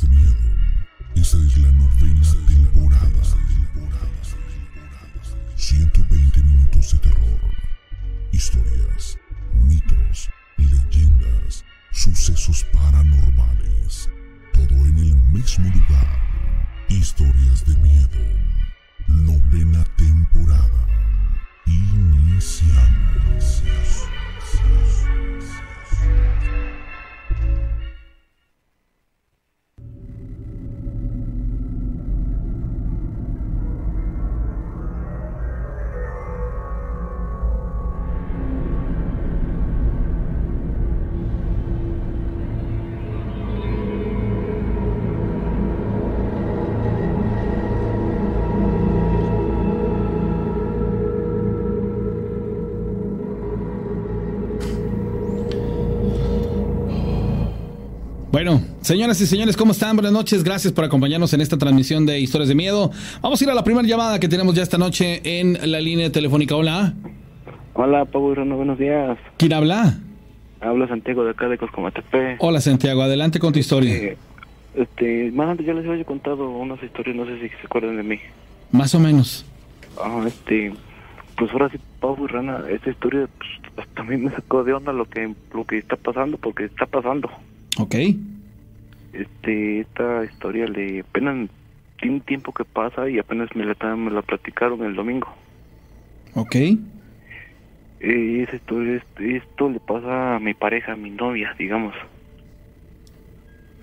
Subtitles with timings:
[0.00, 0.34] De miedo.
[1.14, 2.61] Esta es la novena temporada.
[58.82, 59.96] Señoras y señores, ¿cómo están?
[59.96, 62.90] Buenas noches, gracias por acompañarnos en esta transmisión de Historias de Miedo.
[63.20, 66.10] Vamos a ir a la primera llamada que tenemos ya esta noche en la línea
[66.10, 66.56] telefónica.
[66.56, 66.94] Hola.
[67.74, 69.18] Hola, Pablo Irano, buenos días.
[69.38, 69.98] ¿Quién habla?
[70.60, 72.36] Habla Santiago de acá de Coscomatepe.
[72.38, 73.94] Hola, Santiago, adelante con tu historia.
[73.94, 74.16] Eh,
[74.74, 78.02] este, más antes ya les había contado unas historias, no sé si se acuerdan de
[78.02, 78.18] mí.
[78.70, 79.44] Más o menos.
[80.02, 80.72] Ah, este,
[81.36, 83.28] pues ahora sí, Pablo Rana, esta historia
[83.74, 87.30] pues, también me sacó de onda lo que lo que está pasando, porque está pasando.
[87.78, 87.94] Ok.
[89.12, 91.48] Este, esta historia le apenas
[92.00, 95.28] tiene tiempo que pasa y apenas me la, me la platicaron el domingo.
[96.34, 96.56] Ok.
[98.00, 101.94] Eh, historia, este, esto le pasa a mi pareja, a mi novia, digamos.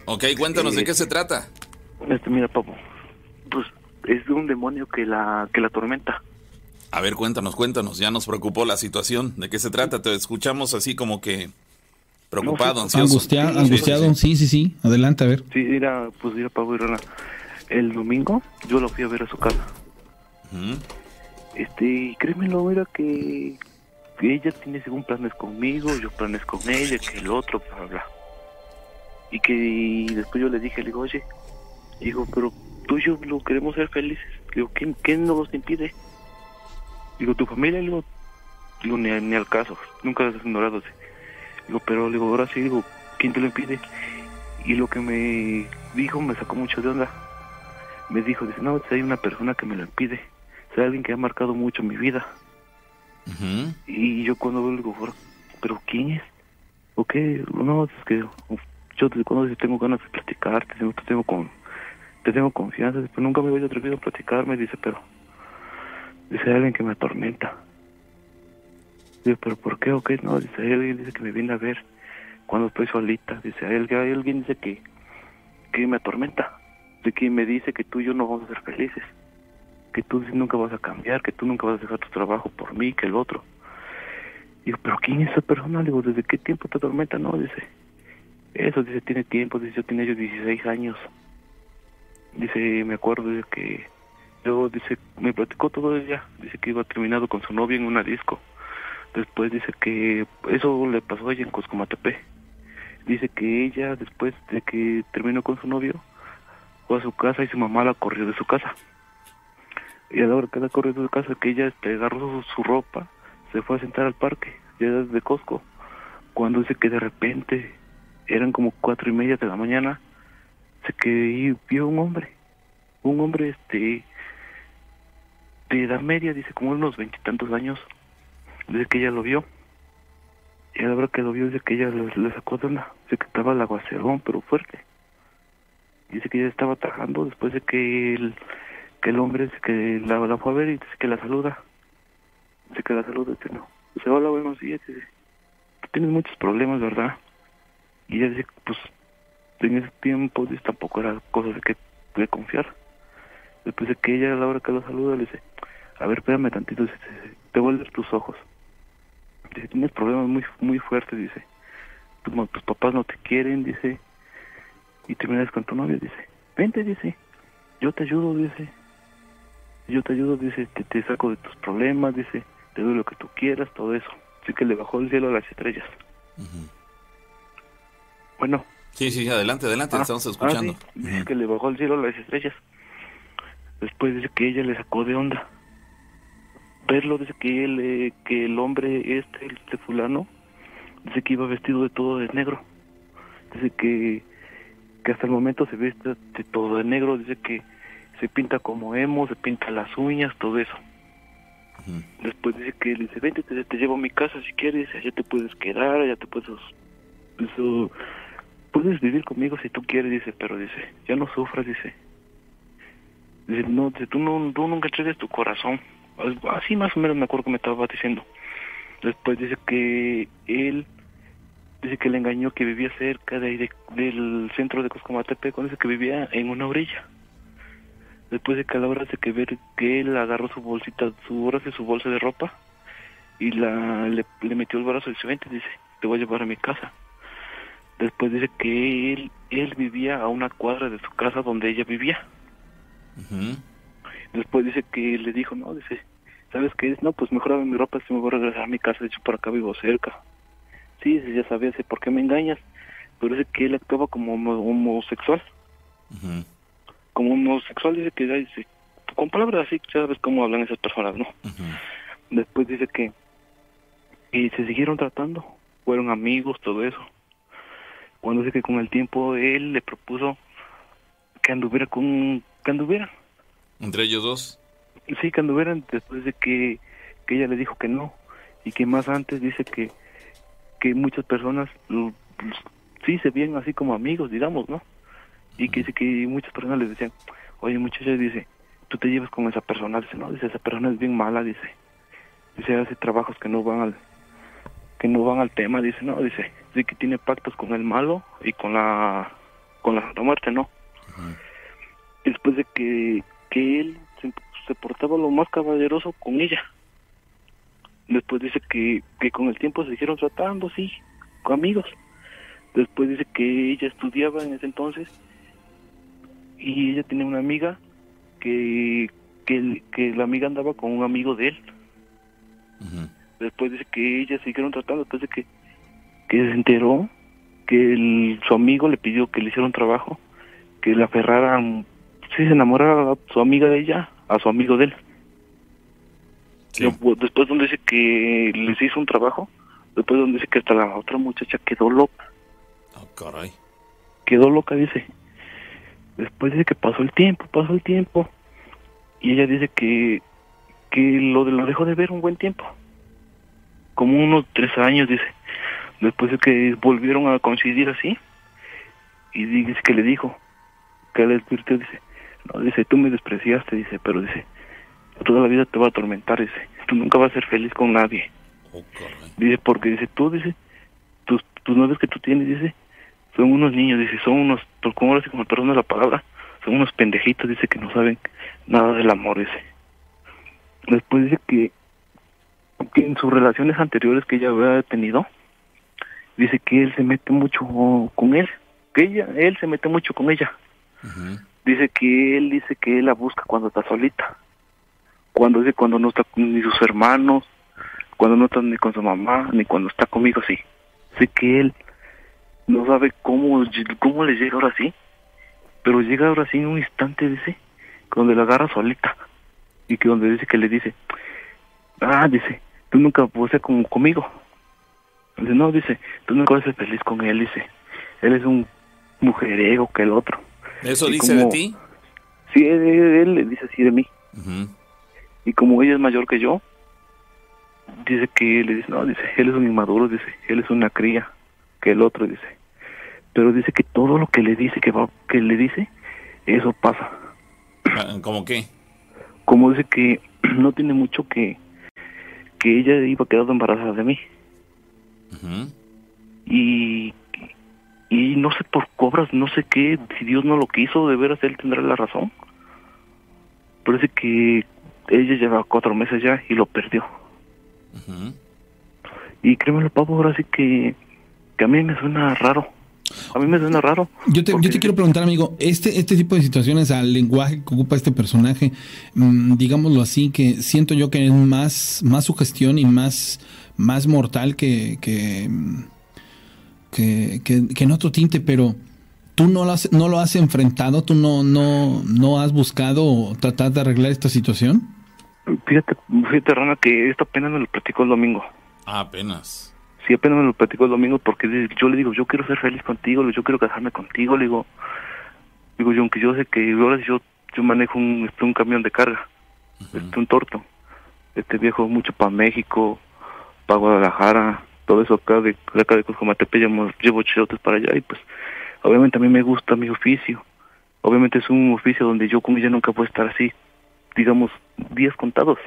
[0.06, 1.48] Ok, cuéntanos de Eh, qué se trata.
[2.10, 2.74] Este, mira, Pablo,
[3.50, 3.66] pues
[4.08, 6.22] es de un demonio que la que la atormenta.
[6.92, 8.00] A ver, cuéntanos, cuéntanos.
[8.00, 9.36] Ya nos preocupó la situación.
[9.38, 10.02] ¿De qué se trata?
[10.02, 11.52] Te escuchamos así como que
[12.30, 13.06] preocupado, ansioso.
[13.14, 14.78] Angustia- Sí, sí, angustiado, sí, sí, sí.
[14.84, 15.44] Adelante, a ver.
[15.54, 16.98] Sí, mira, pues mira, Pablo y Rana.
[17.70, 19.66] El domingo yo lo fui a ver a su casa.
[21.56, 23.58] Este, y créemelo, mira que,
[24.20, 27.86] que ella tiene según planes conmigo, yo planes con ella, que el otro, bla, bla,
[27.88, 28.06] bla.
[29.32, 31.24] Y que y después yo le dije, le digo, oye,
[32.00, 32.52] digo, pero
[32.88, 34.26] tú y yo lo queremos ser felices.
[34.56, 35.94] Digo, ¿quién, quién nos impide?
[37.20, 38.04] Digo, tu familia, digo,
[38.84, 40.82] digo ni, ni al caso, nunca has ignorado.
[40.82, 40.88] sí.
[41.70, 42.84] Digo, pero digo, ahora sí, digo,
[43.20, 43.80] ¿quién te lo impide?
[44.58, 47.12] Y lo que me dijo me sacó mucho de onda.
[48.08, 50.20] Me dijo, dice, no, si hay una persona que me lo impide.
[50.72, 52.26] O sea, alguien que ha marcado mucho mi vida.
[53.86, 55.16] Y yo cuando veo, le digo, "Pero-
[55.62, 56.24] ¿pero quién es?
[56.96, 57.46] ¿O qué?
[57.54, 61.52] No, es que yo desde cuando tengo ganas de platicarte, te tengo, con,
[62.24, 65.00] te tengo confianza, pero nunca me había atrevido a platicar, me dice, pero
[66.32, 67.64] dice "Hay alguien que me atormenta.
[69.24, 70.18] Digo, pero ¿por qué o qué?
[70.22, 71.78] No, dice, hay alguien dice que me viene a ver
[72.46, 73.40] cuando estoy solita.
[73.44, 74.82] Dice, hay alguien, dice que,
[75.72, 76.58] que me atormenta,
[77.04, 79.04] de que me dice que tú y yo no vamos a ser felices,
[79.94, 82.74] que tú nunca vas a cambiar, que tú nunca vas a dejar tu trabajo por
[82.74, 83.44] mí, que el otro.
[84.66, 85.80] Digo, ¿pero quién es esa persona?
[85.80, 87.18] Le digo, ¿desde qué tiempo te atormenta?
[87.18, 87.68] No, dice,
[88.54, 90.98] eso, dice, tiene tiempo, dice, yo tenía yo 16 años.
[92.34, 93.86] Dice, me acuerdo de que
[94.46, 98.04] yo, dice, me platicó todo ella, dice que iba terminado con su novia en una
[98.04, 98.40] disco.
[99.14, 102.20] Después dice que eso le pasó a ella en Coscomatepe.
[103.06, 105.96] Dice que ella, después de que terminó con su novio,
[106.88, 108.74] fue a su casa y su mamá la corrió de su casa.
[110.12, 112.64] Y a la hora que la corrió de su casa, que ella este, agarró su,
[112.64, 113.08] ropa,
[113.52, 115.62] se fue a sentar al parque, ya desde Costco.
[116.34, 117.74] Cuando dice que de repente,
[118.28, 120.00] eran como cuatro y media de la mañana,
[120.86, 122.32] se que y vio un hombre,
[123.04, 124.04] un hombre este
[125.70, 127.80] de edad media, dice como unos veintitantos años,
[128.70, 129.44] dice que ella lo vio.
[130.76, 133.18] Y a la hora que lo vio, dice que ella le, sacó de onda, dice
[133.18, 134.80] que estaba el aguacerón, pero fuerte.
[136.10, 138.34] Dice que ella estaba trabajando después de que el,
[139.02, 141.60] que el hombre que la, la fue a ver y dice que la saluda.
[142.70, 143.68] Dice que la saluda, dice no.
[143.96, 144.80] Dice, hola, buenos días.
[144.88, 145.04] Dice,
[145.82, 147.18] tú tienes muchos problemas, ¿verdad?
[148.08, 148.78] Y ella dice, pues,
[149.60, 151.76] en ese tiempo dice, tampoco era cosa de que
[152.16, 152.74] de confiar.
[153.66, 155.42] Después de que ella a la hora que lo saluda le dice,
[156.00, 156.86] a ver, espérame tantito,
[157.52, 158.36] te voy tus ojos.
[159.56, 161.44] Dice, tienes problemas muy muy fuertes, dice.
[162.24, 164.00] Tus papás no te quieren, dice.
[165.08, 166.30] Y terminas con tu novio, dice.
[166.56, 167.16] Vente, dice.
[167.82, 168.70] Yo te ayudo, dice.
[169.88, 170.68] Yo te ayudo, dice.
[170.68, 172.44] Te, te saco de tus problemas, dice.
[172.76, 174.10] Te doy lo que tú quieras, todo eso.
[174.44, 175.86] Así que le bajó el cielo a las estrellas.
[178.38, 178.64] Bueno.
[178.92, 180.74] Sí, sí, adelante, adelante, Ah, estamos ah, escuchando.
[180.74, 180.80] sí.
[180.96, 182.54] Dice que le bajó al cielo las estrellas.
[183.82, 185.48] Después dice que ella le sacó de onda.
[186.90, 190.28] Verlo, dice que él, eh, que el hombre este, este fulano,
[191.06, 192.62] dice que iba vestido de todo de negro.
[193.54, 194.24] Dice que,
[195.04, 197.62] que hasta el momento se viste de todo de negro, dice que
[198.20, 200.76] se pinta como emo, se pinta las uñas, todo eso.
[202.22, 205.12] Después dice que le dice, vente, te, te llevo a mi casa si quieres, allá
[205.12, 206.50] te puedes quedar, allá te puedes...
[207.40, 207.92] Eso,
[208.72, 211.94] puedes vivir conmigo si tú quieres, dice, pero dice, ya no sufras, dice.
[213.48, 215.80] Dice, no, dice, tú, no, tú nunca entregues tu corazón.
[216.52, 218.24] Así más o menos me acuerdo que me estaba diciendo.
[219.02, 220.86] Después dice que él,
[221.82, 225.78] dice que le engañó que vivía cerca de ahí de- del centro de Coscomatepe, dice
[225.78, 227.06] que vivía en una orilla.
[228.32, 231.52] Después de que a la hora de que ver que él agarró su bolsita, su
[231.76, 232.54] su bolsa de ropa
[233.40, 235.66] y la le, le metió el brazo y dice, vente, dice,
[236.02, 236.92] te voy a llevar a mi casa.
[237.98, 242.22] Después dice que él, él vivía a una cuadra de su casa donde ella vivía.
[244.34, 246.00] Después dice que le dijo, no, dice,
[246.52, 246.96] ¿sabes qué?
[247.02, 249.08] No, pues mejor dame mi ropa si me voy a regresar a mi casa, de
[249.08, 250.20] hecho por acá vivo cerca.
[251.04, 252.60] Sí, dice, ya sabía, dice, ¿por qué me engañas?
[253.20, 255.42] Pero dice que él actuaba como homo- homosexual.
[256.12, 256.44] Ujú.
[257.14, 258.68] Como homosexual dice que, ay, dice,
[259.16, 261.26] con palabras así, sabes cómo hablan esas personas, ¿no?
[262.30, 263.12] Después dice que
[264.32, 265.44] y se siguieron tratando,
[265.86, 267.00] fueron amigos, todo eso.
[268.22, 270.38] Cuando dice que con el tiempo él le propuso
[271.42, 273.10] que anduviera con que anduviera,
[273.80, 274.60] Entre ellos dos.
[275.22, 276.80] Sí que anduvieran después de que,
[277.28, 278.14] que ella le dijo que no
[278.64, 279.92] y que más antes dice que
[280.80, 282.56] que muchas personas pues,
[283.06, 284.82] sí se ven así como amigos, digamos, ¿no?
[285.58, 287.12] Y que dice que muchas personas les decían,
[287.60, 288.48] oye muchacha, dice,
[288.88, 291.76] tú te llevas con esa persona, dice, no, dice, esa persona es bien mala, dice,
[292.58, 293.96] dice, hace trabajos que no van al,
[295.00, 298.24] que no van al tema, dice, no, dice, dice que tiene pactos con el malo
[298.42, 299.32] y con la,
[299.82, 300.70] con la Santa Muerte, ¿no?
[302.24, 303.98] Después de que, que él
[304.70, 306.62] se, portaba lo más caballeroso con ella.
[308.08, 310.92] Después dice que, que con el tiempo se siguieron tratando, sí,
[311.44, 311.86] con amigos.
[312.74, 315.08] Después dice que ella estudiaba en ese entonces
[316.58, 317.78] y ella tenía una amiga
[318.40, 319.10] que,
[319.46, 321.60] que, la amiga andaba con un amigo de él.
[323.40, 325.46] Después dice que ellas siguieron tratando, después de que,
[326.28, 327.10] que se enteró
[327.68, 330.20] que el- su amigo le pidió que le hiciera un trabajo,
[330.82, 331.86] que le aferraran,
[332.36, 334.96] sí, se enamorara a su amiga de ella, a su amigo de él.
[336.72, 336.84] Sí.
[336.86, 339.50] Después donde dice que les hizo un trabajo,
[339.96, 342.26] después donde dice que hasta la otra muchacha quedó loca,
[342.96, 343.52] Ah, caray.
[344.26, 345.06] quedó loca, dice.
[346.18, 348.30] Después dice que pasó el tiempo, pasó el tiempo,
[349.22, 350.22] y ella dice que,
[350.92, 352.66] que lo, lo dejó de ver un buen tiempo,
[353.96, 355.24] como unos tres años, dice.
[356.02, 358.18] Después de que volvieron a coincidir así,
[359.34, 360.36] y dice que le dijo,
[361.14, 362.00] que le advirtió, dice,
[362.46, 364.46] no, dice, tú me despreciaste, dice, pero dice,
[365.26, 367.94] toda la vida te va a atormentar, dice, tú nunca vas a ser feliz con
[367.94, 368.30] nadie.
[368.74, 368.84] Oh.
[369.38, 370.56] Dice, porque dice, tú, dice,
[371.26, 372.74] tus, tus novios que tú tienes, dice,
[373.36, 376.24] son unos niños, dice, son unos, por como ahora sí, como perdón la palabra,
[376.64, 378.18] son unos pendejitos, dice, que no saben
[378.68, 379.64] nada del amor, dice.
[380.88, 381.72] Después dice que,
[382.94, 385.26] que en sus relaciones anteriores que ella había tenido,
[386.38, 388.50] dice que él se mete mucho con él,
[388.94, 390.52] que ella, él se mete mucho con ella.
[391.66, 394.38] Dice que él dice que él la busca cuando está solita.
[395.34, 397.44] Cuando dice cuando no está ni sus hermanos,
[398.18, 400.58] cuando no está ni con su mamá, ni cuando está conmigo, sí.
[401.18, 401.74] Sé que él
[402.68, 403.64] no sabe cómo,
[404.00, 404.94] cómo le llega ahora sí,
[405.84, 407.58] pero llega ahora sí en un instante, dice,
[408.16, 409.16] donde la agarra solita.
[409.88, 410.94] Y que donde dice que le dice,
[412.02, 414.30] ah, dice, tú nunca puedes ser como conmigo.
[415.38, 417.66] Dice, no, dice, tú nunca vas a ser feliz con él, dice.
[418.22, 418.68] Él es un
[419.22, 420.40] mujeriego que el otro.
[420.84, 421.76] ¿Eso Y dice como- de ti?
[422.54, 424.06] Sí, él, él le dice así de mí.
[425.46, 426.62] Y como ella es mayor que yo,
[428.08, 431.30] dice que le dice, no, dice, él es un inmaduro, dice, él es una cría,
[431.82, 432.42] que el otro dice.
[433.34, 435.90] Pero dice que todo lo que le dice, que va, que le dice,
[436.46, 437.10] eso pasa.
[437.86, 438.66] Ah, ¿Cómo qué?
[439.46, 440.20] Como dice que
[440.56, 441.58] no tiene mucho que,
[442.58, 444.20] que ella iba quedando embarazada de mí.
[446.46, 447.14] Y,
[448.10, 451.40] y no sé por cobras, no sé qué, si Dios no lo quiso, de veras
[451.44, 452.32] él tendrá la razón.
[453.84, 454.66] Pero dice que
[455.10, 457.04] ella lleva cuatro meses ya y lo perdió.
[459.44, 460.96] Y créeme, pavo, ahora sí que,
[461.58, 462.68] que a mí me suena raro.
[463.34, 464.08] A mí me suena raro.
[464.28, 467.74] Yo te, yo te quiero preguntar, amigo, este, este tipo de situaciones al lenguaje que
[467.74, 468.72] ocupa este personaje,
[469.16, 473.40] mm, digámoslo así, que siento yo que es más, más sugestión y más,
[473.78, 475.84] más mortal que, que, mm,
[476.92, 478.76] que, que- que en otro tinte, pero
[479.36, 483.72] tú no lo has, no lo has enfrentado, tú no, no, no has buscado tratar
[483.72, 484.82] de arreglar esta situación.
[485.66, 485.96] Fíjate,
[486.30, 488.44] fíjate, Rana, que esto apenas me lo platicó el domingo.
[488.86, 489.74] Ah, apenas.
[490.08, 492.82] si apenas me lo platicó el domingo porque yo le digo, yo quiero ser feliz
[492.84, 494.66] contigo, yo quiero casarme contigo, le digo,
[495.78, 497.22] digo yo, aunque yo sé que ahora yo,
[497.56, 499.28] yo manejo un, este, un camión de carga,
[499.80, 500.64] este, un torto,
[501.36, 503.00] este viejo mucho para México,
[503.68, 508.02] para Guadalajara, todo eso acá de, acá de Cuscomatepe, llevo, llevo chilotes para allá y
[508.02, 508.20] pues
[508.82, 510.44] obviamente a mí me gusta mi oficio,
[511.02, 513.52] obviamente es un oficio donde yo con ella nunca puedo estar así,
[514.16, 514.50] digamos,
[514.96, 515.60] días contados.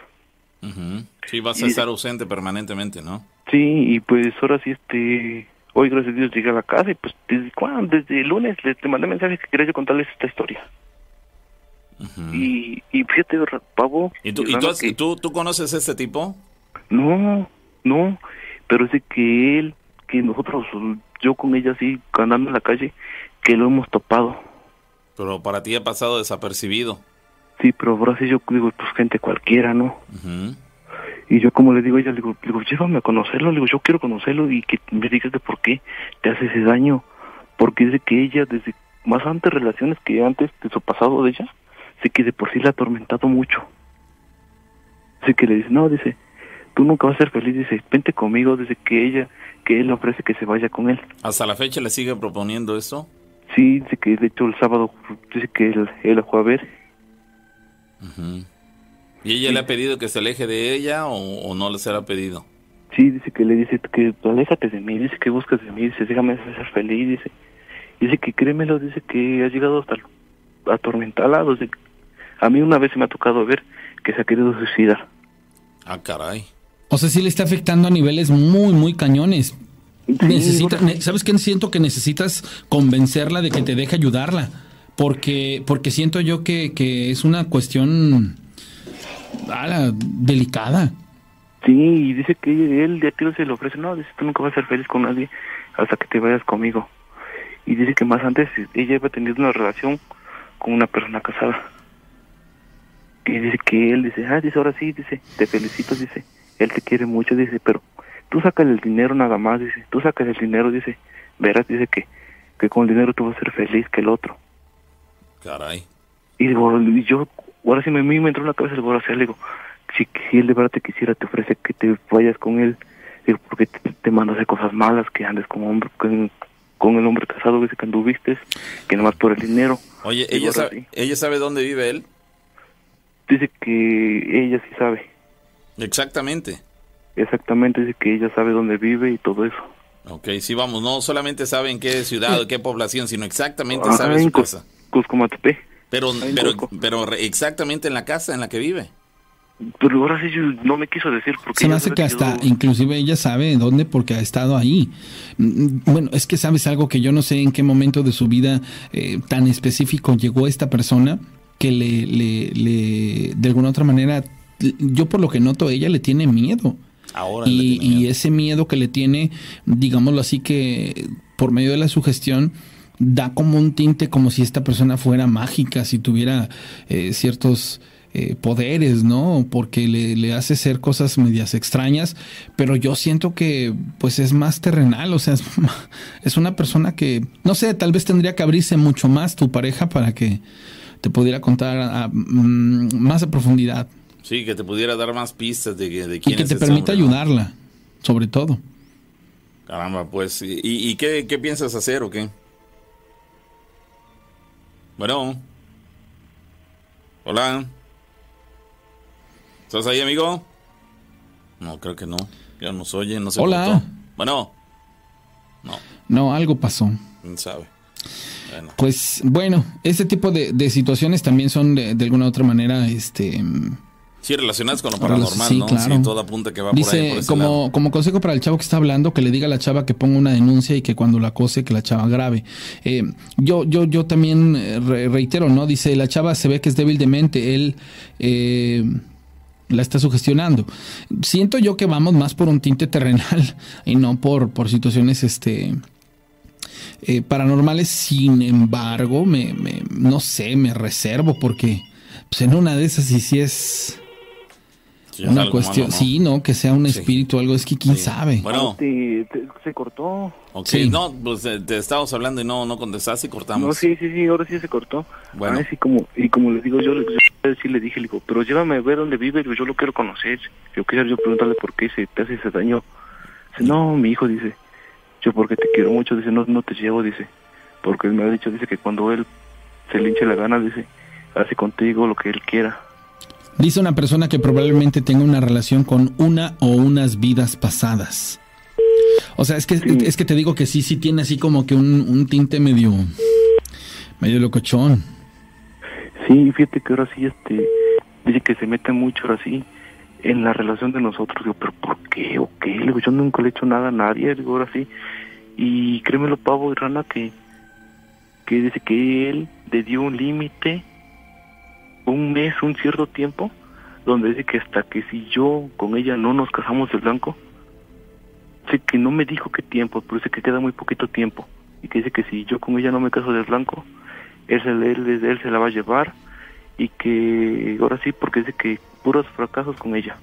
[0.60, 1.04] Ujú.
[1.26, 3.24] Sí, vas a estar ausente permanentemente, ¿no?
[3.48, 6.94] Sí, y pues ahora sí, este, hoy gracias a Dios llegué a la casa y
[6.94, 10.26] pues desde cuándo, desde el lunes le, te mandé mensaje que quería yo contarles esta
[10.26, 10.66] historia.
[12.32, 13.38] Y, y fíjate,
[13.76, 14.12] pavo.
[14.24, 16.34] ¿Y tú, y tú, has- que- tú, tú conoces a este tipo?
[16.90, 17.48] No,
[17.84, 18.18] no,
[18.72, 19.74] pero es de que él,
[20.08, 20.64] que nosotros,
[21.20, 22.94] yo con ella así, andando en la calle,
[23.42, 24.34] que lo hemos topado.
[25.14, 26.98] Pero para ti ha pasado desapercibido.
[27.60, 29.98] Sí, pero ahora sí yo digo, pues gente cualquiera, ¿no?
[31.28, 33.56] Y yo como le digo a ella, le digo, le digo, llévame a conocerlo, le
[33.56, 35.82] digo, yo quiero conocerlo y que me digas de por qué
[36.22, 37.04] te hace ese daño.
[37.58, 38.74] Porque dice que ella, desde
[39.04, 41.46] más antes relaciones que antes de su pasado de ella,
[42.02, 43.66] sé que de por sí la ha atormentado mucho.
[45.20, 46.16] Dice que le dice, no, dice,
[46.74, 49.28] tú nunca vas a ser feliz, dice, vente conmigo, dice que ella,
[49.64, 51.00] que él le ofrece que se vaya con él.
[51.22, 53.08] ¿Hasta la fecha le sigue proponiendo esto?
[53.54, 54.92] Sí, dice que de hecho el sábado,
[55.34, 56.68] dice que él, él la fue a ver.
[58.00, 58.44] Ujú.
[59.24, 62.02] ¿Y ella le ha pedido que se aleje de ella o, o no le ha
[62.02, 62.44] pedido?
[62.96, 66.04] Sí, dice que le dice que aléjate de mí, dice que buscas de mí, dice,
[66.04, 67.30] déjame ser feliz, dice.
[68.00, 69.96] Dice que créemelo, dice que ha llegado hasta
[70.70, 71.70] atormentada, dice,
[72.40, 73.62] a mí una vez se me ha tocado ver
[74.04, 75.06] que se ha querido suicidar.
[75.86, 76.44] Ah, caray.
[76.92, 79.56] O sea, sí le está afectando a niveles muy, muy cañones.
[80.06, 81.38] Sí, Necesita, ¿Sabes qué?
[81.38, 84.50] Siento que necesitas convencerla de que te deje ayudarla.
[84.94, 88.37] Porque, porque siento yo que, que es una cuestión
[89.50, 90.92] ala, delicada.
[91.64, 94.52] Sí, y dice que él de tiro se le ofrece, no, dice, tú nunca vas
[94.52, 95.30] a ser feliz con nadie
[95.78, 96.90] hasta que te vayas conmigo.
[97.64, 99.99] Y dice que más antes ella iba teniendo una relación
[100.58, 101.58] con una persona casada.
[103.25, 106.22] Y dice que él dice, ah, dice, ahora sí, dice, te felicito, dice,
[106.64, 107.83] él te quiere mucho, dice, pero
[108.28, 110.97] tú sacas el dinero nada más, dice, tú sacas el dinero, dice,
[111.38, 112.07] verás, dice que,
[112.59, 114.37] que con el dinero tú vas a ser feliz que el otro.
[115.42, 115.85] Caray.
[116.38, 117.28] Y digo, y yo,
[117.66, 119.37] ahora sí me, me entró en la cabeza, ahora sí, le digo,
[119.97, 122.76] si, si él de verdad te quisiera, te ofrece que te vayas con él,
[123.26, 126.31] digo, porque te, te manda a hacer cosas malas, que andes con hombre, con,
[126.78, 128.38] con el hombre casado, dice que anduviste,
[128.88, 129.78] que nomás por el dinero.
[130.04, 130.87] Oye, Digo, ¿ella ahora sabe, sí.
[130.92, 132.04] ¿ella sabe dónde vive él?
[133.28, 135.12] Dice que ella sí sabe,
[135.84, 136.60] Exactamente.
[137.16, 139.56] exactamente, dice que ella sabe dónde vive y todo eso.
[140.06, 144.14] Ok, sí, vamos, no solamente sabe en qué ciudad o qué población, sino exactamente sabe
[144.16, 144.64] en su Cus- casa.
[144.90, 145.58] Cuscomatepe.
[145.90, 146.70] Pero, en pero, Cusco.
[146.80, 148.88] pero re- exactamente en la casa en la que vive.
[149.78, 150.26] Pero ahora sí
[150.64, 154.14] no me quiso decir porque Se me hace que hasta, inclusive ella sabe dónde porque
[154.14, 154.90] ha estado ahí.
[155.36, 158.26] Mm, Bueno, es que sabes algo que yo no sé en qué momento de su
[158.26, 158.60] vida
[158.92, 161.20] eh, tan específico llegó esta persona
[161.58, 164.24] que le, le, le, de alguna otra manera,
[164.78, 166.76] yo por lo que noto, ella le tiene miedo.
[167.14, 169.31] Ahora Y, tiene y ese miedo que le tiene,
[169.66, 172.52] digámoslo así, que por medio de la sugestión
[172.99, 176.49] da como un tinte como si esta persona fuera mágica, si tuviera
[176.88, 177.81] eh, ciertos
[178.14, 179.47] eh, poderes, ¿no?
[179.50, 182.14] Porque le, le hace hacer cosas medias extrañas,
[182.57, 185.42] pero yo siento que pues es más terrenal, o sea, es,
[186.23, 189.88] es una persona que, no sé, tal vez tendría que abrirse mucho más tu pareja
[189.88, 190.40] para que
[191.00, 193.88] te pudiera contar a- a, mm, más a profundidad
[194.22, 196.92] Sí, que te pudiera dar más pistas de, de y quién que es te permita
[196.92, 197.12] hombre, ¿no?
[197.16, 197.52] ayudarla,
[198.02, 198.58] sobre todo.
[199.66, 202.28] Caramba, pues, ¿y, y qué, qué piensas hacer o qué?
[204.98, 205.34] Bueno.
[207.24, 207.64] Hola.
[209.66, 210.42] ¿Estás ahí, amigo?
[211.60, 212.16] No, creo que no.
[212.60, 213.82] Ya nos oye, no se Hola.
[214.16, 214.50] Bueno.
[215.62, 216.90] No, No, algo pasó.
[217.22, 217.66] quién sabe.
[218.50, 218.70] Bueno.
[218.76, 222.86] Pues bueno, este tipo de, de situaciones también son de, de alguna u otra manera,
[222.88, 223.42] este,
[224.22, 225.66] Sí, relacionadas con lo paranormal, sí, ¿no?
[225.66, 225.96] claro.
[225.96, 227.26] Sí, todo apunta que va por ahí, por dice ese lado.
[227.26, 229.84] como, como consejo para el chavo que está hablando, que le diga a la chava
[229.84, 232.44] que ponga una denuncia y que cuando la acose, que la chava grave.
[232.84, 233.02] Eh,
[233.36, 235.66] yo, yo, yo también eh, re- reitero, ¿no?
[235.66, 237.74] Dice, la chava se ve que es débil de mente, él
[238.20, 238.84] eh,
[239.68, 240.66] la está sugestionando.
[241.22, 245.74] Siento yo que vamos más por un tinte terrenal y no por, por situaciones, este,
[247.02, 247.88] eh, paranormales.
[247.88, 251.82] Sin embargo, me, me- no sé, me reservo porque
[252.30, 253.98] pues en una de esas sí sí es
[255.12, 255.99] Sí, una cuestión, malo, ¿no?
[256.07, 256.99] sí, no, que sea un Sí.
[257.00, 258.02] espíritu o algo, es que quién Sí.
[258.04, 258.40] sabe.
[258.42, 260.33] Bueno, Te- te- se cortó.
[260.54, 260.88] ok, Sí.
[260.88, 263.66] no, pues eh, te estábamos hablando y no, no contestaste y cortamos.
[263.69, 265.04] No, sí, sí, sí, ahora sí se cortó.
[265.35, 265.59] Bueno.
[265.61, 268.23] Ah, sí, como, y como le digo yo, le- yo sí le dije, le digo,
[268.25, 270.40] pero llévame a ver dónde vive, yo lo quiero conocer.
[270.75, 272.83] Yo quiero yo preguntarle por qué se te hace ese daño
[273.59, 274.54] Dice, no, mi hijo, dice,
[275.21, 277.26] yo porque te quiero mucho, dice, no, no te llevo, dice,
[277.83, 279.26] porque él me ha dicho, dice que cuando él
[279.90, 280.87] se le hinche la gana, dice,
[281.35, 282.81] hace contigo lo que él quiera.
[283.59, 288.40] Dice una persona que probablemente tenga una relación con una o unas vidas pasadas.
[289.37, 289.99] O sea, es que, Sí.
[290.04, 292.92] es que te digo que sí, sí tiene así como que un, un tinte medio,
[294.21, 295.02] medio locochón.
[296.26, 297.68] Sí, fíjate que ahora sí, este,
[298.25, 299.62] dice que se mete mucho ahora sí
[300.23, 301.44] en la relación de nosotros.
[301.44, 302.71] Digo, pero ¿por qué o qué?
[302.78, 304.87] Digo, yo nunca le he hecho nada a nadie, digo, ahora sí.
[305.56, 307.32] Y créemelo, Pavo y Rana, que,
[308.47, 310.85] que dice que él le dio un límite,
[312.06, 313.50] un mes, un cierto tiempo,
[314.04, 317.37] donde dice que hasta que si yo con ella no nos casamos de blanco,
[318.71, 321.47] sé que no me dijo qué tiempo, pero dice que queda muy poquito tiempo.
[321.82, 323.85] Y que dice que si yo con ella no me caso de blanco,
[324.49, 326.12] él se, él, él se la va a llevar
[326.78, 330.16] y que ahora sí, porque dice que puros fracasos con ella.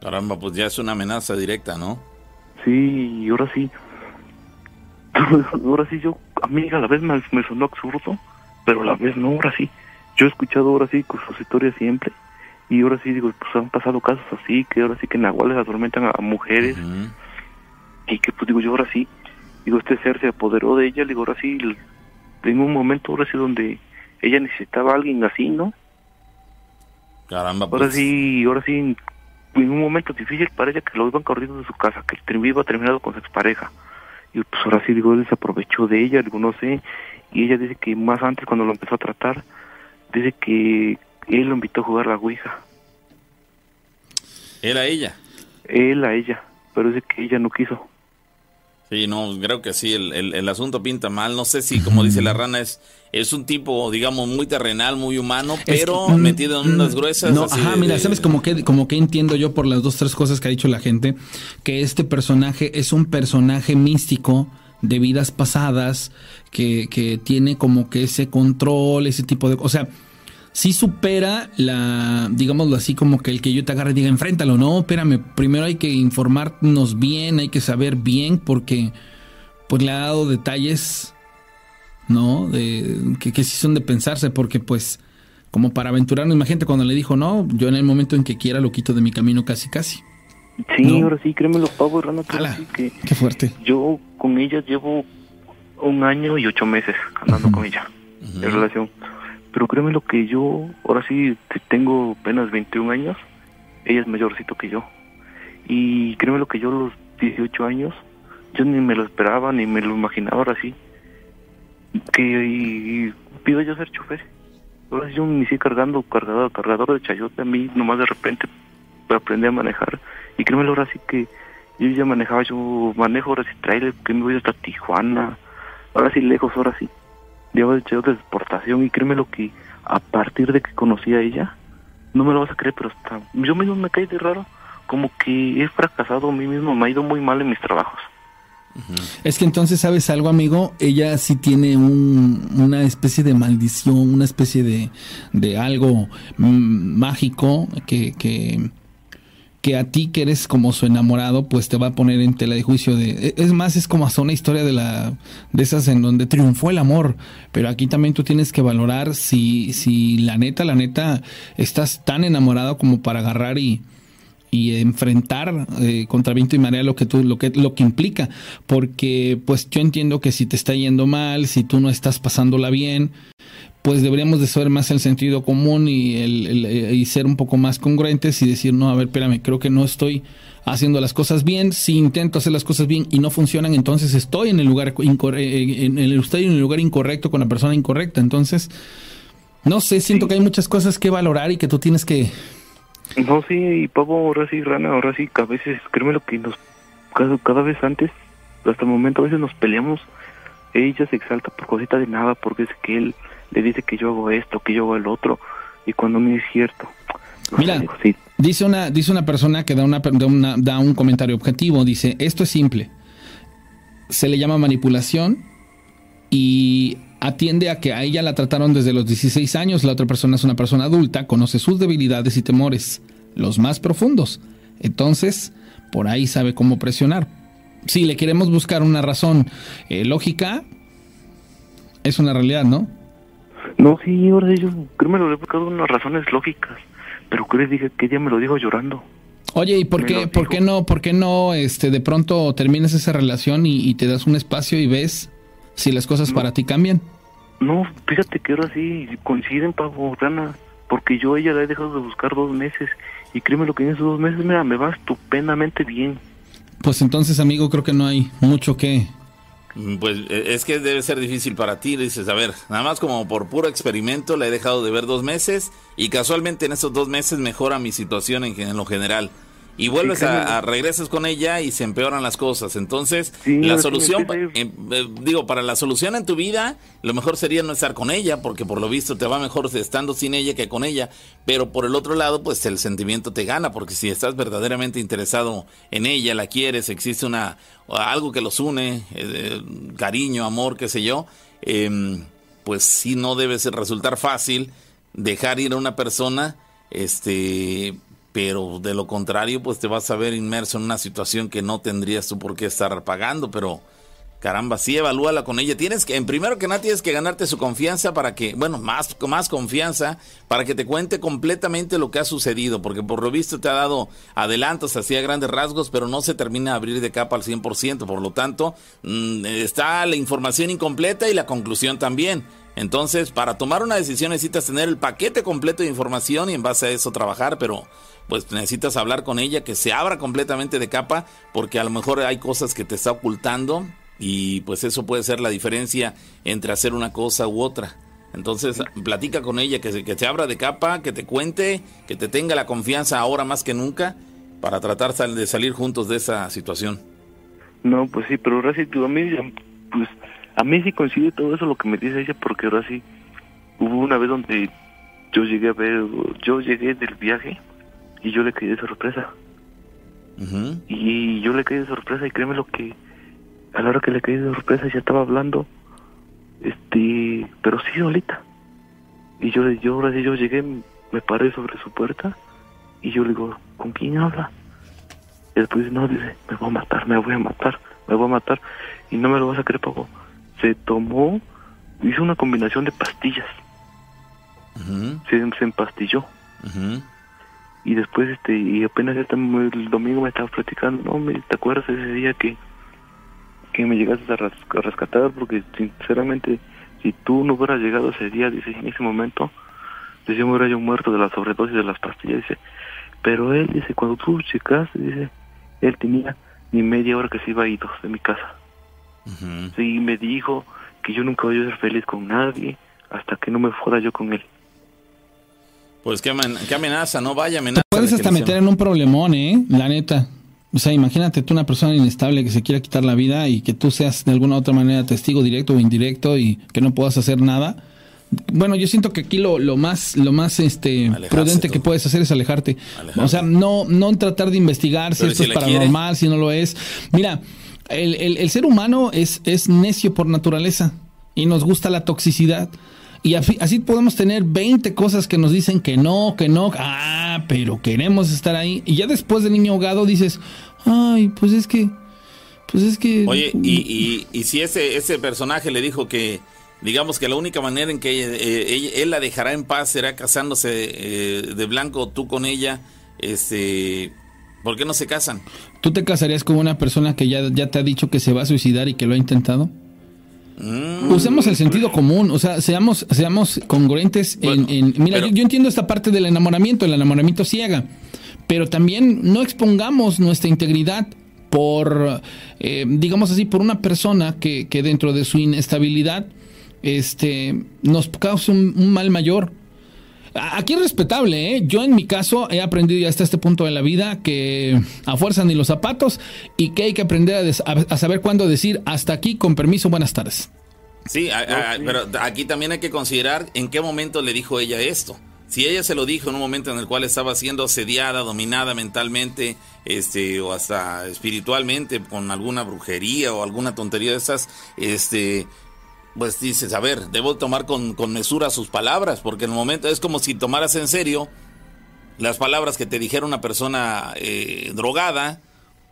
[0.00, 1.98] Caramba, pues ya es una amenaza directa, ¿no?
[2.64, 3.70] Sí, y ahora sí.
[5.64, 8.18] ahora sí, yo, a mí a la vez me, me sonó absurdo,
[8.64, 9.70] pero a la vez no, ahora sí.
[10.16, 12.12] Yo he escuchado ahora sí con sus historias siempre,
[12.68, 16.06] y ahora sí digo, pues han pasado casos así, que ahora sí que nahuales atormentan
[16.06, 16.76] a mujeres,
[18.06, 19.06] y que pues digo yo ahora sí,
[19.64, 21.58] digo, este ser se apoderó de ella, digo, ahora sí,
[22.42, 23.78] en un momento ahora sí donde
[24.22, 25.72] ella necesitaba a alguien así, ¿no?
[27.28, 27.82] Caramba, pues.
[27.82, 28.96] Ahora sí, ahora sí,
[29.54, 32.46] en un momento difícil para ella que lo iban corriendo de su casa, que el
[32.46, 33.70] iba terminado con su expareja.
[34.32, 36.80] Y pues ahora sí, digo, él se aprovechó de ella, digo, no sé.
[37.32, 39.42] Y ella dice que más antes, cuando lo empezó a tratar,
[40.12, 40.98] dice que
[41.28, 42.60] él lo invitó a jugar la Ouija.
[44.62, 45.16] Era ella.
[45.68, 46.42] Él a ella,
[46.74, 47.86] pero dice que ella no quiso.
[48.88, 51.34] Sí, no, creo que sí, el, el- el asunto pinta mal.
[51.34, 55.18] No sé si, como dice la rana, es, es un tipo, digamos, muy terrenal, muy
[55.18, 57.34] humano, Es pero que, mm, metido en unas mm, gruesas.
[57.34, 59.82] No, así ajá, de- mira, de- sabes como que como que entiendo yo por las
[59.82, 61.16] dos tres cosas que ha dicho la gente
[61.64, 64.46] que este personaje es un personaje místico
[64.82, 66.12] de vidas pasadas
[66.52, 69.88] que, que tiene como que ese control, ese tipo de, o sea,
[70.56, 74.56] sí supera la, digámoslo así, como que el que yo te agarre y diga, enfréntalo,
[74.56, 78.90] no, espérame, primero hay que informarnos bien, hay que saber bien, porque
[79.68, 81.14] pues le ha dado detalles,
[82.08, 82.48] ¿no?
[82.48, 84.98] De, que, que sí son de pensarse, porque pues,
[85.50, 88.58] como para aventurarnos, imagínate cuando le dijo, no, yo en el momento en que quiera
[88.58, 89.98] lo quito de mi camino casi, casi.
[90.74, 91.04] Sí, No.
[91.04, 93.52] ahora sí, créeme los pavos, Rana, Ala, que qué fuerte.
[93.62, 95.04] yo con ella llevo
[95.82, 97.90] un año y ocho meses andando con ella.
[98.40, 98.88] De relación.
[99.56, 103.16] Pero créeme lo que yo, ahora sí, te- tengo apenas 21 años,
[103.86, 104.84] ella es mayorcito que yo.
[105.66, 106.92] Y créeme lo que yo a los
[107.22, 107.94] 18 años,
[108.52, 110.74] yo ni me lo esperaba, ni me lo imaginaba ahora sí.
[112.12, 113.14] Que
[113.44, 114.20] pido yo ser chofer.
[114.90, 118.46] Ahora sí yo me inicié cargando cargador, cargador de chayote, a mí nomás de repente
[119.08, 119.98] aprendí a manejar.
[120.36, 121.26] Y créeme ahora sí que
[121.78, 125.38] yo ya manejaba, yo manejo ahora sí trailer, que me voy hasta Tijuana,
[125.94, 126.90] ahora sí lejos, ahora sí
[127.60, 129.50] llevo cheque de exportación y créeme lo que
[129.84, 131.54] a partir de que conocí a ella,
[132.14, 134.44] no me lo vas a creer, pero hasta yo mismo me caí de raro,
[134.86, 137.98] como que he fracasado a mí mismo, me ha ido muy mal en mis trabajos.
[139.24, 140.74] Es que entonces, ¿sabes algo, amigo?
[140.78, 144.90] Ella sí tiene un- una especie de maldición, una especie de,
[145.32, 148.68] de algo mm, mágico que, que,
[149.66, 152.54] que a ti que eres como su enamorado, pues te va a poner en tela
[152.54, 153.10] de juicio de...
[153.10, 155.18] e- Es más, es como hasta una historia de la
[155.52, 157.16] de esas en donde triunfó el amor,
[157.50, 161.20] pero aquí también tú tienes que valorar si, si la neta, la neta,
[161.56, 163.80] estás tan enamorado como para agarrar y
[164.52, 168.28] y enfrentar eh, contra viento y marea lo que tú lo que lo que implica.
[168.66, 172.70] Porque pues yo entiendo que si te está yendo mal si tú no estás pasándola
[172.70, 173.10] bien
[173.86, 177.36] pues deberíamos de saber más el sentido común y el, el- eh, y ser un
[177.36, 180.24] poco más congruentes y decir no a ver espérame creo que no estoy
[180.64, 181.70] haciendo las cosas bien.
[181.72, 185.38] Si intento hacer las cosas bien y no funcionan entonces estoy en el lugar incorre-
[185.46, 188.68] eh, en el estoy en el lugar incorrecto con la persona incorrecta entonces
[189.64, 192.28] no sé siento que hay muchas cosas que valorar y que tú tienes que
[193.28, 196.38] No, sí, y pavo, ahora sí, rana, ahora sí, que a veces, créeme lo que
[196.38, 196.56] nos,
[197.14, 198.10] cada, cada vez antes,
[198.64, 200.00] hasta el momento, a veces nos peleamos,
[200.74, 203.14] ella se exalta por cosita de nada, porque es que él
[203.50, 205.38] le dice que yo hago esto, que yo hago el otro,
[205.86, 206.88] y cuando no es cierto.
[207.52, 207.78] No Mira.
[207.78, 211.34] digo, sí, Dice una, dice una persona que da, una, da, una- da un comentario
[211.36, 212.90] objetivo, dice, esto es simple,
[214.10, 215.38] se le llama manipulación
[216.28, 220.36] y atiende a que a ella la trataron desde los 16 años, la otra persona
[220.36, 223.00] es una persona adulta, conoce sus debilidades y temores,
[223.34, 224.40] los más profundos,
[224.80, 225.52] entonces
[225.92, 227.28] por ahí sabe cómo presionar.
[227.86, 229.46] Si le queremos buscar una razón
[229.88, 230.64] eh, lógica,
[232.02, 232.88] es una realidad, ¿no?
[233.78, 236.76] No, sí, ahora yo, créeme lo he buscado unas razones lógicas,
[237.28, 239.02] pero que les dije que ella me lo dijo llorando.
[239.54, 242.92] Oye, ¿y por Me qué, por qué no, por qué no, este, de pronto terminas
[242.92, 245.30] esa relación y, y te das un espacio y ves
[245.74, 247.00] si las cosas para ti cambian?
[247.60, 250.54] No, fíjate que ahora sí coinciden, Pavo, Rana,
[250.88, 252.90] porque yo a ella la he dejado de buscar dos meses
[253.32, 256.18] y créeme lo que en esos dos meses, mira, me va estupendamente bien.
[256.82, 259.06] Pues entonces, amigo, creo que no hay mucho que...
[259.76, 262.98] Mm, Pues eh, es que debe ser difícil para ti, dices, a ver, nada más
[262.98, 266.92] como por puro experimento la he dejado de ver dos meses y casualmente en esos
[266.92, 269.30] dos meses mejora mi situación en lo general.
[269.78, 272.76] Y vuelves a, a- regresas con ella y se empeoran las cosas.
[272.76, 274.56] Entonces, Sí, la solución, entiendes.
[274.56, 278.10] eh, eh, digo, para la solución en tu vida, lo mejor sería no estar con
[278.10, 281.10] ella, porque por lo visto te va mejor estando sin ella que con ella.
[281.44, 285.66] Pero por el otro lado, pues el sentimiento te gana, porque si estás verdaderamente interesado
[285.90, 287.58] en ella, la quieres, existe una
[287.88, 289.62] algo que los une, eh,
[289.96, 291.26] cariño, amor, qué sé yo,
[291.62, 292.24] em,
[292.64, 294.70] pues sí no debe ser- resultar fácil
[295.12, 296.56] dejar ir a una persona,
[296.90, 297.94] este,
[298.36, 301.80] pero de lo contrario, pues te vas a ver inmerso en una situación que no
[301.80, 303.80] tendrías tú por qué estar pagando, pero
[304.40, 305.74] caramba, sí evalúala con ella.
[305.74, 309.16] Tienes que, en primero que nada, tienes que ganarte su confianza para que, bueno, más,
[309.26, 310.18] más confianza,
[310.48, 313.72] para que te cuente completamente lo que ha sucedido, porque por lo visto te ha
[313.72, 317.42] dado adelantos así a grandes rasgos, pero no se termina de abrir de capa al
[317.42, 322.44] 100%, por lo tanto, mm, está la información incompleta y la conclusión también.
[322.76, 326.86] Entonces, para tomar una decisión necesitas tener el paquete completo de información y en base
[326.86, 327.84] a eso trabajar, pero
[328.28, 332.20] pues necesitas hablar con ella, que se abra completamente de capa, porque a lo mejor
[332.20, 333.86] hay cosas que te está ocultando
[334.18, 337.96] y pues eso puede ser la diferencia entre hacer una cosa u otra.
[338.34, 342.28] Entonces, platica con ella, que se, que abra de capa, que te cuente, que te
[342.28, 344.16] tenga la confianza ahora más que nunca
[344.60, 347.00] para tratar de salir juntos de esa situación.
[347.82, 349.30] No, pues sí, pero ahora sí, tú, a mí,
[349.92, 350.08] pues,
[350.56, 353.02] a mí sí coincide todo eso lo que me dice ella, porque ahora sí,
[353.78, 354.70] hubo una vez donde
[355.32, 356.04] yo llegué a ver,
[356.42, 357.58] yo llegué del viaje
[358.26, 359.30] y yo le caí de sorpresa.
[360.88, 362.92] Y yo le caí de sorpresa y créeme lo que
[363.72, 365.64] a la hora que le caí de sorpresa ya estaba hablando,
[366.60, 368.42] este, pero sí solita.
[369.38, 370.60] Y yo, yo ahora sí, yo llegué,
[371.12, 372.36] me paré sobre su puerta
[373.00, 374.50] y yo le digo, ¿con quién habla?
[375.54, 378.30] Y después no, dice, me voy a matar, me voy a matar, me voy a
[378.30, 378.60] matar.
[379.12, 380.08] Y no me lo vas a creer, Paco.
[380.60, 381.40] Se tomó,
[382.02, 383.46] hizo una combinación de pastillas,
[385.30, 386.24] se, se empastilló.
[386.64, 387.02] ujú.
[387.86, 391.88] Y después, este, y apenas este, el domingo me estaba platicando, no, me, ¿te acuerdas
[391.88, 392.56] ese día que,
[393.72, 395.30] que me llegaste a, ras- a rescatar?
[395.30, 396.58] Porque sinceramente,
[397.00, 399.52] si tú no hubieras llegado ese día, dice, en ese momento,
[400.26, 402.58] dice, me hubiera yo muerto de la sobredosis de las pastillas, dice,
[403.22, 405.30] pero él, dice, cuando tú checaste, dice,
[405.80, 406.36] él tenía
[406.72, 408.56] ni media hora que se iba a ir de mi casa.
[409.26, 409.70] Ujú.
[409.76, 410.66] Sí, me dijo
[411.04, 412.76] que yo nunca voy a ser feliz con nadie
[413.10, 414.44] hasta que no me fuera yo con él.
[416.06, 416.32] Pues qué,
[416.68, 417.82] qué amenaza, no vaya amenaza.
[417.90, 419.64] Puedes de que hasta meter en un problemón, ¿eh?
[419.68, 420.28] La neta.
[420.72, 423.74] O sea, imagínate tú una persona inestable que se quiera quitar la vida y que
[423.74, 427.40] tú seas de alguna otra manera testigo directo o indirecto y que no puedas hacer
[427.40, 427.82] nada.
[428.52, 432.06] Bueno, yo siento que aquí lo, lo más, lo más este Alejarse prudente que puedes
[432.06, 432.76] hacer es alejarte.
[433.00, 433.20] Alejarte.
[433.24, 435.60] O sea, no, no tratar de investigar si esto si es quiere.
[435.60, 436.76] paranormal, si no lo es.
[437.10, 437.40] Mira,
[437.88, 440.92] el, el- el ser humano es, es necio por naturaleza
[441.34, 442.68] y nos gusta la toxicidad.
[443.22, 447.80] Y así podemos tener 20 cosas que nos dicen que no, que no, ah, pero
[447.82, 448.82] queremos estar ahí.
[448.86, 450.38] Y ya después de niño ahogado dices,
[450.84, 451.90] ay, pues es que,
[452.70, 453.24] pues es que...
[453.26, 456.40] Oye, y, y, y si ese, ese personaje le dijo que,
[456.82, 460.14] digamos que la única manera en que eh, ella- él la dejará en paz será
[460.14, 462.80] casándose eh, de blanco tú con ella,
[463.18, 464.12] este,
[464.62, 465.40] ¿por qué no se casan?
[465.80, 468.42] ¿Tú te casarías con una persona que ya, ya te ha dicho que se va
[468.42, 469.68] a suicidar y que lo ha intentado?
[470.58, 475.42] Mm, Usemos el sentido común, o sea, seamos, seamos congruentes en, mira, pero- yo, yo
[475.42, 477.84] entiendo esta parte del enamoramiento, el enamoramiento ciega,
[478.46, 481.08] pero también no expongamos nuestra integridad
[481.50, 482.22] por,
[482.58, 486.26] eh, digamos así, por una persona que, que dentro de su inestabilidad
[486.82, 489.52] este, nos causa un, un mal mayor.
[490.38, 491.62] Aquí es respetable, ¿eh?
[491.66, 495.16] Yo en mi caso he aprendido ya hasta este punto de la vida que a
[495.16, 496.20] fuerza ni los zapatos
[496.56, 500.50] y que hay que aprender a, saber cuándo decir hasta aquí, con permiso, buenas tardes.
[501.06, 501.28] Sí,
[501.84, 505.16] pero aquí también hay que considerar en qué momento le dijo ella esto.
[505.48, 508.74] Si ella se lo dijo en un momento en el cual estaba siendo asediada, dominada
[508.74, 515.46] mentalmente, este, o hasta espiritualmente, con alguna brujería o alguna tontería de esas, este,
[516.18, 519.88] pues dices, a ver, debo tomar con, con mesura sus palabras, porque en el momento
[519.88, 521.28] es como si tomaras en serio
[522.18, 525.40] las palabras que te dijera una persona eh, drogada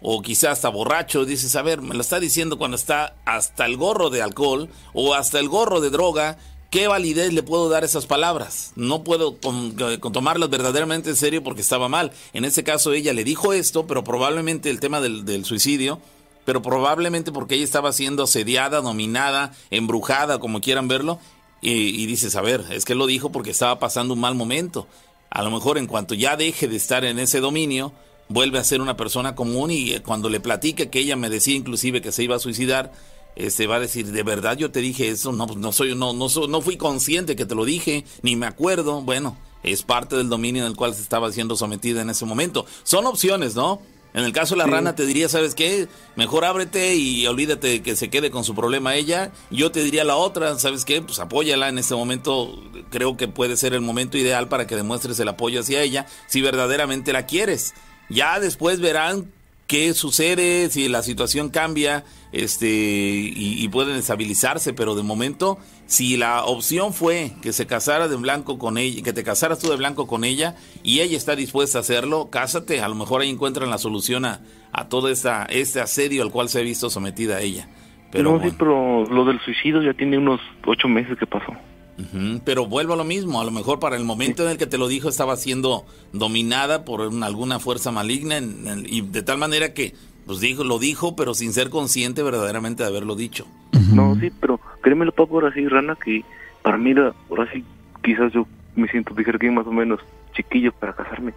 [0.01, 3.77] o quizá hasta borracho, dices, a ver, me lo está diciendo cuando está hasta el
[3.77, 6.37] gorro de alcohol o hasta el gorro de droga,
[6.71, 8.73] ¿qué validez le puedo dar esas palabras?
[8.77, 12.13] No puedo con- con tomarlas verdaderamente en serio porque estaba mal.
[12.33, 16.01] En ese caso ella le dijo esto, pero probablemente el tema del, del suicidio,
[16.45, 21.19] pero probablemente porque ella estaba siendo asediada, dominada, embrujada, como quieran verlo,
[21.61, 24.87] y, y dices, a ver, es que lo dijo porque estaba pasando un mal momento.
[25.31, 27.93] A lo mejor en cuanto ya deje de estar en ese dominio,
[28.29, 31.55] vuelve a ser una persona común y eh, cuando le platique que ella me decía
[31.55, 32.93] inclusive que se iba a suicidar,
[33.37, 36.13] este va a decir, "De verdad yo te dije eso, no pues, no soy no
[36.13, 40.29] no no fui consciente que te lo dije, ni me acuerdo." Bueno, es parte del
[40.29, 42.67] dominio en el cual se estaba siendo sometida en ese momento.
[42.85, 43.81] Son opciones, ¿no?
[44.15, 45.89] En el caso de la rana te diría, ¿sabes qué?
[46.15, 49.33] Mejor ábrete y olvídate que se quede con su problema ella.
[49.51, 51.03] Yo te diría la otra, ¿sabes qué?
[51.03, 52.63] Pues apóyala en este momento.
[52.91, 56.41] Creo que puede ser el momento ideal para que demuestres el apoyo hacia ella si
[56.43, 57.75] verdaderamente la quieres.
[58.09, 59.33] Ya después verán
[59.67, 66.17] qué sucede, si la situación cambia, este, y, y pueden estabilizarse, pero de momento, si
[66.17, 69.77] la opción fue que se casara de blanco con ella, que te casaras tú de
[69.77, 73.71] blanco con ella, y ella está dispuesta a hacerlo, cásate, a lo mejor ahí encuentran
[73.71, 74.41] la solución a,
[74.73, 77.69] a todo esta, este asedio al cual se ha visto sometida ella.
[78.11, 78.51] Pero, no, bueno.
[78.51, 81.53] sí, pero lo del suicidio ya tiene unos ocho meses que pasó.
[81.97, 84.67] Ujú, Pero vuelvo a lo mismo, a lo mejor para el momento en el que
[84.67, 89.23] te lo dijo estaba siendo dominada por una- alguna fuerza maligna en- en- y de
[89.23, 89.95] tal manera que
[90.27, 93.47] pues dijo, lo dijo, pero sin ser consciente verdaderamente de haberlo dicho.
[93.93, 96.25] No, sí, pero créemelo, Paco, ahora sí, Rana, que
[96.63, 96.95] para mí,
[97.29, 97.63] ahora sí,
[98.03, 100.01] quizás yo me siento, dijera que más o menos
[100.35, 101.35] chiquillo para casarme.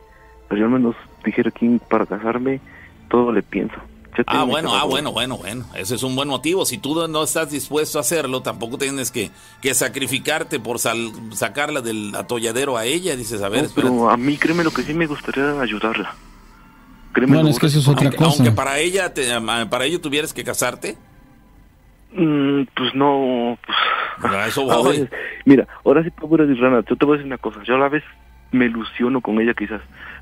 [0.48, 2.62] Pero yo al menos dijera que para casarme,
[3.10, 3.76] todo le pienso.
[4.26, 5.66] Ah, bueno, ah, bueno, bueno, bueno.
[5.76, 6.66] Ese es un buen motivo.
[6.66, 9.30] Si tú no estás dispuesto a hacerlo, tampoco tienes que,
[9.62, 13.16] que sacrificarte por sal- sacarla del atolladero a ella.
[13.16, 16.16] Dices, a ver, No, pero a mí, créemelo que sí me gustaría ayudarla.
[17.14, 18.44] Créemelo, Bueno, es que eso es otra Aunque, cosa.
[18.44, 19.28] aunque para ella, te-
[19.70, 20.98] para ello tuvieras que casarte.
[22.14, 24.34] Mm, pues no, pues...
[24.34, 24.92] A eso a voy.
[25.00, 25.10] veces-
[25.46, 27.62] mira, ahora sí, pobre Rana, yo te voy a decir una cosa.
[27.64, 28.04] Yo a la vez
[28.52, 29.82] me ilusiono con ella quizás,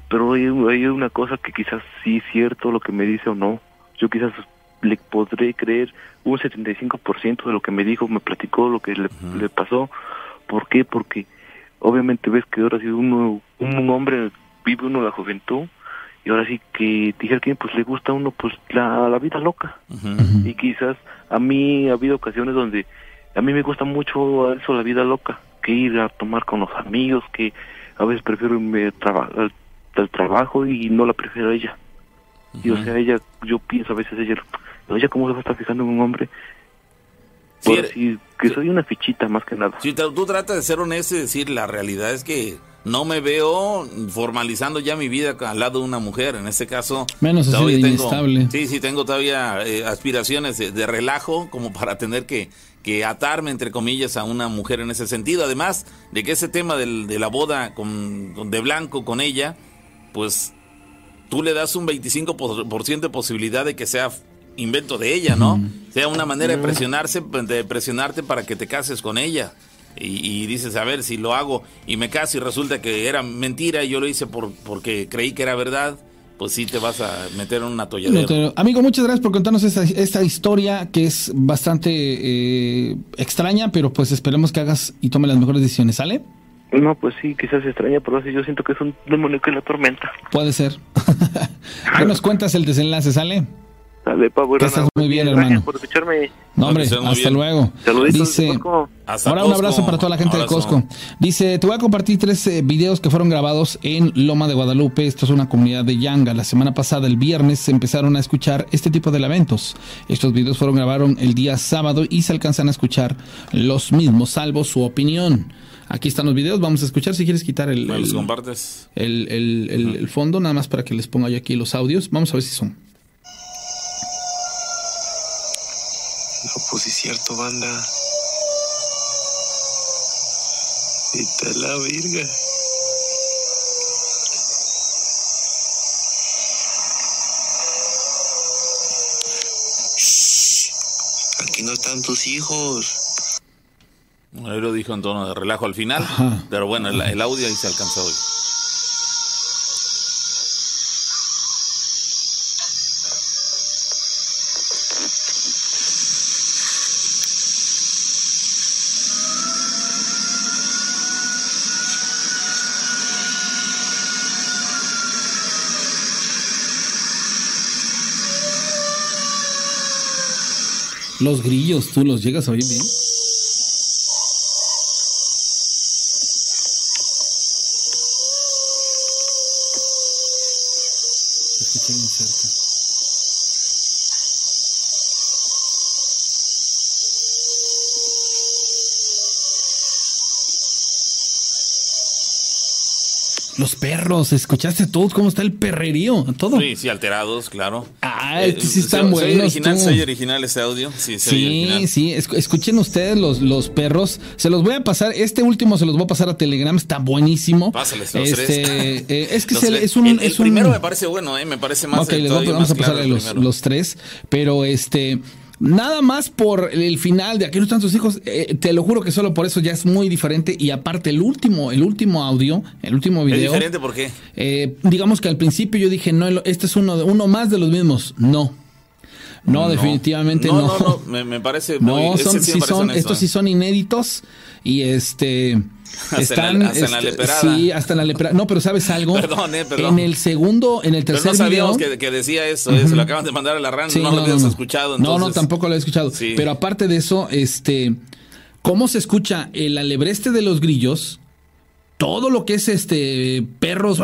[0.10, 3.36] pero hay, hay una cosa que quizás sí es cierto lo que me dice o
[3.36, 3.60] no.
[3.98, 4.34] Yo quizás
[4.82, 9.10] le podré creer un 75% de lo que me dijo, me platicó, lo que le,
[9.40, 9.90] le pasó.
[10.48, 10.86] ¿Por qué?
[10.86, 11.26] Porque
[11.80, 14.32] obviamente ves que ahora sí uno, un hombre
[14.66, 15.68] vive uno la juventud
[16.24, 19.40] y ahora sí que dije que pues le gusta a uno pues la, la vida
[19.40, 19.78] loca.
[20.48, 20.98] Y quizás
[21.30, 22.86] a mí ha habido ocasiones donde
[23.36, 26.70] a mí me gusta mucho eso la vida loca que ir a tomar con los
[26.76, 27.54] amigos que
[27.98, 29.52] a veces prefiero irme traba- al,
[29.96, 31.76] al trabajo y no la prefiero a ella
[32.64, 34.36] y o sea ella yo pienso a veces ella
[34.90, 36.30] ella cómo se va a estar fijando en un hombre
[37.62, 40.62] Sí, por así, que soy una fichita más que nada Si te- tú tratas de
[40.62, 45.36] ser honesto y decir, la realidad es que no me veo formalizando ya mi vida
[45.40, 46.36] al lado de una mujer.
[46.36, 48.48] En este caso, Menos así de tengo, inestable.
[48.52, 52.50] Sí, sí, tengo todavía eh, aspiraciones de, de relajo como para tener que,
[52.84, 55.44] que atarme, entre comillas, a una mujer en ese sentido.
[55.46, 59.56] Además de que ese tema del- de la boda con, con- de blanco con ella,
[60.14, 60.54] pues
[61.30, 64.10] tú le das un 25% por ciento de posibilidad de que sea
[64.58, 65.62] invento de ella, ¿no?
[65.94, 69.54] Sea una manera de presionarse, de presionarte para que te cases con ella.
[69.98, 73.24] Y, y dices, a ver, si lo hago y me caso y resulta que era
[73.24, 75.98] mentira y yo lo hice por, porque creí que era verdad,
[76.38, 78.54] pues sí te vas a meter en un atolladero.
[78.56, 84.12] Amigo, muchas gracias por contarnos esta, esta historia que es bastante eh, extraña, pero pues
[84.12, 86.22] esperemos que hagas y tome las mejores decisiones, ¿sale?
[86.72, 89.52] No pues sí quizás se extraña pero así yo siento que es un demonio que
[89.52, 90.74] la tormenta Puede ser.
[91.94, 93.46] Ahí nos cuentas el desenlace, ¿sale?
[94.06, 95.66] Dale, Pavo, Que Rana, estés muy bien, gracias hermano.
[95.66, 97.34] por escucharme No, hombre, hasta bien.
[97.34, 97.72] luego.
[97.84, 98.60] saluditos Dice.
[99.08, 100.46] Hasta Ahora un abrazo para toda la gente de.
[100.46, 100.84] Costco.
[101.20, 105.08] Dice, te voy a compartir tres eh, videos que fueron grabados en Loma de Guadalupe.
[105.08, 106.36] Esto es una comunidad de Yanga.
[106.36, 109.76] La semana pasada, el viernes, se empezaron a escuchar este tipo de lamentos.
[110.08, 113.16] Estos videos fueron grabados el día sábado y se alcanzan a escuchar
[113.54, 115.52] los mismos, salvo su opinión.
[115.88, 116.60] Aquí están los videos.
[116.60, 117.88] Vamos a escuchar si quieres quitar el,
[118.96, 122.10] el- el- el- el fondo, nada más para que les ponga yo aquí los audios.
[122.12, 122.76] Vamos a ver si son.
[126.70, 127.88] Pues sí cierto, banda.
[131.14, 132.28] Está la virga.
[139.98, 140.72] Shh.
[141.42, 143.42] Aquí no están tus hijos.
[144.46, 146.44] Ahí lo dijo en tono de relajo al final, Ajá.
[146.50, 148.14] pero bueno, el, el audio ahí se alcanzó hoy.
[171.26, 172.84] Los grillos, tú los llegas a oír bien.
[193.58, 193.76] Los
[194.16, 196.24] perros, ¿escuchaste todos cómo está el perrerío?
[196.38, 196.60] Todo.
[196.60, 197.86] Sí, sí, alterados, claro.
[198.02, 199.84] Ah, Eh, sí están buenos, Soy original, tú.
[199.84, 200.92] soy original ese audio.
[200.98, 201.88] Sí, soy Sí, original.
[201.88, 204.20] sí, es- escuchen ustedes los, los perros.
[204.38, 206.98] Se los voy a pasar, este último se los voy a pasar a Telegram, está
[207.00, 207.72] buenísimo.
[207.72, 209.04] Pásales los Este, tres.
[209.10, 209.86] eh, es que Los es, el- tres.
[209.92, 210.08] es un...
[210.08, 211.46] El, el es un- primero me parece bueno, ¿eh?
[211.46, 212.02] Me parece más.
[212.02, 213.98] Ok, les todavía vamos, más a pasarle claro los, los tres,
[214.30, 215.20] pero este...
[215.60, 219.02] Nada más por el final de Aquí no están tus hijos, eh, te lo juro
[219.02, 222.62] que solo por eso ya es muy diferente y aparte el último, el último audio,
[222.82, 224.10] el último ¿Es video, diferente por qué?
[224.36, 227.58] eh, digamos que al principio yo dije, no, este es uno, de- uno más de
[227.58, 228.54] los mismos, no,
[229.46, 230.62] no, definitivamente no.
[230.62, 232.10] No, no, no, me, me parece muy.
[232.12, 233.20] No, son, sí son, honesto, estos ¿eh?
[233.22, 234.24] sí son inéditos
[234.64, 235.62] y este
[236.12, 237.42] Hasta en están la- hasta en la leperada.
[237.56, 238.36] sí, hasta en la leperada.
[238.36, 239.14] No, pero sabes algo?
[239.22, 240.00] Perdón, eh, perdón.
[240.00, 242.88] En el segundo, en el Pero tercer no sabíamos video que, que decía eso, eh,
[242.88, 244.98] se lo acaban de mandar a la RAN, Sí, no, lo habíamos escuchado.
[244.98, 246.10] No, no, entonces- tampoco lo he escuchado.
[246.12, 246.34] Sí.
[246.36, 247.96] Pero aparte de eso, este,
[248.62, 251.20] cómo se escucha el alebreste de los grillos,
[251.98, 254.02] todo lo que es este perros,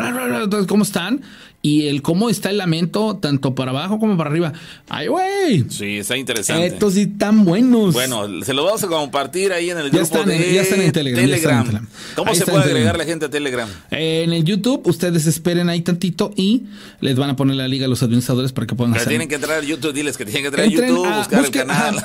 [0.67, 1.21] cómo están
[1.63, 4.51] y el cómo está el lamento tanto para abajo como para arriba.
[4.89, 5.65] Ay, güey.
[5.69, 6.65] Sí, está interesante.
[6.65, 7.93] Estos sí tan buenos.
[7.93, 10.81] Bueno, se lo vamos a compartir ahí en el Ya grupo están de ya están
[10.81, 11.87] en Telegram, ya están en Telegram.
[12.15, 13.69] ¿Cómo Ahí se están puede agregar la gente a Telegram?
[13.91, 16.63] Eh, en el YouTube, ustedes esperen ahí tantito y
[16.99, 19.09] les van a poner la liga a los administradores para que puedan Pero hacer.
[19.09, 21.45] tienen que entrar a YouTube, diles que tienen que entrar a Entren YouTube, a- buscar
[21.45, 21.95] el canal.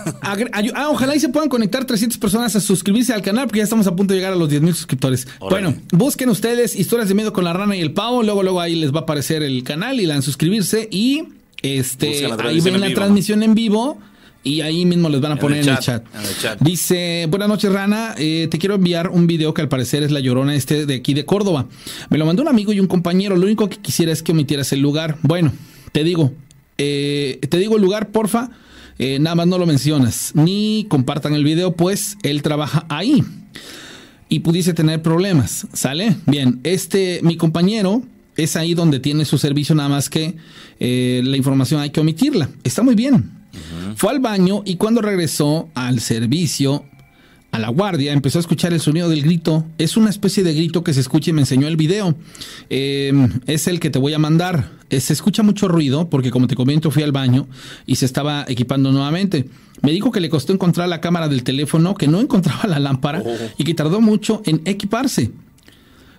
[0.75, 3.87] ah, ojalá y se puedan conectar 300 personas a suscribirse al canal porque ya estamos
[3.87, 5.27] a punto de llegar a los 10 mil suscriptores.
[5.40, 8.23] Bueno, busquen ustedes historias de miedo con la rana y el pavo.
[8.23, 11.24] Luego, luego ahí les va a aparecer el canal y la dan suscribirse y
[11.62, 13.00] este ahí transmisión ven en la vivo.
[13.00, 13.98] transmisión en vivo.
[14.44, 16.14] Y ahí mismo les van a En poner en el chat, chat.
[16.14, 16.61] en el chat.
[16.61, 20.20] Dice, buenas noches Rana, Eh, te quiero enviar un video que al parecer es la
[20.20, 21.66] llorona este de aquí de Córdoba.
[22.11, 24.72] Me lo mandó un amigo y un compañero, lo único que quisiera es que omitieras
[24.72, 25.16] el lugar.
[25.22, 25.52] Bueno,
[25.90, 26.32] te digo,
[26.78, 28.50] eh, te digo el lugar, porfa,
[28.98, 33.22] Eh, nada más no lo mencionas, ni compartan el video, pues él trabaja ahí
[34.30, 36.16] y pudiese tener problemas, ¿sale?
[36.26, 38.02] Bien, este, mi compañero
[38.37, 40.37] es ahí donde tiene su servicio, nada más que
[40.79, 42.49] eh, la información hay que omitirla.
[42.64, 43.33] Está muy bien.
[43.96, 46.85] Fue al baño y cuando regresó al servicio,
[47.53, 49.64] a la guardia, empezó a escuchar el sonido del grito.
[49.79, 52.14] Es una especie de grito que se escucha y me enseñó el video.
[52.68, 53.12] Eh,
[53.46, 54.72] es el que te voy a mandar.
[54.90, 57.49] Eh, se escucha mucho ruido porque como te comento fui al baño
[57.87, 59.49] y se estaba equipando nuevamente.
[59.81, 63.22] Me dijo que le costó encontrar la cámara del teléfono, que no encontraba la lámpara
[63.57, 65.31] y que tardó mucho en equiparse.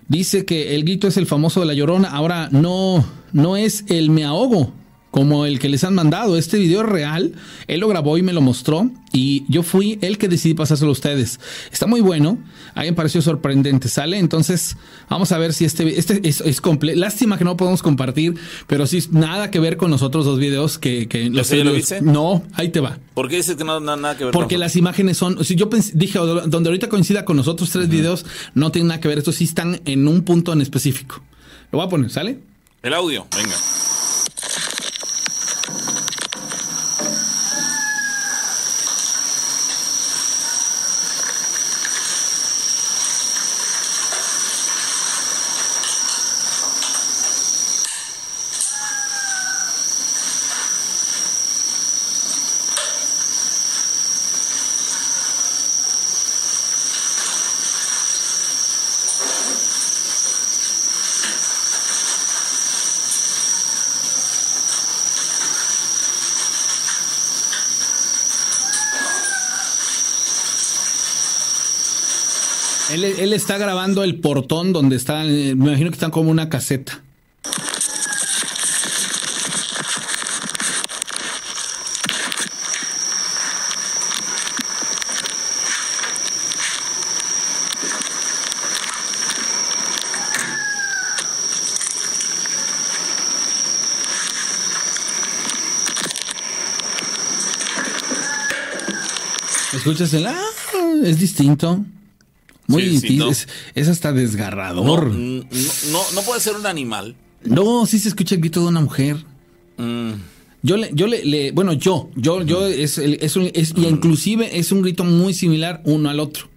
[0.08, 2.08] Dice que el grito es el famoso de la llorona.
[2.08, 4.72] Ahora no, no es el me ahogo
[5.10, 6.36] como el que les han mandado.
[6.36, 7.32] Este video es real.
[7.66, 8.90] Él lo grabó y me lo mostró.
[9.12, 11.40] Y yo fui el que decidí pasárselo a ustedes.
[11.72, 12.38] Está muy bueno.
[12.74, 13.88] A mí me pareció sorprendente.
[13.88, 14.18] ¿Sale?
[14.18, 14.76] Entonces,
[15.08, 18.34] vamos a ver si este, este es, es comple- Lástima que no podemos compartir,
[18.66, 21.64] pero sí, nada que ver con los otros dos videos que, que los ¿Ese ya
[21.64, 22.00] lo viste?
[22.02, 22.98] No, ahí te va.
[23.14, 25.54] ¿Por qué dices que no, no nada que ver Porque con las imágenes son, si
[25.56, 29.08] yo pensé- dije, donde ahorita coincida con los otros tres videos, no tienen nada que
[29.08, 29.18] ver.
[29.18, 31.22] Estos sí están en un punto en específico.
[31.72, 32.38] Lo voy a poner, ¿sale?
[32.82, 33.54] El audio, venga.
[73.18, 77.02] Él, está grabando el portón donde están, me imagino que están como una caseta.
[99.72, 100.40] ¿Escuchas el ah?
[101.02, 101.84] Es distinto.
[102.68, 103.18] Muy Sí.
[103.28, 105.06] Es, es hasta desgarrador.
[105.12, 105.44] no,
[105.90, 107.16] no, no puede ser un animal.
[107.44, 109.16] No, sí se escucha el grito de una mujer.
[109.78, 110.12] Mm,
[110.62, 113.86] Yo le, yo le, le- bueno, yo, yo, yo, es, el- es, un- es- y
[113.86, 116.48] inclusive es un grito muy similar uno al otro.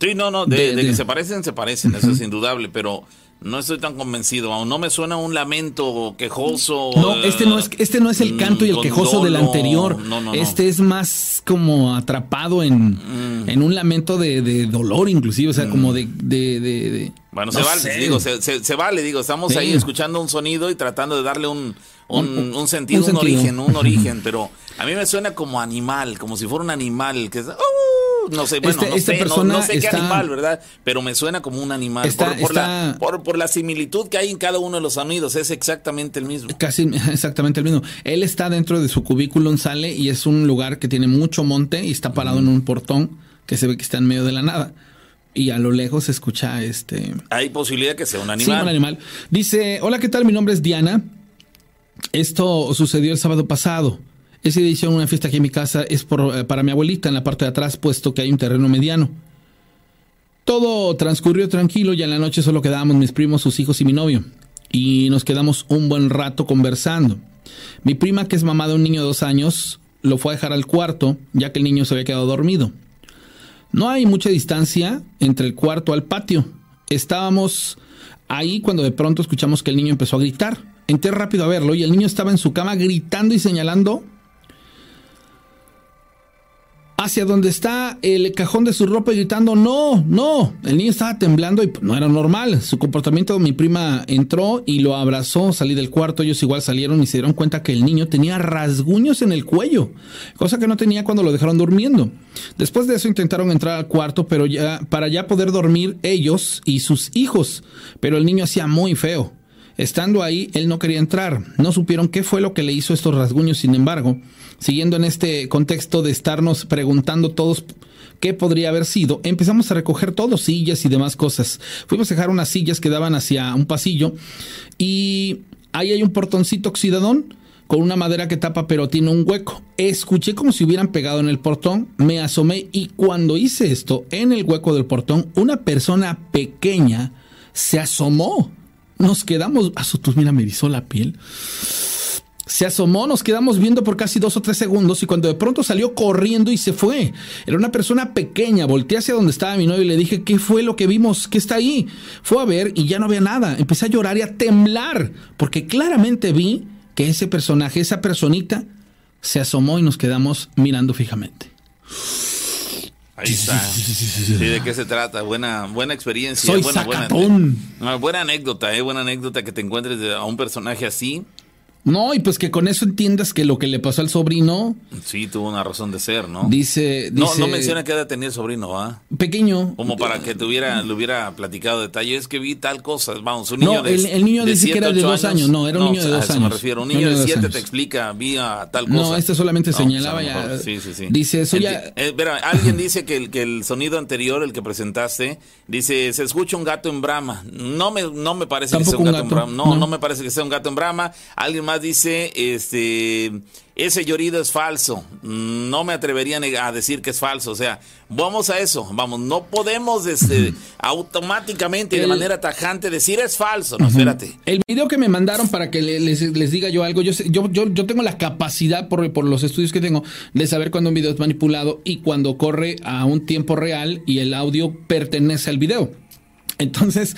[0.00, 2.68] Sí, no, no, de, De- de de- que se parecen, se parecen, eso es indudable,
[2.70, 3.04] pero
[3.44, 6.90] no estoy tan convencido, aún no me suena un lamento quejoso.
[6.96, 9.36] No, eh, este no es, este no es el mm, canto y el quejoso del
[9.36, 9.98] anterior.
[9.98, 10.34] No, no, no.
[10.34, 15.68] Este es más como atrapado en, en un lamento de, de dolor, inclusive, o sea,
[15.68, 17.98] como de, de, de- de- Bueno, no se vale, sé.
[17.98, 19.58] digo, se, se- se vale, digo, estamos Sí.
[19.58, 21.74] ahí escuchando un sonido y tratando de darle un,
[22.08, 23.38] un, Un- un sentido, un un, sentido.
[23.38, 27.30] origen, un origen, pero a mí me suena como animal, como si fuera un animal
[27.30, 27.46] que es...
[27.46, 27.52] ¡uh!
[28.30, 30.60] No sé, bueno, Este- no, esta sé no- persona no, sé qué animal, ¿verdad?
[30.84, 32.06] Pero me suena como un animal.
[32.06, 34.82] Está- por, por la, está- por, por la similitud que hay en cada uno de
[34.82, 36.50] los sonidos, es exactamente el mismo.
[36.58, 37.82] Casi exactamente el mismo.
[38.04, 41.84] Él está dentro de su cubículo, sale y es un lugar que tiene mucho monte
[41.84, 43.10] y está parado en un portón
[43.46, 44.72] que se ve que está en medio de la nada.
[45.34, 47.14] Y a lo lejos se escucha este...
[47.30, 48.62] Hay posibilidad que sea un Sí, animal.
[48.62, 48.98] un animal.
[49.30, 50.24] Dice, hola, ¿qué tal?
[50.26, 51.02] Mi nombre es Diana.
[52.12, 53.98] Esto sucedió el sábado pasado.
[54.42, 55.84] Ese día hicieron una fiesta aquí en mi casa.
[55.84, 58.68] Es eh, para mi abuelita en la parte de atrás, puesto que hay un terreno
[58.68, 59.10] mediano.
[60.44, 63.92] Todo transcurrió tranquilo y en la noche solo quedábamos mis primos, sus hijos y mi
[63.92, 64.24] novio.
[64.72, 67.18] Y nos quedamos un buen rato conversando.
[67.84, 70.52] Mi prima, que es mamá de un niño de dos años, lo fue a dejar
[70.52, 72.72] al cuarto, ya que el niño se había quedado dormido.
[73.70, 76.46] No hay mucha distancia entre el cuarto al patio.
[76.90, 77.78] Estábamos
[78.26, 80.58] ahí cuando de pronto escuchamos que el niño empezó a gritar.
[80.88, 84.04] Entré rápido a verlo y el niño estaba en su cama gritando y señalando
[87.02, 90.54] hacia donde está el cajón de su ropa gritando, no, no.
[90.64, 92.62] El niño estaba temblando y pues, no era normal.
[92.62, 97.06] Su comportamiento, mi prima entró y lo abrazó, salí del cuarto, ellos igual salieron y
[97.06, 99.90] se dieron cuenta que el niño tenía rasguños en el cuello,
[100.36, 102.10] cosa que no tenía cuando lo dejaron durmiendo.
[102.56, 106.80] Después de eso intentaron entrar al cuarto, pero ya para ya poder dormir ellos y
[106.80, 107.62] sus hijos,
[108.00, 109.32] pero el niño hacía muy feo.
[109.76, 111.42] Estando ahí, él no quería entrar.
[111.58, 114.18] No supieron qué fue lo que le hizo estos rasguños, sin embargo,
[114.58, 117.64] siguiendo en este contexto de estarnos preguntando todos
[118.20, 121.58] qué podría haber sido, empezamos a recoger todos, sillas y demás cosas.
[121.88, 124.14] Fuimos a dejar unas sillas que daban hacia un pasillo
[124.78, 125.40] y
[125.72, 127.34] ahí hay un portoncito oxidadón
[127.66, 129.62] con una madera que tapa pero tiene un hueco.
[129.76, 134.32] Escuché como si hubieran pegado en el portón, me asomé y cuando hice esto, en
[134.32, 137.12] el hueco del portón, una persona pequeña
[137.52, 138.52] se asomó.
[139.02, 141.18] Nos quedamos, a su mira, me erizó la piel.
[142.46, 145.64] Se asomó, nos quedamos viendo por casi dos o tres segundos y cuando de pronto
[145.64, 147.12] salió corriendo y se fue.
[147.44, 150.62] Era una persona pequeña, volteé hacia donde estaba mi novio y le dije, ¿qué fue
[150.62, 151.26] lo que vimos?
[151.26, 151.88] ¿Qué está ahí?
[152.22, 153.56] Fue a ver y ya no había nada.
[153.58, 158.64] Empecé a llorar y a temblar porque claramente vi que ese personaje, esa personita,
[159.20, 161.50] se asomó y nos quedamos mirando fijamente.
[163.14, 163.60] Ahí está.
[163.60, 165.22] Sí, ¿de qué se trata?
[165.22, 166.50] Buena, buena experiencia.
[166.50, 168.80] Soy buena, buena, buena anécdota, ¿eh?
[168.80, 171.24] Buena anécdota que te encuentres a un personaje así.
[171.84, 175.26] No, y pues que con eso entiendas que lo que le pasó al sobrino, Sí,
[175.26, 176.46] tuvo una razón de ser, ¿no?
[176.48, 179.00] dice, no, dice no menciona qué edad tenía el sobrino, ¿ah?
[179.18, 179.74] pequeño.
[179.74, 182.20] Como para que te hubiera, le hubiera platicado detalles.
[182.22, 183.14] Es que vi tal cosa.
[183.22, 185.48] Vamos, un No, niño de el- el niño dice que siete, era de dos años.
[185.48, 186.44] No, era un niño de a dos eso años.
[186.44, 186.82] me refiero.
[186.82, 187.52] Un niño de dos 7 años.
[187.52, 188.96] te explica, vi a tal cosa.
[188.96, 191.06] No, este solamente No, pues, señalaba lo ya- Sí, sí, sí.
[191.10, 194.62] dice, eso ya- eh, espera, alguien dice que el, que el sonido anterior, el que
[194.62, 197.42] presentaste, dice, se escucha un gato en brama.
[197.52, 199.52] No me, no me parece que sea Tampoco un un gato, en gato, brama.
[199.56, 199.80] No, no.
[199.80, 201.12] no me parece que sea un gato en brama.
[201.34, 203.32] Alguien más dice, este,
[203.76, 205.04] ese llorido es falso.
[205.22, 207.50] No me atrevería a decir que es falso.
[207.50, 208.88] O sea, vamos a eso.
[208.92, 213.76] Vamos, no podemos este, automáticamente y de manera tajante decir es falso.
[213.78, 214.32] No, espérate.
[214.46, 217.26] El video que me mandaron para que le- les, les diga yo algo, yo, sé-
[217.30, 220.02] yo, yo, yo tengo la capacidad, por, por los estudios que tengo,
[220.34, 224.18] de saber cuando un video es manipulado y cuando corre a un tiempo real y
[224.18, 225.90] el audio pertenece al video.
[226.58, 227.16] Entonces,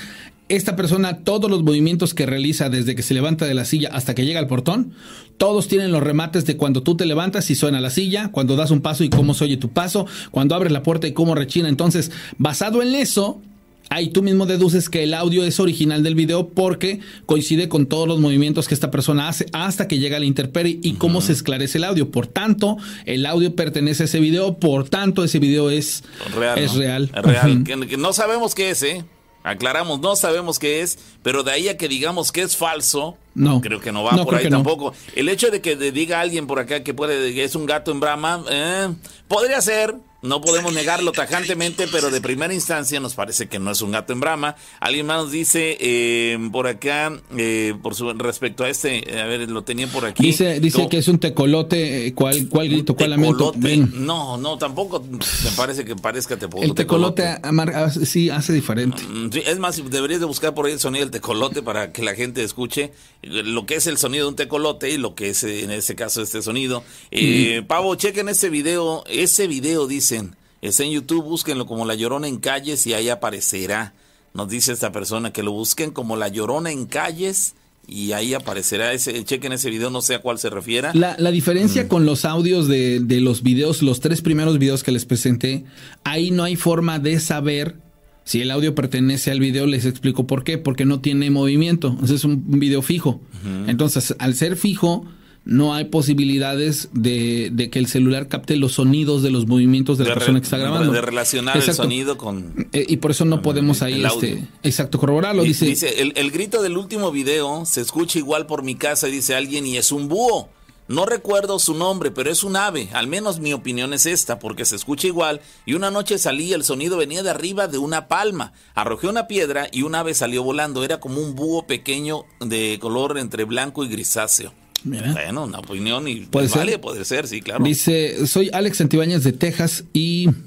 [0.49, 4.15] esta persona, todos los movimientos que realiza desde que se levanta de la silla hasta
[4.15, 4.93] que llega al portón,
[5.39, 8.71] todos tienen los remates de cuando tú te levantas y suena la silla, cuando das
[8.71, 11.69] un paso y cómo se oye tu paso, cuando abres la puerta y cómo rechina.
[11.69, 13.41] Entonces, basado en eso,
[13.89, 18.07] ahí tú mismo deduces que el audio es original del video porque coincide con todos
[18.07, 21.79] los movimientos que esta persona hace hasta que llega a la y cómo se esclarece
[21.79, 22.11] el audio.
[22.11, 22.77] Por tanto,
[23.07, 26.05] el audio pertenece a ese video, por tanto, ese video es
[26.37, 26.81] Real, Es ¿no?
[26.81, 27.11] real.
[27.15, 27.65] Real.
[27.65, 29.05] Que no sabemos qué es, ¿eh?
[29.45, 33.61] Aclaramos, no sabemos qué es, pero de ahí a que digamos que es falso, No.
[33.61, 34.57] creo que no va No, por ahí no.
[34.57, 34.95] tampoco.
[35.15, 38.01] El hecho de que diga alguien por acá que puede que es un gato en
[38.01, 38.89] brama, eh,
[39.29, 39.95] podría ser,
[40.25, 44.13] no podemos negarlo tajantemente, pero de primera instancia nos parece que no es un gato
[44.13, 44.57] en brama.
[44.81, 49.27] Alguien más nos dice eh, por acá, eh, por su respecto a este, eh, a
[49.27, 50.23] ver, lo tenía por aquí.
[50.23, 50.89] Dice, dice ¿Cómo?
[50.89, 53.53] que es un tecolote, eh, ¿cuál, cuál grito, cuál lamento?
[53.53, 53.59] Tecolote.
[53.61, 54.07] Ven.
[54.07, 56.67] No, no, tampoco me parece que parezca tecolote.
[56.67, 59.03] El tecolote amar- ah, sí hace diferente.
[59.03, 62.03] Mm, sí, es más, deberías de buscar por ahí el sonido del tecolote para que
[62.03, 65.43] la gente escuche lo que es el sonido de un tecolote y lo que es
[65.45, 66.83] en este caso este sonido.
[67.11, 72.29] Eh, Pavo, chequen ese video, ese video dicen, está en YouTube, búsquenlo como La Llorona
[72.29, 73.95] en Calles y ahí aparecerá.
[74.33, 77.55] Nos dice esta persona que lo busquen como La Llorona en Calles
[77.87, 80.91] y ahí aparecerá ese, chequen ese video, no sé a cuál se refiera.
[80.95, 81.35] La, la Mm.
[81.35, 85.65] diferencia con los audios de, de los videos, los tres primeros videos que les presenté,
[86.03, 87.77] ahí no hay forma de saber
[88.25, 89.67] si el audio pertenece al video.
[89.67, 90.57] Les explico por qué.
[90.57, 91.99] Porque no tiene movimiento.
[92.03, 93.21] Es un, un video fijo.
[93.67, 95.05] Entonces, al ser fijo,
[95.45, 100.05] no hay posibilidades de, de que el celular capte los sonidos de los movimientos de
[100.05, 100.93] la De persona que está grabando.
[100.93, 101.83] De relacionar Exacto.
[101.83, 102.69] el sonido con...
[102.73, 105.43] Eh, y por eso no podemos ahí, este, exacto, corroborarlo.
[105.43, 109.35] Dice, Dice, el, el grito del último video se escucha igual por mi casa, dice
[109.35, 110.49] alguien, y es un búho.
[110.87, 112.91] No recuerdo su nombre, pero es un ave.
[112.93, 115.41] Al menos mi opinión es esta, porque se escucha igual.
[115.65, 118.53] Y una noche salí, el sonido venía de arriba de una palma.
[118.75, 120.85] Arrojé una piedra y un ave salió volando.
[120.85, 124.53] Era como un búho pequeño de color entre blanco y grisáceo.
[124.85, 125.13] Mira.
[125.13, 126.59] Bueno, una opinión y Puede ser.
[126.59, 127.65] vale, puede ser, sí, claro.
[127.65, 130.29] Dice, soy Alex Santibáñez de Texas y...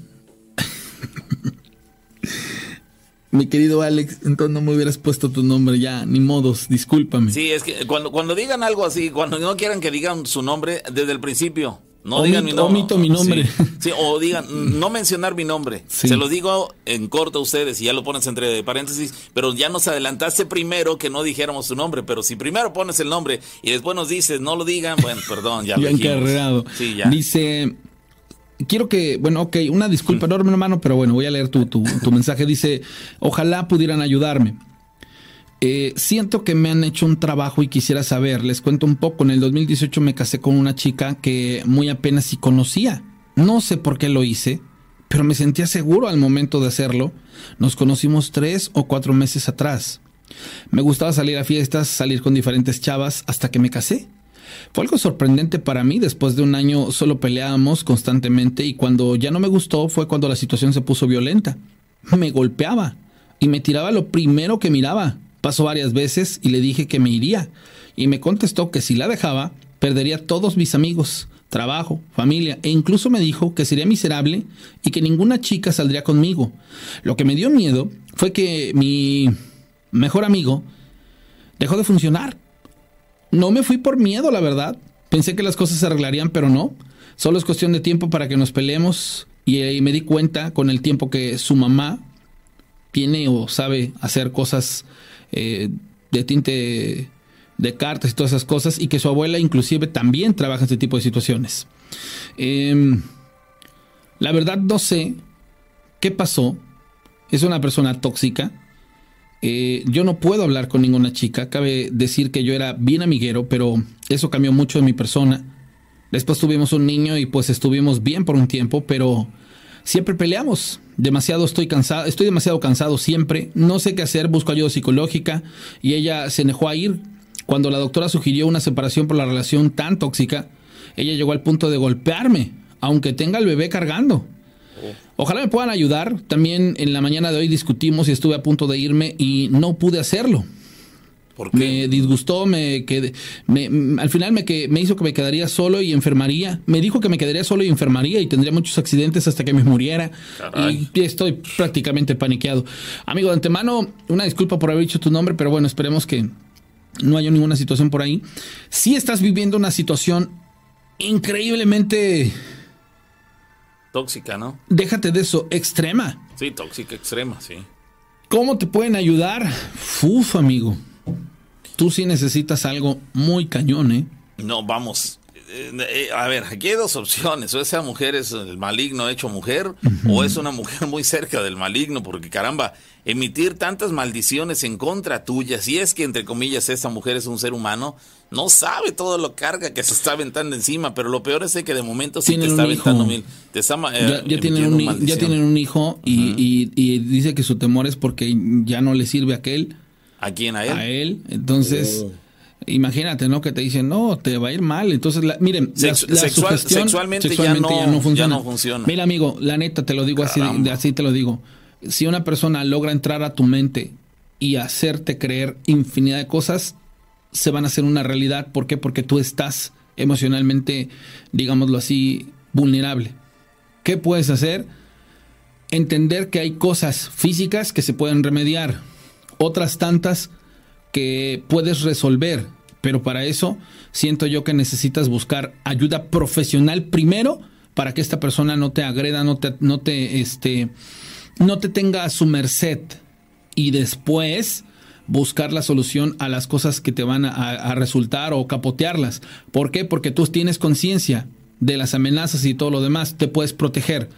[3.30, 7.30] Mi querido Alex, entonces no me hubieras puesto tu nombre ya, ni modos, discúlpame.
[7.30, 10.82] Sí, es que cuando, cuando digan algo así, cuando no quieran que digan su nombre
[10.90, 12.78] desde el principio, no Omito- digan mi nombre.
[12.80, 13.44] omito mi nombre.
[13.44, 14.46] Sí, sí, o digan,
[14.80, 15.82] no mencionar mi nombre.
[15.88, 16.08] Sí.
[16.08, 19.68] Se lo digo en corto a ustedes y ya lo pones entre paréntesis, pero ya
[19.68, 23.72] nos adelantaste primero que no dijéramos su nombre, pero si primero pones el nombre y
[23.72, 26.64] después nos dices, no lo digan, bueno, perdón, ya lo encarrerado.
[26.76, 27.10] Sí, ya.
[27.10, 27.76] Dice,
[28.66, 31.82] quiero que, bueno, ok, una disculpa enorme, hermano, pero bueno, voy a leer tu, tu,
[32.02, 32.46] tu mensaje.
[32.46, 32.82] Dice,
[33.18, 34.56] ojalá pudieran ayudarme.
[35.60, 39.24] Eh, siento que me han hecho un trabajo y quisiera saber, les cuento un poco,
[39.24, 43.02] en el 2018 me casé con una chica que muy apenas si conocía.
[43.34, 44.60] No sé por qué lo hice,
[45.08, 47.12] pero me sentía seguro al momento de hacerlo.
[47.58, 50.00] Nos conocimos tres o cuatro meses atrás.
[50.70, 54.08] Me gustaba salir a fiestas, salir con diferentes chavas hasta que me casé.
[54.72, 59.30] Fue algo sorprendente para mí, después de un año solo peleábamos constantemente y cuando ya
[59.30, 61.56] no me gustó fue cuando la situación se puso violenta.
[62.16, 62.96] Me golpeaba
[63.40, 65.18] y me tiraba lo primero que miraba.
[65.40, 67.48] Pasó varias veces y le dije que me iría
[67.96, 73.10] y me contestó que si la dejaba perdería todos mis amigos, trabajo, familia e incluso
[73.10, 74.44] me dijo que sería miserable
[74.84, 76.52] y que ninguna chica saldría conmigo.
[77.02, 79.30] Lo que me dio miedo fue que mi
[79.90, 80.62] mejor amigo
[81.58, 82.36] dejó de funcionar.
[83.30, 84.76] No me fui por miedo, la verdad.
[85.08, 86.74] Pensé que las cosas se arreglarían, pero no.
[87.16, 89.26] Solo es cuestión de tiempo para que nos peleemos.
[89.44, 91.98] Y, eh, me di cuenta con el tiempo que su mamá
[92.92, 94.84] tiene o sabe hacer cosas
[95.32, 95.68] eh,
[96.10, 97.10] de tinte
[97.58, 98.78] de cartas y todas esas cosas.
[98.78, 101.66] Y que su abuela inclusive también trabaja en este tipo de situaciones.
[102.36, 103.02] Em,
[104.18, 105.14] la verdad no sé
[106.00, 106.56] qué pasó.
[107.30, 108.52] Es una persona tóxica.
[109.42, 111.50] Eh, yo no puedo hablar con ninguna chica.
[111.50, 115.44] Cabe decir que yo era bien amiguero, pero eso cambió mucho en mi persona.
[116.10, 119.28] Después tuvimos un niño y pues estuvimos bien por un tiempo, pero
[119.84, 120.80] siempre peleamos.
[120.96, 123.50] Demasiado estoy cansado, estoy demasiado cansado siempre.
[123.54, 125.42] No sé qué hacer, busco ayuda psicológica
[125.80, 127.00] y ella se dejó a ir.
[127.46, 130.48] Cuando la doctora sugirió una separación por la relación tan tóxica,
[130.96, 134.26] ella llegó al punto de golpearme, aunque tenga el bebé cargando.
[135.16, 136.20] Ojalá me puedan ayudar.
[136.28, 139.74] También en la mañana de hoy discutimos y estuve a punto de irme y no
[139.78, 140.44] pude hacerlo.
[141.38, 141.56] ¿Por qué?
[141.56, 143.14] Me disgustó, me quedé,
[143.46, 146.60] me, m- al final me, que, me hizo que me quedaría solo y enfermaría.
[146.66, 149.62] Me dijo que me quedaría solo y enfermaría y tendría muchos accidentes hasta que me
[149.64, 150.10] muriera.
[150.36, 150.90] Caray.
[150.92, 152.64] Y estoy prácticamente paniqueado.
[153.06, 156.28] Amigo, de antemano, una disculpa por haber dicho tu nombre, pero bueno, esperemos que
[157.02, 158.20] no haya ninguna situación por ahí.
[158.68, 160.30] Si estás viviendo una situación
[160.98, 162.32] increíblemente,
[163.92, 164.58] Tóxica, ¿no?
[164.68, 166.20] déjate de eso, extrema.
[166.34, 167.54] Sí, tóxica extrema, sí.
[168.28, 169.50] ¿Cómo te pueden ayudar?
[170.02, 170.76] Uf, amigo.
[171.78, 174.04] Tú sí necesitas algo muy cañón, ¿eh?
[174.38, 175.20] No, vamos.
[175.50, 177.54] Eh, eh, a ver, aquí hay dos opciones.
[177.54, 179.72] O esa mujer es el maligno hecho mujer,
[180.08, 182.74] o es una mujer muy cerca del maligno, porque caramba,
[183.04, 187.38] emitir tantas maldiciones en contra tuya, si es que entre comillas esa mujer es un
[187.38, 187.94] ser humano,
[188.32, 191.74] no sabe todo lo carga que se está aventando encima, pero lo peor es que
[191.74, 193.24] de momento sí te está aventando mil.
[193.52, 196.98] Te está ma- eh, ya, ya tienen un, ya tienen un hijo y, y- y
[196.98, 199.76] dice que su temor es porque ya no le sirve aquel
[200.20, 200.56] ¿A quién?
[200.56, 200.72] ¿A él?
[200.72, 201.22] a él.
[201.28, 202.12] Entonces, Oh.
[202.66, 203.40] imagínate, ¿no?
[203.40, 204.92] Que te dicen, no, te va a ir mal.
[204.92, 208.38] Entonces, la- miren, la- la, sexual- sexualmente ya no- ya no funciona.
[208.86, 210.62] Mira, amigo, la neta, te lo digo así, Caramba.
[210.64, 211.40] de- así te lo digo.
[211.88, 213.92] Si una persona logra entrar a tu mente
[214.40, 216.74] y hacerte creer infinidad de cosas,
[217.30, 218.48] se van a hacer una realidad.
[218.52, 218.76] ¿Por qué?
[218.76, 220.88] Porque tú estás emocionalmente,
[221.32, 223.12] digámoslo así, vulnerable.
[223.84, 224.66] ¿Qué puedes hacer?
[225.70, 228.80] Entender que hay cosas físicas que se pueden remediar,
[229.38, 230.30] otras tantas
[230.92, 232.46] que puedes resolver,
[232.80, 233.58] pero para eso
[233.92, 237.40] siento yo que necesitas buscar ayuda profesional primero
[237.74, 240.70] para que esta persona no te agreda, no te, no te, este,
[241.38, 242.80] no te tenga a su merced
[243.54, 244.64] y después
[245.06, 249.22] buscar la solución a las cosas que te van a, a resultar o capotearlas.
[249.52, 249.84] ¿Por qué?
[249.84, 251.28] Porque tú tienes conciencia
[251.60, 254.08] de las amenazas y todo lo demás, te puedes proteger,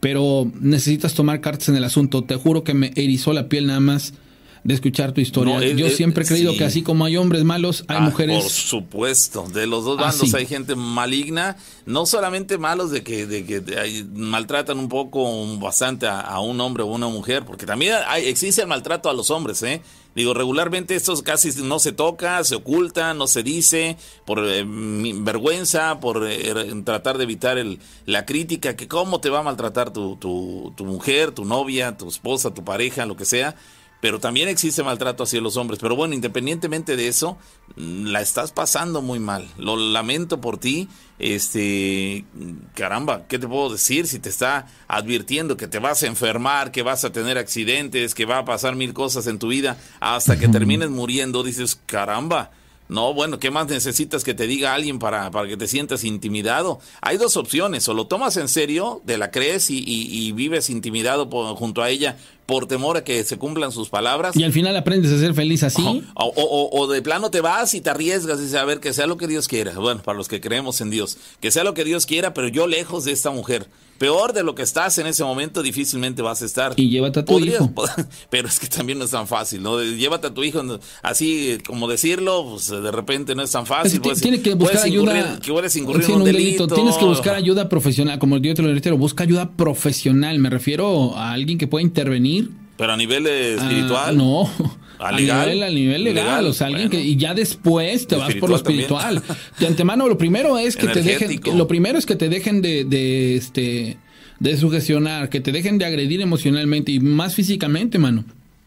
[0.00, 2.24] pero necesitas tomar cartas en el asunto.
[2.24, 4.14] Te juro que me erizó la piel nada más
[4.62, 5.54] de escuchar tu historia.
[5.54, 6.58] No, es- Yo siempre he creído sí.
[6.58, 8.42] que así como hay hombres malos, hay Ah, mujeres...
[8.42, 11.56] Por supuesto, de los dos Ah, bandos hay gente maligna,
[11.86, 16.82] no solamente malos de que, de que maltratan un poco, bastante a, a un hombre
[16.82, 19.80] o una mujer, porque también hay- existe el maltrato a los hombres, ¿eh?
[20.14, 23.96] Digo, regularmente estos casi no se toca, se oculta, no se dice,
[24.26, 26.52] por eh, vergüenza, por eh,
[26.84, 30.84] tratar de evitar el, la crítica, que cómo te va a maltratar tu, tu, tu
[30.84, 33.54] mujer, tu novia, tu esposa, tu pareja, lo que sea.
[34.00, 35.78] Pero también existe maltrato hacia los hombres.
[35.80, 37.36] Pero bueno, independientemente de eso,
[37.76, 39.46] mm, la estás pasando muy mal.
[39.58, 40.88] Lo lamento por ti.
[41.18, 42.24] Este,
[42.74, 44.06] caramba, ¿qué te puedo decir?
[44.06, 48.24] Si te está advirtiendo que te vas a enfermar, que vas a tener accidentes, que
[48.24, 52.50] va a pasar mil cosas en tu vida, hasta que termines muriendo, dices, caramba.
[52.90, 56.80] No, bueno, ¿qué más necesitas que te diga alguien para, para que te sientas intimidado?
[57.00, 60.68] Hay dos opciones, o lo tomas en serio, te la crees y, y- y vives
[60.70, 62.16] intimidado por- junto a ella
[62.46, 64.34] por temor a que se cumplan sus palabras.
[64.36, 66.02] Y al final aprendes a ser feliz así.
[66.14, 68.80] O, o- o- o de plano te vas y te arriesgas y dices, a ver,
[68.80, 69.72] que sea lo que Dios quiera.
[69.78, 72.66] Bueno, para los que creemos en Dios, que sea lo que Dios quiera, pero yo
[72.66, 73.68] lejos de esta mujer.
[74.00, 76.72] Peor de lo que estás en ese momento, difícilmente vas a estar.
[76.76, 77.74] Y llévate a tu Podrías, hijo.
[78.30, 79.78] Pero es que también no es tan fácil, ¿no?
[79.82, 80.62] Llévate a tu hijo,
[81.02, 83.92] así como decirlo, pues de repente no es tan fácil.
[84.00, 85.12] que puedes- tiene que buscar ayuda.
[85.20, 86.66] incurrir- que puedes incurrir en un delito.
[86.66, 88.18] Tienes que buscar ayuda profesional.
[88.18, 90.38] Como yo te lo reitero, busca ayuda profesional.
[90.38, 92.52] Me refiero a alguien que pueda intervenir.
[92.80, 94.16] Pero a nivel eh, Ah, espiritual.
[94.16, 94.50] no.
[94.98, 97.02] ¿A nivel, a nivel legal, Legal, o sea, alguien bueno.
[97.04, 99.22] que y ya después te vas por lo Espiritual también.
[99.22, 99.56] espiritual.
[99.58, 102.60] De antemano, lo primero es que te dejen, que- lo primero es que te dejen
[102.60, 103.96] de, de este
[104.40, 108.24] de sugestionar, que te dejen de agredir emocionalmente y más físicamente, mano.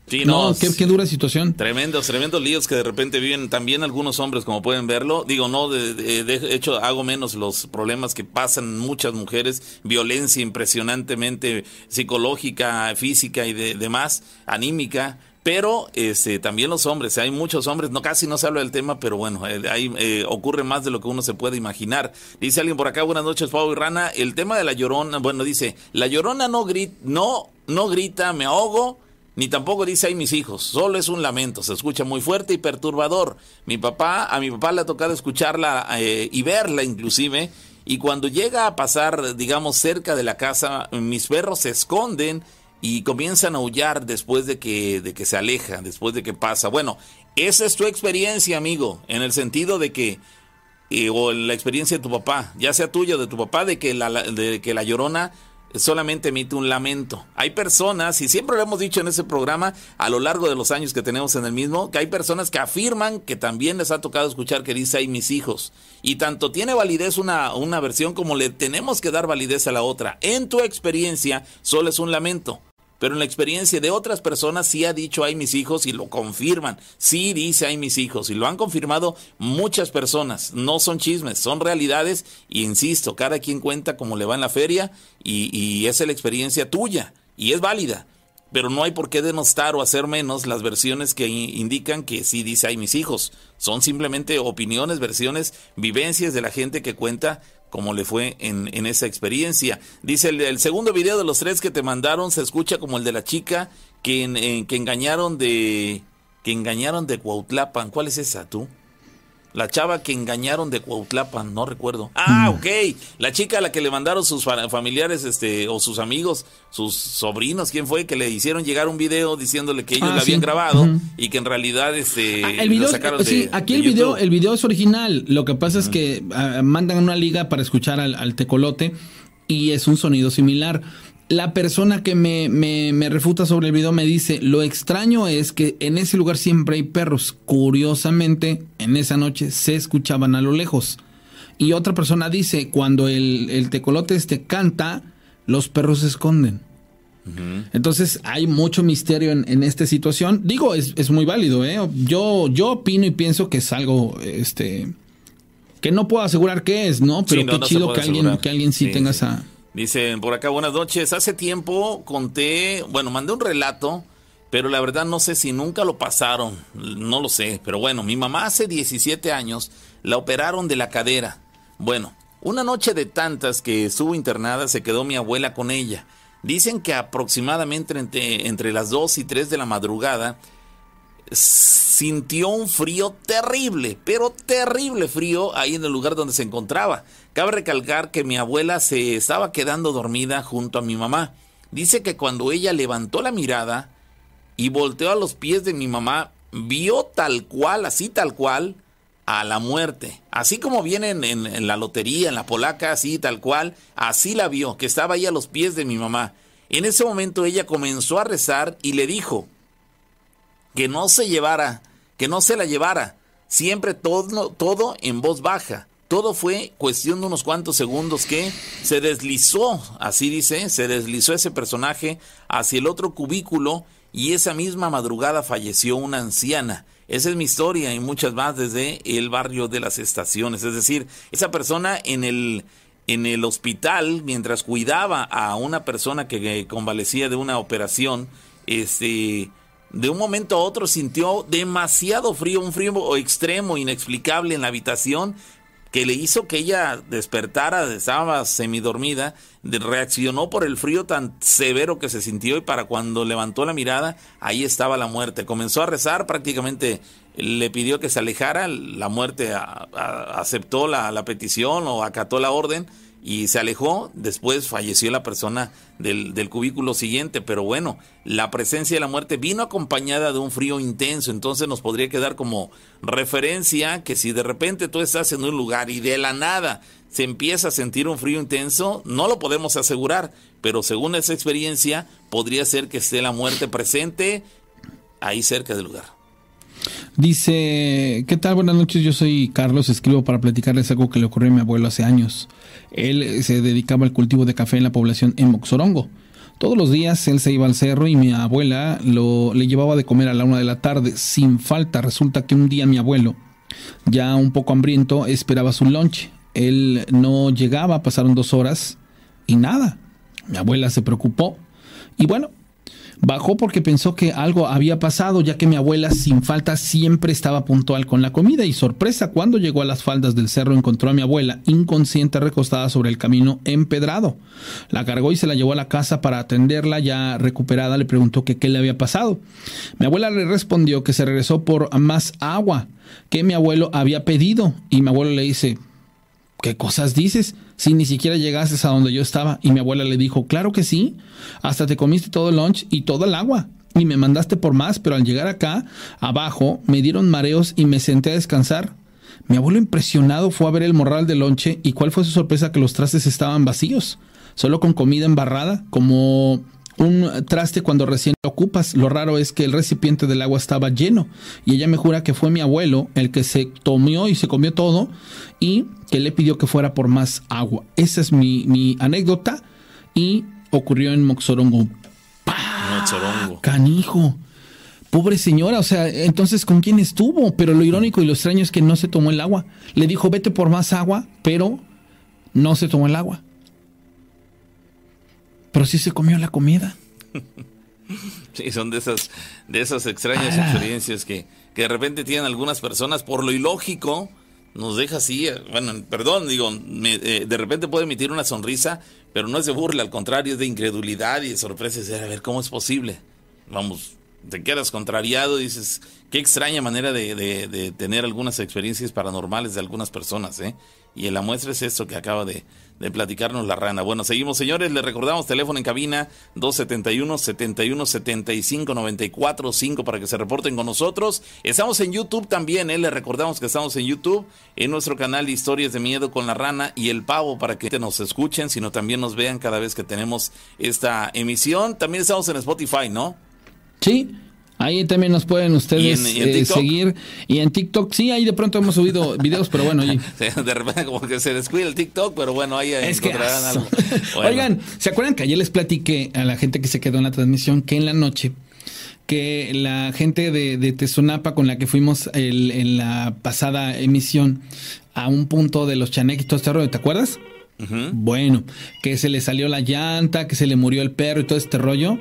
[0.08, 1.54] Sí, no, no, qué, qué dura situación.
[1.54, 5.24] Tremendos, tremendos líos que de repente viven también algunos hombres, como pueden verlo.
[5.28, 10.42] Digo, no, de, de- de hecho, hago menos los problemas que pasan muchas mujeres, violencia
[10.42, 15.20] impresionantemente psicológica, física y de, demás, anímica.
[15.42, 19.00] Pero este, también los hombres, hay muchos hombres, no casi no se habla del tema,
[19.02, 22.14] pero bueno, eh, ahí eh, ocurre más de lo que uno se puede imaginar.
[22.40, 24.08] Dice alguien por acá, buenas noches, Pau y Rana.
[24.08, 28.46] El tema de la llorona, bueno, dice, la llorona no grita, no, no grita, me
[28.46, 29.00] ahogo,
[29.36, 32.58] ni tampoco dice ay mis hijos, solo es un lamento, se escucha muy fuerte y
[32.58, 33.38] perturbador.
[33.66, 37.50] Mi papá, a mi papá le ha tocado escucharla eh, y verla inclusive,
[37.86, 42.44] y cuando llega a pasar, digamos, cerca de la casa, mis perros se esconden
[42.80, 46.68] y comienzan a aullar después de que, de que se aleja, después de que pasa.
[46.68, 46.98] Bueno,
[47.36, 50.20] esa es tu experiencia, amigo, en el sentido de que
[50.90, 53.80] eh, o la experiencia de tu papá, ya sea tuya o de tu papá, de
[53.80, 55.32] que la- de que la llorona
[55.76, 57.26] solamente emite un lamento.
[57.36, 60.72] Hay personas, y siempre lo hemos dicho en ese programa, a lo largo de los
[60.72, 64.02] años que tenemos en el mismo, que hay personas que afirman que también les ha
[64.02, 65.74] tocado escuchar que dice, ay, mis hijos.
[66.02, 69.82] Y tanto tiene validez una, una versión como le tenemos que dar validez a la
[69.82, 70.18] otra.
[70.22, 72.62] En tu experiencia, solo es un lamento.
[73.04, 76.08] Pero en la experiencia de otras personas sí ha dicho hay mis hijos y lo
[76.08, 76.80] confirman.
[76.98, 80.54] Sí dice hay mis hijos y lo han confirmado muchas personas.
[80.54, 84.48] No son chismes, son realidades y insisto, cada quien cuenta como le va en la
[84.48, 88.08] feria y, es la experiencia tuya y es válida.
[88.54, 92.42] Pero no hay por qué denostar o hacer menos las versiones que indican que sí
[92.42, 93.34] dice hay mis hijos.
[93.58, 97.42] Son simplemente opiniones, versiones, vivencias de la gente que cuenta
[97.74, 99.80] como le fue en, en esa experiencia.
[100.04, 103.12] Dice el, segundo video de los tres que te mandaron se escucha como el de
[103.12, 103.72] la chica
[104.04, 106.04] que, en- que engañaron de
[106.44, 107.90] que engañaron de Cuautlapan.
[107.90, 108.68] ¿Cuál es esa tú?
[109.54, 112.10] La chava que engañaron de Cuautlapan, no recuerdo.
[112.16, 112.66] Ah, ok.
[113.20, 116.96] La chica a la que le mandaron sus fa- familiares, este, o sus amigos, sus
[116.96, 118.08] sobrinos, ¿quién fue?
[118.08, 120.42] Que le hicieron llegar un video diciéndole que ellos Ah, la habían sí.
[120.46, 120.88] grabado
[121.18, 123.86] y que en realidad, este, Ah, el video, lo sacaron de- sí, aquí de el
[123.86, 125.24] video, el video es original.
[125.28, 128.94] Lo que pasa es que ah, mandan una liga para escuchar al, al tecolote
[129.48, 130.82] y es un sonido similar.
[131.30, 135.52] La persona que me, me, me refuta sobre el video me dice, lo extraño es
[135.52, 137.36] que en ese lugar siempre hay perros.
[137.46, 140.98] Curiosamente, en esa noche se escuchaban a lo lejos.
[141.58, 145.02] Y otra persona dice, cuando el, el tecolote este canta,
[145.48, 146.60] los perros se esconden.
[147.72, 150.42] Entonces hay mucho misterio en, en esta situación.
[150.44, 151.80] Digo, es, es muy válido, ¿eh?
[152.04, 154.92] Yo, yo opino y pienso que es algo, este,
[155.80, 157.26] que no puedo asegurar qué es, ¿no?
[157.26, 159.18] Pero Sí, no, qué no chido que alguien, que alguien sí, Sí, tenga sí.
[159.20, 159.46] esa...
[159.74, 161.14] Dicen por acá, buenas noches.
[161.14, 164.04] Hace tiempo conté, bueno, mandé un relato,
[164.52, 167.60] pero la verdad no sé si nunca lo pasaron, no lo sé.
[167.64, 169.72] Pero bueno, mi mamá hace 17 años
[170.04, 171.40] la operaron de la cadera.
[171.80, 176.06] Bueno, una noche de tantas que estuvo internada se quedó mi abuela con ella.
[176.44, 180.38] Dicen que aproximadamente entre, entre las 2 y 3 de la madrugada
[181.32, 187.06] sintió un frío terrible, pero terrible frío ahí en el lugar donde se encontraba.
[187.34, 191.34] Cabe recalcar que mi abuela se estaba quedando dormida junto a mi mamá.
[191.72, 193.90] Dice que cuando ella levantó la mirada,
[194.56, 198.76] y volteó a los pies de mi mamá, vio tal cual, así tal cual,
[199.26, 200.22] a la muerte.
[200.32, 204.48] Así como viene en, en, la lotería, en la polaca, así tal cual, así la
[204.48, 206.34] vio, que estaba ahí a los pies de mi mamá.
[206.70, 209.48] En ese momento ella comenzó a rezar y le dijo
[210.76, 211.82] que no se llevara,
[212.18, 213.16] que no se la llevara,
[213.48, 215.88] siempre todo, todo en voz baja.
[216.14, 218.52] Todo fue cuestión de unos cuantos segundos que
[218.84, 224.92] se deslizó, así dice, se deslizó ese personaje hacia el otro cubículo y esa misma
[224.92, 226.86] madrugada falleció una anciana.
[227.08, 230.64] Esa es mi historia y muchas más desde el barrio de las estaciones.
[230.64, 232.64] Es decir, esa persona en el,
[233.08, 238.28] en el hospital, mientras cuidaba a una persona que convalecía de una operación,
[238.68, 239.50] este,
[239.90, 245.36] de un momento a otro sintió demasiado frío, un frío extremo, inexplicable en la habitación,
[245.94, 252.10] que le hizo que ella despertara, estaba semidormida, reaccionó por el frío tan severo que
[252.10, 255.46] se sintió y para cuando levantó la mirada, ahí estaba la muerte.
[255.46, 257.00] Comenzó a rezar, prácticamente
[257.36, 262.88] le pidió que se alejara, la muerte aceptó la, la petición o acató la orden
[263.24, 268.98] y se alejó, después falleció la persona del, del, cubículo siguiente, pero bueno, la presencia
[268.98, 272.70] de la muerte vino acompañada de un frío intenso, entonces nos podría quedar como
[273.02, 277.24] referencia que si de repente tú estás en un lugar y de la nada se
[277.24, 282.66] empieza a sentir un frío intenso, no lo podemos asegurar, pero según esa experiencia podría
[282.66, 284.44] ser que esté la muerte presente
[285.22, 286.13] ahí cerca del lugar.
[287.16, 288.56] Dice, ¿qué tal?
[288.56, 291.88] Buenas noches, yo soy Carlos, escribo para platicarles algo que le ocurrió a mi abuelo
[291.88, 292.50] hace años.
[292.92, 296.10] Él se dedicaba al cultivo de café en la población en Moxorongo.
[296.58, 300.06] Todos los días él se iba al cerro y mi abuela lo, le llevaba de
[300.06, 302.02] comer a la una de la tarde, sin falta.
[302.02, 303.36] Resulta que un día mi abuelo,
[304.06, 306.30] ya un poco hambriento, esperaba su lunch.
[306.54, 308.98] Él no llegaba, pasaron dos horas
[309.48, 309.98] y nada.
[310.48, 311.58] Mi abuela se preocupó
[312.18, 312.50] y bueno,
[313.26, 317.64] Bajó porque pensó que algo había pasado, ya que mi abuela sin falta siempre estaba
[317.64, 321.14] puntual con la comida y sorpresa, cuando llegó a las faldas del cerro encontró a
[321.14, 324.36] mi abuela inconsciente recostada sobre el camino empedrado.
[324.90, 328.44] La cargó y se la llevó a la casa para atenderla, ya recuperada le preguntó
[328.44, 329.40] que qué le había pasado.
[330.00, 332.88] Mi abuela le respondió que se regresó por más agua
[333.30, 335.78] que mi abuelo había pedido y mi abuelo le dice,
[336.64, 337.56] ¿qué cosas dices?
[337.76, 339.60] si ni siquiera llegaste a donde yo estaba?
[339.62, 341.18] Y mi abuela le dijo, claro que sí,
[341.62, 343.68] hasta te comiste todo el lunch y todo el agua.
[343.96, 345.86] Y me mandaste por más, pero al llegar acá,
[346.22, 348.94] abajo, me dieron mareos y me senté a descansar.
[349.50, 352.72] Mi abuelo impresionado fue a ver el morral del lonche y cuál fue su sorpresa
[352.72, 354.18] que los trastes estaban vacíos,
[354.56, 356.64] solo con comida embarrada, como
[356.98, 358.96] un traste cuando recién lo ocupas.
[358.96, 361.28] Lo raro es que el recipiente del agua estaba lleno
[361.66, 364.74] y ella me jura que fue mi abuelo el que se tomó y se comió
[364.74, 365.10] todo
[365.60, 367.84] y que le pidió que fuera por más agua.
[367.96, 369.64] Esa es mi, anécdota
[370.14, 371.88] y ocurrió en Moxorongo.
[372.96, 373.62] Moxorongo.
[373.62, 374.36] Canijo.
[375.10, 377.56] Pobre señora, o sea, entonces ¿con quién estuvo?
[377.56, 379.66] Pero lo irónico y lo extraño es que no se tomó el agua.
[379.94, 381.80] Le dijo, vete por más agua, pero
[382.54, 383.42] no se tomó el agua.
[385.74, 386.96] Pero sí se comió la comida.
[388.54, 389.32] Sí, son de esas,
[389.68, 390.70] de esas extrañas ah.
[390.70, 394.30] experiencias que, que de repente tienen algunas personas por lo ilógico,
[394.76, 399.00] nos deja así, eh, bueno, perdón, digo, eh, de repente puede emitir una sonrisa,
[399.34, 402.20] pero no es de burla, al contrario, es de incredulidad y de sorpresa, es de,
[402.20, 403.20] a ver, ¿cómo es posible?
[403.72, 404.14] Vamos,
[404.50, 409.74] te quedas contrariado y dices, qué extraña manera de, de, de, tener algunas experiencias paranormales
[409.74, 410.76] de algunas personas, ¿eh?
[411.16, 412.64] Y la muestra es esto que acaba de,
[413.00, 414.02] de platicarnos la rana.
[414.02, 420.28] Bueno, seguimos señores, les recordamos teléfono en cabina 271 71 75 94 5 para que
[420.28, 421.44] se reporten con nosotros.
[421.64, 422.98] Estamos en YouTube también, ¿eh?
[422.98, 426.94] les recordamos que estamos en YouTube, en nuestro canal Historias de Miedo con la Rana
[426.96, 430.52] y el Pavo para que nos escuchen, sino también nos vean cada vez que tenemos
[430.80, 431.98] esta emisión.
[431.98, 433.36] También estamos en Spotify, ¿no?
[434.00, 434.36] Sí,
[434.84, 437.16] Ahí también nos pueden ustedes eh, seguir.
[437.48, 440.04] Y en TikTok, sí, ahí de pronto hemos subido videos, pero bueno.
[440.04, 443.88] de repente como que se descuida el TikTok, pero bueno, ahí encontrarán algo.
[444.36, 447.32] Oigan, ¿se acuerdan que ayer les platiqué a la gente que se quedó en la
[447.32, 448.52] transmisión que en la noche
[449.26, 454.62] que la gente de, de con la que fuimos en la pasada emisión
[455.14, 457.40] a un punto de los chanequitos, este ¿te acuerdas?
[458.12, 458.64] Bueno,
[459.02, 461.78] que se le salió la llanta, que se le murió el perro y todo este
[461.78, 462.18] rollo,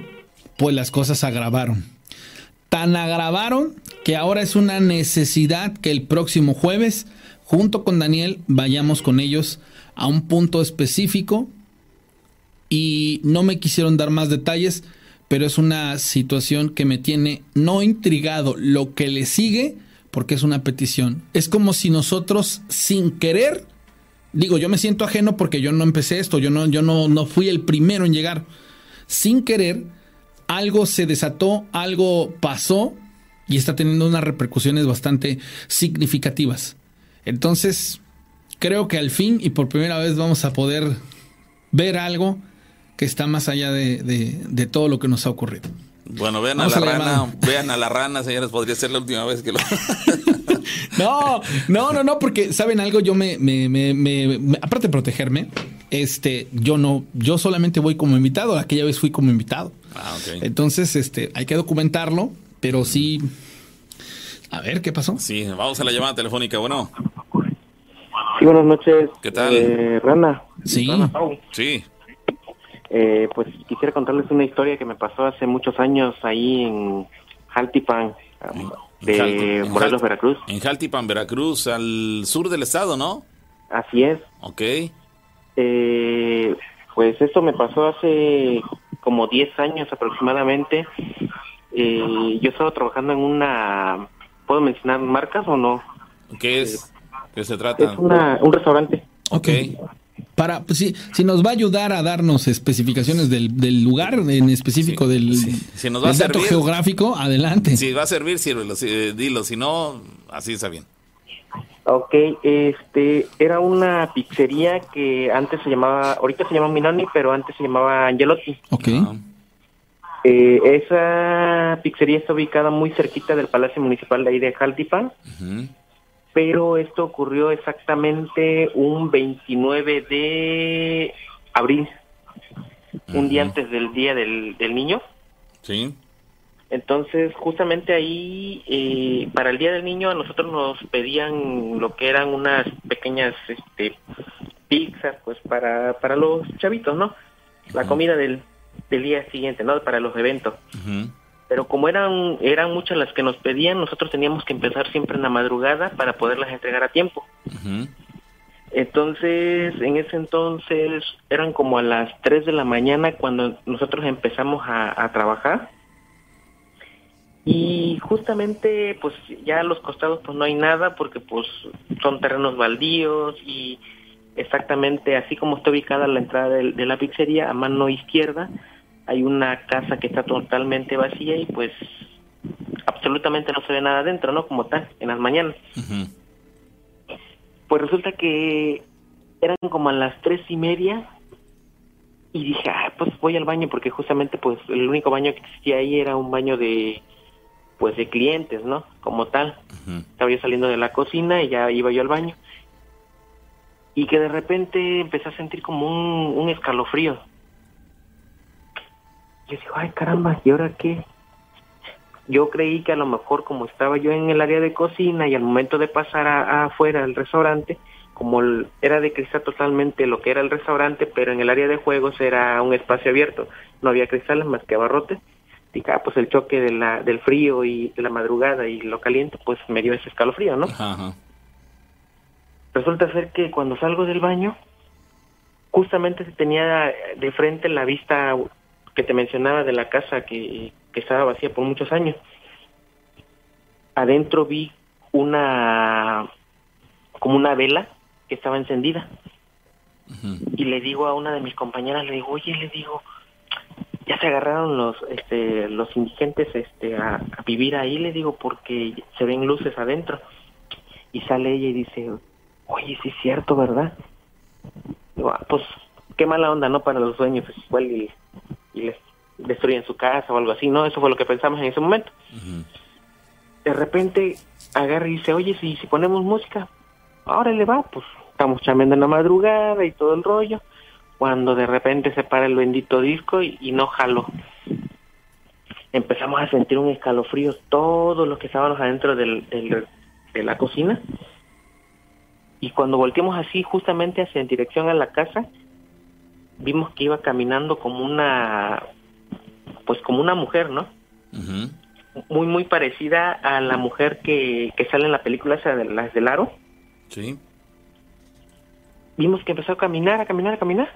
[0.56, 1.84] pues las cosas agravaron
[2.72, 7.06] tan agravaron que ahora es una necesidad que el próximo jueves,
[7.44, 9.60] junto con Daniel, vayamos con ellos
[9.94, 11.50] a un punto específico
[12.70, 14.84] y no me quisieron dar más detalles,
[15.28, 19.76] pero es una situación que me tiene no intrigado lo que le sigue
[20.10, 21.20] porque es una petición.
[21.34, 23.66] Es como si nosotros sin querer,
[24.32, 27.26] digo, yo me siento ajeno porque yo no empecé esto, yo no yo no no
[27.26, 28.46] fui el primero en llegar.
[29.06, 29.84] Sin querer
[30.48, 32.94] algo se desató, algo pasó
[33.48, 35.38] y está teniendo unas repercusiones bastante
[35.68, 36.76] significativas.
[37.24, 38.00] Entonces,
[38.58, 40.96] creo que al fin y por primera vez vamos a poder
[41.70, 42.38] ver algo
[42.96, 45.68] que está más allá de, de- de todo lo que nos ha ocurrido.
[46.04, 47.34] Bueno, vean a la a la rana, llamada.
[47.46, 49.58] vean a la rana, señores, podría ser la última vez que lo...
[50.98, 54.92] No, no, no, no, porque saben algo, yo me, me, me, me- me- aparte de
[54.92, 55.48] protegerme,
[55.90, 58.58] este, yo no, yo solamente voy como invitado.
[58.58, 59.72] Aquella vez fui como invitado.
[59.94, 60.42] Ah, ok.
[60.42, 62.30] Entonces, este, hay que documentarlo,
[62.60, 63.18] pero sí.
[64.50, 65.18] A ver, ¿qué pasó?
[65.18, 66.90] Sí, vamos a la llamada telefónica, bueno.
[68.38, 69.08] Sí, buenas noches.
[69.22, 69.54] ¿Qué tal?
[69.54, 70.42] Eh, Rana.
[70.64, 70.86] Sí.
[70.86, 71.10] Rana.
[71.52, 71.84] Sí,
[72.94, 77.06] Eh, pues quisiera contarles una historia que me pasó hace muchos años ahí en
[77.48, 78.14] Jaltipan,
[78.54, 78.68] En
[79.00, 80.38] de Jalti- en Morelos, Jalti- Veracruz.
[80.46, 83.24] en Jaltipan, Veracruz, al sur del estado, ¿no?
[83.70, 84.18] Así es.
[84.42, 84.60] Ok.
[85.56, 86.54] Eh,
[86.94, 88.60] pues esto me pasó hace
[89.02, 90.86] como 10 años aproximadamente.
[91.72, 94.08] Eh, yo estaba trabajando en una...
[94.46, 95.82] ¿Puedo mencionar marcas o no?
[96.40, 96.92] ¿Qué es?
[97.34, 97.92] ¿Qué se trata?
[97.92, 99.02] Es una, un restaurante.
[99.30, 99.48] Ok.
[100.34, 104.48] Para, pues, sí, si nos va a ayudar a darnos especificaciones del, del lugar en
[104.50, 105.52] específico Sí, del, sí.
[105.74, 106.48] Si nos va a dato servir.
[106.48, 107.76] geográfico, adelante.
[107.76, 110.00] Si va a servir, sírvelo, sí, eh, dilo, si no,
[110.30, 110.84] así está bien.
[111.84, 117.56] Ok, este, era una pizzería que antes se llamaba, ahorita se llama Minoni, pero antes
[117.56, 118.56] se llamaba Angelotti.
[118.70, 118.88] Ok.
[118.94, 119.14] Ah,
[120.24, 125.12] Eh, esa pizzería está ubicada muy cerquita del Palacio Municipal de ahí de Jaltipan,
[126.32, 131.14] pero esto ocurrió exactamente un 29 de
[131.52, 131.88] abril,
[133.12, 135.02] un día antes del Día del, del Niño.
[135.62, 135.92] Sí.
[136.72, 142.08] Entonces, justamente ahí, eh, para el Día del Niño, a nosotros nos pedían lo que
[142.08, 143.98] eran unas pequeñas este,
[144.68, 147.14] pizzas, pues para, para los chavitos, ¿no?
[147.74, 148.40] La comida del,
[148.88, 149.82] del día siguiente, ¿no?
[149.82, 150.54] Para los eventos.
[151.46, 155.22] Pero como eran, eran muchas las que nos pedían, nosotros teníamos que empezar siempre en
[155.24, 157.22] la madrugada para poderlas entregar a tiempo.
[158.70, 164.62] Entonces, en ese entonces, eran como a las 3 de la mañana cuando nosotros empezamos
[164.66, 165.68] a, a trabajar.
[167.44, 169.14] Y justamente, pues
[169.44, 171.46] ya a los costados pues no hay nada porque pues
[172.00, 173.80] son terrenos baldíos y
[174.36, 178.48] exactamente así como está ubicada la entrada de, la pizzería, a mano izquierda
[179.06, 181.72] hay una casa que está totalmente vacía y pues
[182.86, 184.46] absolutamente no se ve nada adentro, ¿no?
[184.46, 185.56] Como tal, en las mañanas.
[187.68, 188.82] Pues resulta que
[189.40, 191.08] eran como a las tres y media
[192.32, 195.76] y dije, ah, pues voy al baño porque justamente pues el único baño que existía
[195.76, 197.02] ahí era un baño de
[197.82, 198.84] pues de clientes, ¿no?
[199.00, 199.58] Como tal.
[200.12, 202.36] Estaba yo saliendo de la cocina y ya iba yo al baño.
[203.92, 207.20] Y que de repente empecé a sentir como un, un escalofrío.
[209.48, 211.04] Yo digo, ay caramba, ¿y ahora qué?
[212.28, 215.34] Yo creí que a lo mejor como estaba yo en el área de cocina y
[215.34, 217.78] al momento de pasar a, a afuera al restaurante,
[218.14, 221.66] como el- era de cristal totalmente lo que era el restaurante, pero en el área
[221.66, 223.48] de juegos era un espacio abierto,
[223.80, 225.18] no había cristales más que abarrotes.
[225.86, 229.38] Ah, pues el choque de la, del frío y de la madrugada y lo caliente,
[229.44, 230.66] pues me dio ese escalofrío, ¿no?
[230.66, 231.14] Ajá, ajá.
[232.74, 234.56] Resulta ser que cuando salgo del baño,
[235.70, 238.36] justamente tenía de frente la vista
[238.94, 242.16] que te mencionaba de la casa que, que estaba vacía por muchos años.
[243.94, 244.72] Adentro vi
[245.12, 246.28] una
[247.18, 247.88] como una vela
[248.28, 249.08] que estaba encendida
[250.56, 253.02] y le digo a una de mis compañeras, le digo, oye, le digo,
[254.12, 258.94] ya se agarraron los este los indigentes este a, a vivir ahí, le digo, porque
[259.16, 260.20] se ven luces adentro.
[261.12, 262.10] Y sale ella y dice,
[262.66, 263.92] oye, sí es cierto, ¿verdad?
[265.14, 265.62] Digo, "Ah, pues
[266.16, 266.80] qué mala onda, ¿no?
[266.80, 268.10] Para los dueños, pues igual y,
[268.74, 268.96] y les
[269.38, 270.86] destruyen su casa o algo así, ¿no?
[270.86, 272.10] Eso fue lo que pensamos en ese momento.
[273.64, 274.36] De repente
[274.74, 276.68] agarra y dice, oye, si, si ponemos música,
[277.26, 280.60] ahora le va, pues estamos chambeando en la madrugada y todo el rollo.
[281.22, 284.26] Cuando de repente se para el bendito disco y, y no jaló.
[285.92, 289.86] Empezamos a sentir un escalofrío todos los que estábamos adentro del, del-
[290.34, 291.00] de la cocina.
[292.58, 295.46] Y cuando volteamos así justamente hacia en dirección a la casa,
[296.58, 298.82] vimos que iba caminando como una,
[299.86, 300.86] pues como una mujer, ¿no?
[302.30, 306.12] Muy muy parecida a la mujer que, que sale en la película esa de las
[306.14, 306.50] del aro.
[307.10, 307.38] Sí.
[309.16, 310.88] Vimos que empezó a caminar, a caminar, a caminar.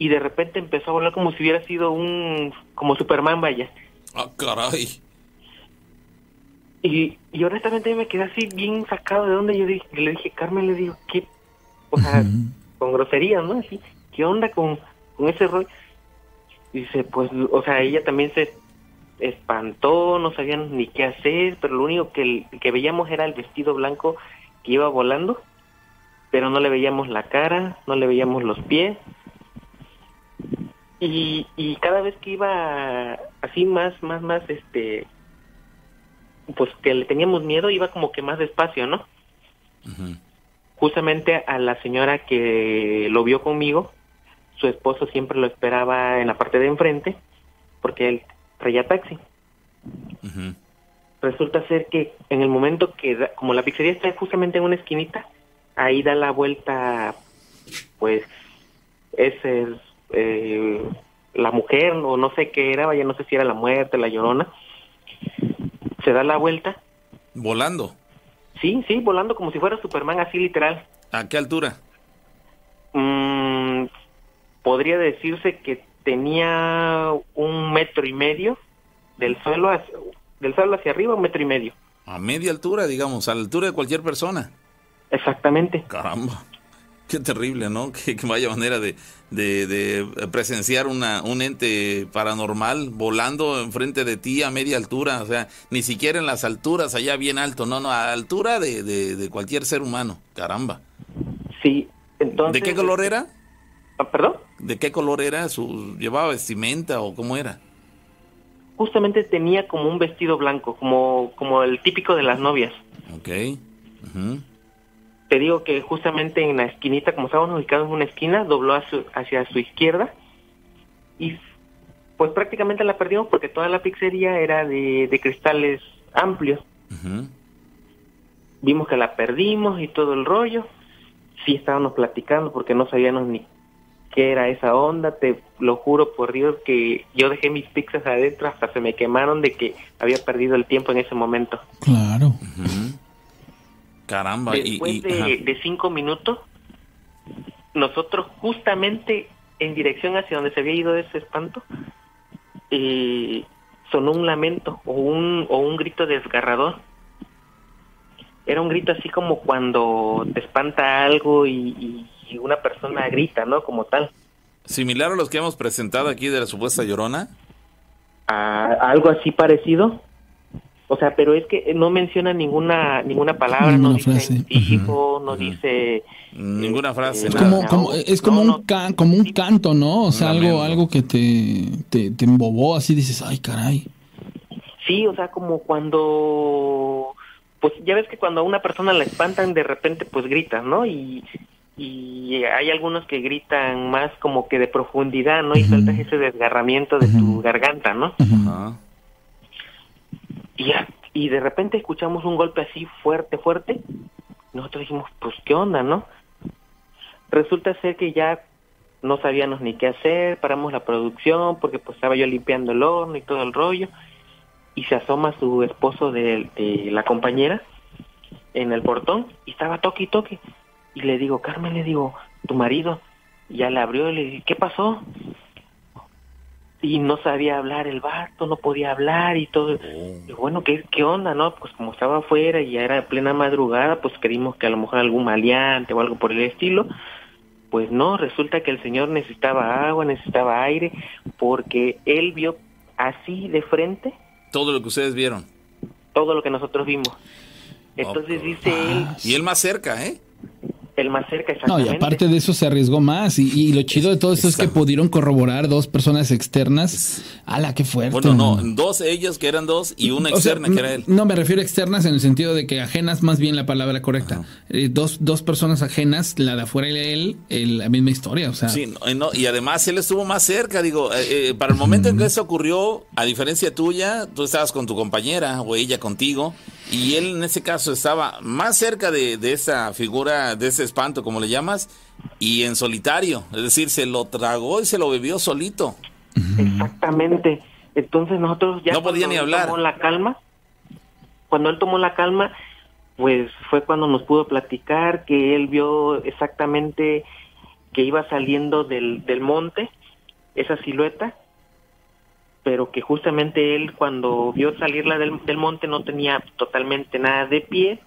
[0.00, 2.52] Y de repente empezó a volar como si hubiera sido un...
[2.74, 3.70] como Superman, vaya.
[4.14, 5.00] Ah, caray.
[6.82, 10.66] Y, y honestamente me quedé así bien sacado de donde yo dije, le dije, Carmen,
[10.66, 11.24] le digo, ¿qué?
[11.90, 12.24] O sea,
[12.78, 13.60] con groserías, ¿no?
[13.60, 13.78] Así,
[14.12, 14.80] ¿qué onda con,
[15.16, 15.68] con ese rol?
[16.72, 18.54] Dice, pues, o sea, ella también se,
[19.20, 23.74] espantó, no sabían ni qué hacer, pero lo único que, que veíamos era el vestido
[23.74, 24.16] blanco
[24.62, 25.40] que iba volando,
[26.30, 28.96] pero no le veíamos la cara, no le veíamos los pies.
[31.00, 35.06] Y, y cada vez que iba así más, más, más, este,
[36.56, 39.06] pues que le teníamos miedo, iba como que más despacio, ¿no?
[40.76, 43.92] Justamente a la señora que lo vio conmigo,
[44.56, 47.16] su esposo siempre lo esperaba en la parte de enfrente,
[47.80, 48.22] porque él
[48.58, 49.18] traía taxi.
[51.22, 54.74] Resulta ser que en el momento que, da- como la pizzería está justamente en una
[54.76, 55.26] esquinita,
[55.76, 57.14] ahí da la vuelta,
[57.98, 58.22] pues,
[59.16, 59.68] ese es
[60.12, 60.82] eh,
[61.34, 64.08] la mujer, o no sé qué era, vaya, no sé si era la muerte, la
[64.08, 64.48] llorona.
[66.04, 66.76] Se da la vuelta,
[67.34, 67.94] Volando.
[68.60, 70.86] sí, sí, volando como si fuera Superman, así literal.
[71.12, 71.76] ¿A qué altura?
[72.92, 73.86] Mm,
[74.62, 78.58] podría decirse que tenía un metro y medio
[79.18, 79.94] del suelo hacia,
[80.40, 81.72] del suelo hacia arriba, un metro y medio.
[82.06, 84.50] A media altura, digamos, a la altura de cualquier persona.
[85.10, 85.84] Exactamente.
[85.86, 86.42] Caramba.
[87.10, 87.90] Qué terrible, ¿no?
[88.04, 88.94] Qué, qué vaya manera de,
[89.32, 95.20] de, de presenciar una, un ente paranormal volando enfrente de ti a media altura.
[95.20, 97.66] O sea, ni siquiera en las alturas, allá bien alto.
[97.66, 100.20] No, no, a la altura de, de, de cualquier ser humano.
[100.34, 100.82] Caramba.
[101.64, 101.88] Sí,
[102.20, 102.62] entonces...
[102.62, 103.26] ¿De qué color era?
[103.98, 104.34] Ah, ¿Perdón?
[104.60, 105.48] ¿De qué color era?
[105.48, 107.60] Su, ¿Llevaba vestimenta o cómo era?
[108.76, 112.72] Justamente tenía como un vestido blanco, como, como el típico de las novias.
[113.14, 113.28] Ok.
[114.14, 114.40] Ujú.
[115.30, 118.82] Te digo que justamente en la esquinita, como estábamos ubicados en una esquina, dobló a
[118.90, 120.12] su- hacia su izquierda
[121.18, 121.38] y
[122.18, 125.80] pues prácticamente la perdimos porque toda la pizzería era de, de cristales
[126.12, 126.60] amplios.
[128.60, 130.66] Vimos que la perdimos y todo el rollo.
[131.46, 133.46] Sí estábamos platicando porque no sabíamos ni
[134.14, 135.12] qué era esa onda.
[135.16, 139.40] Te lo juro por Dios que yo dejé mis pizzas adentro hasta se me quemaron
[139.40, 141.58] de que había perdido el tiempo en ese momento.
[141.80, 142.34] Claro.
[144.10, 144.56] Caramba.
[144.56, 145.26] y- Después y, de, ajá.
[145.44, 146.38] de cinco minutos,
[147.74, 149.28] nosotros justamente
[149.60, 151.62] en dirección hacia donde se había ido ese espanto,
[152.70, 153.44] eh,
[153.92, 156.76] sonó un lamento o un, o un grito desgarrador.
[158.46, 163.62] Era un grito así como cuando te espanta algo y, y una persona grita, ¿no?
[163.62, 164.10] Como tal.
[164.64, 167.28] Similar a los que hemos presentado aquí de la supuesta llorona.
[168.26, 170.00] a, a algo así parecido.
[170.92, 174.44] O sea, pero es que no menciona ninguna ninguna palabra, no Ninguna dice frase.
[174.48, 177.48] hijo, no dice Ninguna frase, Es nada.
[177.48, 178.62] como, como- es como, no, un, no.
[178.66, 180.04] can- como un canto, ¿no?
[180.04, 183.86] O sea, algo, algo que te, te, te embobó, así dices, ay, caray.
[184.86, 187.14] Sí, o sea, como cuando,
[187.60, 190.86] pues ya ves que cuando a una persona la espantan, de repente pues gritan, ¿no?
[190.86, 191.22] Y,
[191.76, 195.56] y hay algunos que gritan más como que de profundidad, ¿no?
[195.56, 195.70] Y Ujú.
[195.70, 198.14] sueltas ese desgarramiento de tu garganta, ¿no?
[198.18, 198.76] Ajá.
[200.60, 200.74] Y,
[201.14, 203.80] y de repente escuchamos un golpe así fuerte, fuerte.
[204.52, 206.04] Nosotros dijimos, pues, ¿qué onda, no?
[207.30, 208.42] Resulta ser que ya
[209.00, 213.16] no sabíamos ni qué hacer, paramos la producción porque pues estaba yo limpiando el horno
[213.16, 213.88] y todo el rollo.
[214.74, 217.62] Y se asoma su esposo de, de la compañera
[218.52, 220.38] en el portón y estaba toque y toque.
[220.94, 222.14] Y le digo, Carmen, le digo,
[222.46, 223.00] tu marido.
[223.48, 225.00] Y ya le abrió y le dije, ¿qué pasó?
[226.82, 229.78] Y no sabía hablar el vato, no podía hablar y todo.
[230.26, 231.54] Y bueno, ¿qué, ¿qué onda, no?
[231.56, 234.98] Pues como estaba afuera y ya era plena madrugada, pues creímos que a lo mejor
[234.98, 236.86] algún maleante o algo por el estilo.
[237.70, 240.90] Pues no, resulta que el señor necesitaba agua, necesitaba aire,
[241.38, 242.56] porque él vio
[242.96, 244.12] así de frente
[244.50, 245.44] Todo lo que ustedes vieron.
[246.12, 247.08] todo lo que nosotros vimos.
[247.96, 250.18] Entonces dice él, Y él más cerca, ¿eh?
[251.00, 251.92] El más cerca No, exactamente.
[251.92, 253.38] y aparte de eso se arriesgó más.
[253.38, 257.22] Y, y lo chido de todo esto es que pudieron corroborar dos personas externas.
[257.46, 258.12] ¡Hala, qué fuerte!
[258.12, 261.04] Bueno, no, dos ellos que eran dos y una O sea, externa que era él.
[261.06, 264.02] No, me refiero a externas en el sentido de que ajenas, más bien la palabra
[264.02, 264.44] correcta.
[264.68, 268.50] Eh, dos, dos personas ajenas, la de afuera y él, el- la misma historia.
[268.50, 271.72] O sea, Sí, no, no, y además él estuvo más cerca, digo, eh, eh, para
[271.72, 275.76] el momento en que eso ocurrió, a diferencia tuya, tú estabas con tu compañera o
[275.76, 276.54] ella contigo,
[276.92, 281.22] y él en ese caso estaba más cerca de, de esa figura, de ese espanto,
[281.22, 281.88] como le llamas,
[282.38, 285.94] y en solitario, es decir, se lo tragó y se lo bebió solito.
[286.58, 287.62] Exactamente.
[287.94, 289.66] Entonces nosotros ya No podía ni hablar.
[289.66, 290.38] tomó la calma,
[291.48, 292.52] cuando él tomó la calma,
[293.16, 297.24] pues fue cuando nos pudo platicar que él vio exactamente
[297.92, 299.90] que iba saliendo del, del monte
[300.54, 301.34] esa silueta,
[302.62, 307.60] pero que justamente él cuando vio salirla del, del monte no tenía totalmente nada de
[307.62, 307.98] pie,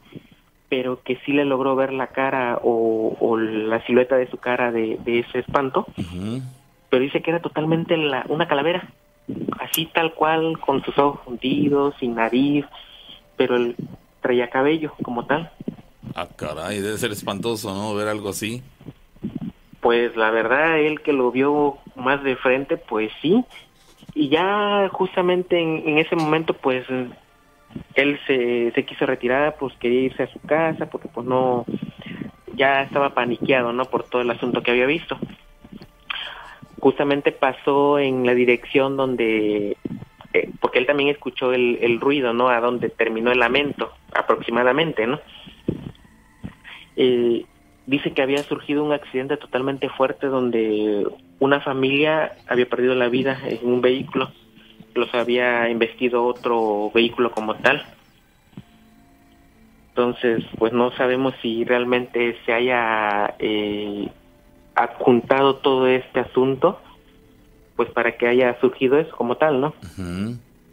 [0.76, 4.71] pero que sí le logró ver la cara o, o la silueta de su cara
[4.71, 5.86] de, de ese espanto,
[6.89, 8.89] pero dice que era totalmente la, una calavera.
[9.59, 12.65] así tal cual, con sus ojos hundidos, sin nariz,
[13.38, 13.76] pero él
[14.21, 15.51] traía cabello como tal.
[16.15, 17.93] Ah, caray, debe ser espantoso, ¿no?
[17.93, 18.63] Ver algo así.
[19.80, 23.45] Pues la verdad, él que lo vio más de frente, pues sí.
[24.15, 26.84] Y ya justamente en, en ese momento, pues
[27.95, 31.65] él se, quiso retirar, pues quería irse a su casa, porque pues no,
[32.55, 33.86] ya estaba paniqueado, ¿no?
[33.86, 35.17] Por todo el asunto que había visto.
[36.80, 39.78] Justamente pasó en la dirección donde,
[40.34, 42.49] eh, porque él también escuchó el, el ruido, ¿no?
[42.49, 45.19] A donde terminó el lamento, aproximadamente, ¿no?
[46.95, 47.45] Eh,
[47.86, 51.05] dice que había surgido un accidente totalmente fuerte donde
[51.39, 54.32] una familia había perdido la vida en un vehículo,
[54.96, 57.86] los había investido otro vehículo como tal.
[59.89, 64.10] Entonces, pues no sabemos si realmente se haya eh,
[64.74, 66.82] adjuntado todo este asunto,
[67.76, 69.74] pues para que haya surgido eso como tal, ¿no?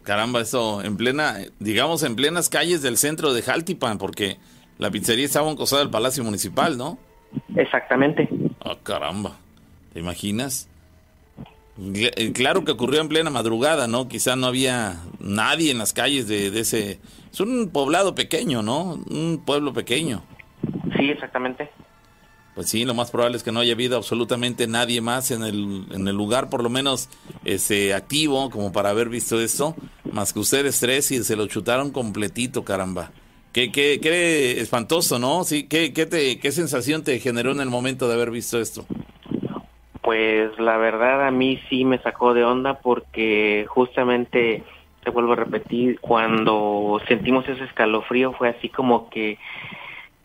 [0.03, 4.37] Caramba, eso en plena, digamos en plenas calles del centro de Jaltipan, porque
[4.79, 6.97] la pizzería estaba en cosa del Palacio Municipal, ¿no?
[7.55, 8.27] Exactamente.
[8.65, 9.37] Ah, caramba.
[9.93, 10.70] ¿Te imaginas?
[11.79, 14.07] Eh, Claro que ocurrió en plena madrugada, ¿no?
[14.07, 16.99] Quizá no había nadie en las calles de, de ese...
[17.31, 19.03] Es un poblado pequeño, ¿no?
[19.09, 20.23] Un pueblo pequeño.
[20.97, 21.69] Sí, exactamente.
[22.55, 25.85] Pues sí, lo más probable es que no haya habido absolutamente nadie más en el,
[25.91, 27.07] en el lugar, por lo menos
[27.45, 29.73] ese activo, como para haber visto esto,
[30.11, 33.13] más que ustedes tres y se lo chutaron completito, caramba.
[33.53, 35.45] Qué, qué, qué espantoso, ¿no?
[35.45, 38.85] Sí, ¿qué, qué, te, ¿Qué sensación te generó en el momento de haber visto esto?
[40.01, 44.63] Pues la verdad a mí sí me sacó de onda porque justamente,
[45.03, 49.37] te vuelvo a repetir, cuando sentimos ese escalofrío fue así como que,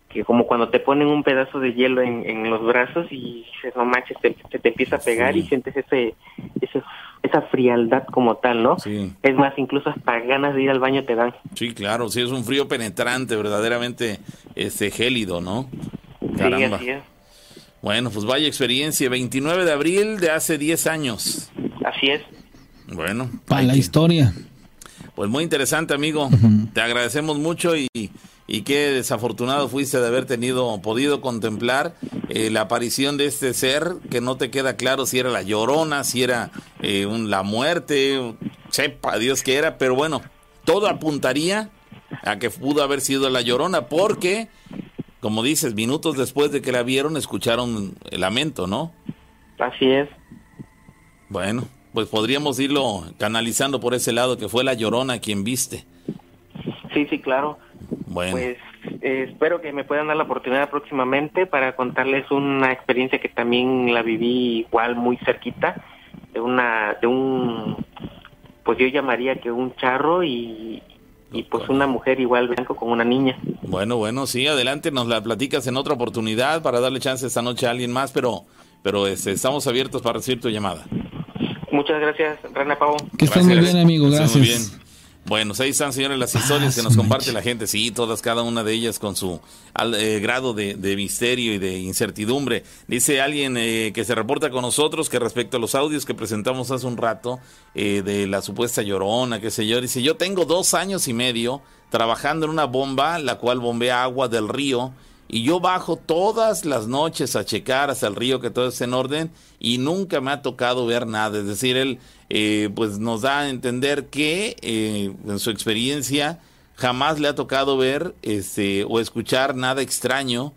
[0.08, 3.76] que como cuando te ponen un pedazo de hielo en, en los brazos y dices,
[3.76, 5.40] no manches, te, se te empieza a pegar Sí.
[5.40, 6.14] y sientes ese,
[6.62, 6.82] ese,
[7.22, 8.78] esa frialdad como tal, ¿no?
[8.78, 9.12] Sí.
[9.22, 11.34] Es más, incluso hasta ganas de ir al baño te dan.
[11.54, 14.20] Sí, claro, sí, es un frío penetrante, verdaderamente
[14.54, 15.66] este, gélido, ¿no?
[16.20, 16.76] Sí, Caramba.
[16.76, 17.02] así es.
[17.82, 21.50] Bueno, pues vaya experiencia, 29 de abril de hace 10 años.
[21.84, 22.22] Así es.
[22.88, 24.32] Bueno, Para la que- historia.
[25.14, 26.28] Pues muy interesante, amigo.
[26.74, 27.88] Te agradecemos mucho y,
[28.46, 31.94] y qué desafortunado fuiste de haber tenido, podido contemplar
[32.28, 36.04] eh, la aparición de este ser que no te queda claro si era la llorona,
[36.04, 36.50] si era
[36.82, 38.34] eh, un- la muerte,
[38.68, 40.20] sepa Dios qué era, pero bueno,
[40.64, 41.70] todo apuntaría
[42.22, 44.48] a que pudo haber sido la llorona porque,
[45.26, 48.92] como dices, minutos después de que la vieron, escucharon el lamento, ¿no?
[49.58, 50.08] Así es.
[51.28, 55.84] Bueno, pues podríamos irlo canalizando por ese lado que fue la llorona quien viste.
[56.94, 57.58] Sí, sí, claro.
[58.06, 58.36] Bueno.
[58.36, 58.56] Pues
[59.02, 63.92] eh, espero que me puedan dar la oportunidad próximamente para contarles una experiencia que también
[63.92, 65.84] la viví igual muy cerquita
[66.32, 67.84] de una de un
[68.62, 70.84] pues yo llamaría que un charro y
[71.32, 73.36] y pues una mujer igual blanco con una niña.
[73.62, 77.66] Bueno, bueno, sí, adelante, nos la platicas en otra oportunidad para darle chance esta noche
[77.66, 78.44] a alguien más, pero,
[78.82, 80.84] pero este, estamos abiertos para recibir tu llamada.
[81.72, 82.96] Muchas gracias, Rana Pavo.
[83.18, 84.08] Que estés muy bien, amigo.
[84.08, 84.80] Que estés muy Gracias.
[85.28, 87.66] Bueno, ahí están, señores, las historias Ah, que nos comparte la gente.
[87.66, 89.40] Sí, todas, cada una de ellas con su
[89.74, 92.62] al- eh, grado de, de misterio y de incertidumbre.
[92.86, 96.70] Dice alguien eh, que se reporta con nosotros que respecto a los audios que presentamos
[96.70, 97.40] hace un rato
[97.74, 101.60] eh, de la supuesta llorona, qué sé yo, dice, yo tengo dos años y medio
[101.90, 104.92] trabajando en una bomba, la cual bombea agua del río,
[105.28, 108.94] y yo bajo todas las noches a checar hasta el río que todo esté en
[108.94, 111.38] orden y nunca me ha tocado ver nada.
[111.38, 111.98] Es decir, él
[112.28, 116.40] eh, pues nos da a entender que eh, en su experiencia
[116.76, 120.52] jamás le ha tocado ver este, o escuchar nada extraño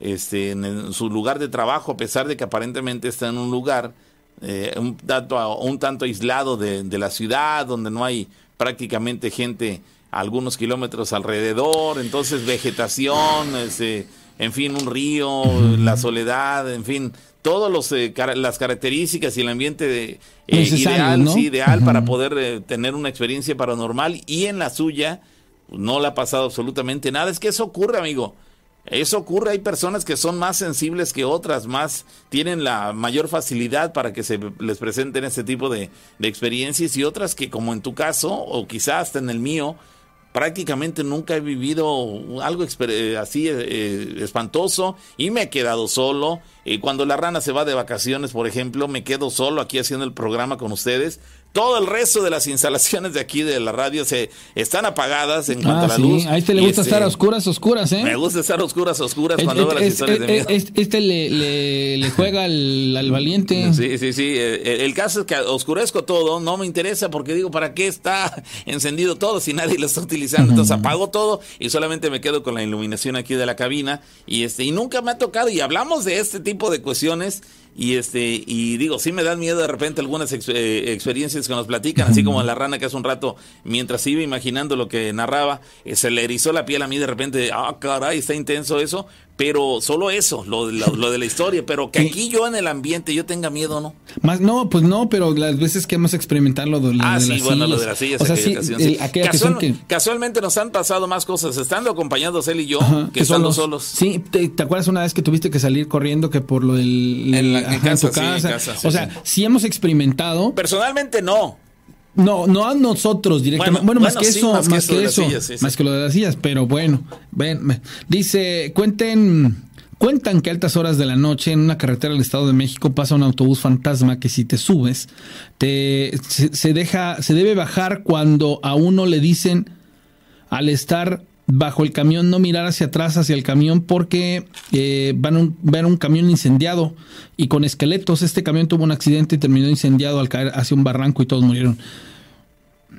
[0.00, 3.92] este, en, su lugar de trabajo, a pesar de que aparentemente está en un lugar
[4.40, 9.82] eh, un, tanto, un tanto aislado de, de la ciudad, donde no hay prácticamente gente
[10.14, 14.06] algunos kilómetros alrededor, entonces vegetación, este,
[14.38, 15.44] en fin, un río,
[15.78, 17.12] la soledad, en fin,
[17.42, 21.32] todas los, eh, las características y el ambiente de, eh, ideal, ¿no?
[21.32, 25.20] sí, ideal para poder eh, tener una experiencia paranormal y en la suya
[25.68, 27.28] pues, no le ha pasado absolutamente nada.
[27.30, 28.36] Es que eso ocurre, amigo.
[28.86, 33.94] Eso ocurre, hay personas que son más sensibles que otras, más tienen la mayor facilidad
[33.94, 35.88] para que se les presenten este tipo de,
[36.18, 39.76] de experiencias y otras que como en tu caso o quizás hasta en el mío,
[40.34, 46.40] prácticamente nunca he vivido algo eh, así eh, eh, espantoso y me he quedado solo.
[46.64, 50.04] Eh, cuando la rana se va de vacaciones, por ejemplo, me quedo solo aquí haciendo
[50.04, 51.20] el programa con ustedes.
[51.54, 55.62] Todo el resto de las instalaciones de aquí de la radio se están apagadas en
[55.62, 56.02] cuanto Ah, a la sí.
[56.02, 56.26] luz.
[56.26, 58.02] A este le gusta estar a oscuras, oscuras, ¿eh?
[58.02, 60.46] Me gusta estar a oscuras, oscuras Es- cuando veo las historias de miedo.
[60.48, 63.72] es- Este le, le, le juega al, al valiente.
[63.72, 64.34] Sí, sí, sí.
[64.36, 68.42] Eh, El caso es que oscurezco todo, no me interesa porque digo, ¿para qué está
[68.66, 70.50] encendido todo si nadie lo está utilizando?
[70.50, 74.42] Entonces apago todo y solamente me quedo con la iluminación aquí de la cabina y
[74.42, 77.42] este y nunca me ha tocado y hablamos de este tipo de cuestiones
[77.76, 81.54] y este y digo, sí me dan miedo de repente algunas ex- eh, experiencias que
[81.54, 85.12] nos platican, así como la rana que hace un rato mientras iba imaginando lo que
[85.12, 88.80] narraba, eh, se le erizó la piel a mí de repente, ah, caray, está intenso
[88.80, 92.54] eso, pero solo eso, lo, lo, lo de la historia, pero que aquí yo en
[92.54, 93.92] el ambiente yo tenga miedo, ¿no?
[94.22, 97.20] Más, no, pues no, pero las veces que hemos experimentado lo de, lo Ah, de
[97.24, 98.20] sí, las bueno, lo de las sillas.
[98.20, 98.96] O sea, sí, ocasión, el- sí.
[99.00, 99.86] aquella Casual- ocasión que...
[99.88, 103.82] Casualmente nos han pasado más cosas, estando acompañados él y yo, Ajá, que estando solos.
[103.82, 107.34] Sí, te, te acuerdas una vez que tuviste que salir corriendo que por lo del
[107.34, 108.54] En la- en casa, tu en
[108.86, 109.44] o sea, sí.
[109.44, 111.58] hemos experimentado, Personalmente no.
[112.14, 113.84] No, no a nosotros directamente.
[113.84, 115.64] Bueno, Bueno, más que sí, eso, más más, que eso que, sillas, sí, sí.
[115.64, 117.80] más que lo de las sillas, pero bueno, ven, ven.
[118.08, 119.64] dice, cuenten
[119.98, 122.92] Cuentan que a altas horas de la noche en una carretera del Estado de México
[122.94, 125.08] pasa un autobús fantasma que si te subes
[125.56, 129.70] te se, se deja se debe bajar cuando a uno le dicen
[130.50, 135.36] al estar bajo el camión no mirar hacia atrás hacia el camión porque eh, van
[135.36, 136.94] a un, ver un camión incendiado
[137.36, 140.84] y con esqueletos este camión tuvo un accidente y terminó incendiado al caer hacia un
[140.84, 141.78] barranco y todos murieron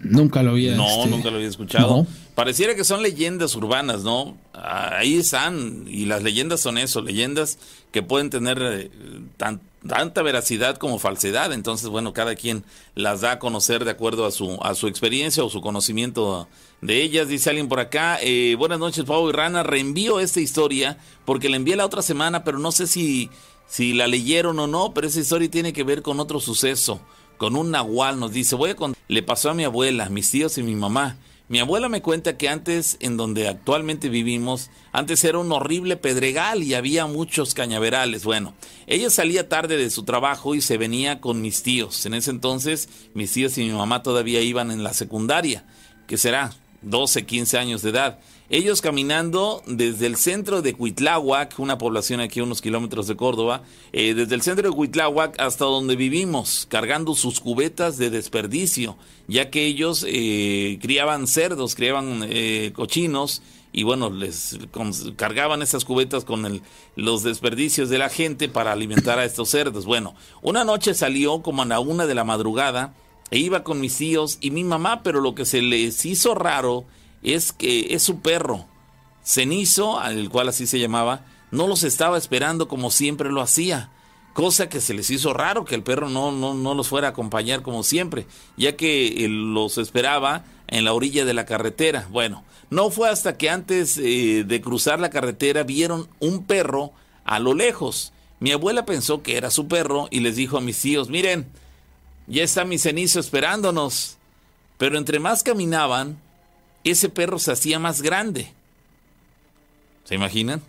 [0.04, 1.88] nunca lo había No, este, nunca lo había escuchado.
[1.98, 2.08] no.
[2.36, 4.36] Pareciera que son leyendas urbanas, ¿no?
[4.54, 7.58] Ahí están, y las leyendas son eso, leyendas
[7.92, 8.92] que pueden tener eh,
[9.38, 11.54] tan- tanta veracidad como falsedad.
[11.54, 15.46] Entonces, bueno, cada quien las da a conocer de acuerdo a su, a su experiencia
[15.46, 16.50] o su conocimiento
[16.82, 17.28] de ellas.
[17.28, 21.56] Dice alguien por acá, eh, buenas noches, Pau y Rana, reenvío esta historia porque la
[21.56, 23.30] envié la otra semana, pero no sé si,
[23.68, 27.02] si la leyeron o no, pero esa historia tiene que ver con otro suceso
[27.38, 30.58] con un nahual, nos dice, voy a cont- le pasó a mi abuela, mis tíos
[30.58, 31.18] y mi mamá.
[31.48, 36.64] Mi abuela me cuenta que antes, en donde actualmente vivimos, antes era un horrible pedregal
[36.64, 38.24] y había muchos cañaverales.
[38.24, 38.56] Bueno,
[38.88, 42.06] ella salía tarde de su trabajo y se venía con mis tíos.
[42.06, 45.66] En ese entonces, mis tíos y mi mamá todavía iban en la secundaria,
[46.08, 46.52] que será
[46.86, 48.20] 12, 15 años de edad.
[48.50, 53.64] Ellos caminando desde el centro de Cuitláhuac, una población aquí a unos kilómetros de Córdoba,
[53.92, 58.98] eh, desde el centro de Cuitláhuac hasta donde vivimos, cargando sus cubetas de desperdicio,
[59.28, 63.42] ya que ellos eh, criaban cerdos, criaban eh, cochinos
[63.74, 64.58] y bueno, les
[65.18, 66.62] cargaban esas cubetas con el-
[66.96, 69.86] los desperdicios de la gente para alimentar a estos cerdos.
[69.86, 70.14] Bueno,
[70.44, 72.94] una noche salió como a la una de la madrugada
[73.32, 76.86] e iba con mis tíos y mi mamá, pero lo que se les hizo raro
[77.24, 78.66] es que es su perro,
[79.26, 83.90] Cenizo, al cual así se llamaba, no los estaba esperando como siempre lo hacía.
[84.34, 87.12] Cosa que se les hizo raro que el perro no, no, no los fuera a
[87.12, 88.28] acompañar como siempre,
[88.58, 92.08] ya que él los esperaba en la orilla de la carretera.
[92.12, 96.92] Bueno, no fue hasta que antes eh, de cruzar la carretera vieron un perro
[97.24, 98.14] a lo lejos.
[98.40, 101.48] Mi abuela pensó que era su perro y les dijo a mis tíos, miren,
[102.28, 104.18] ya está mi cenizo esperándonos.
[104.78, 106.20] Pero entre más caminaban,
[106.84, 108.52] ese perro se hacía más grande.
[110.04, 110.62] ¿Se imaginan?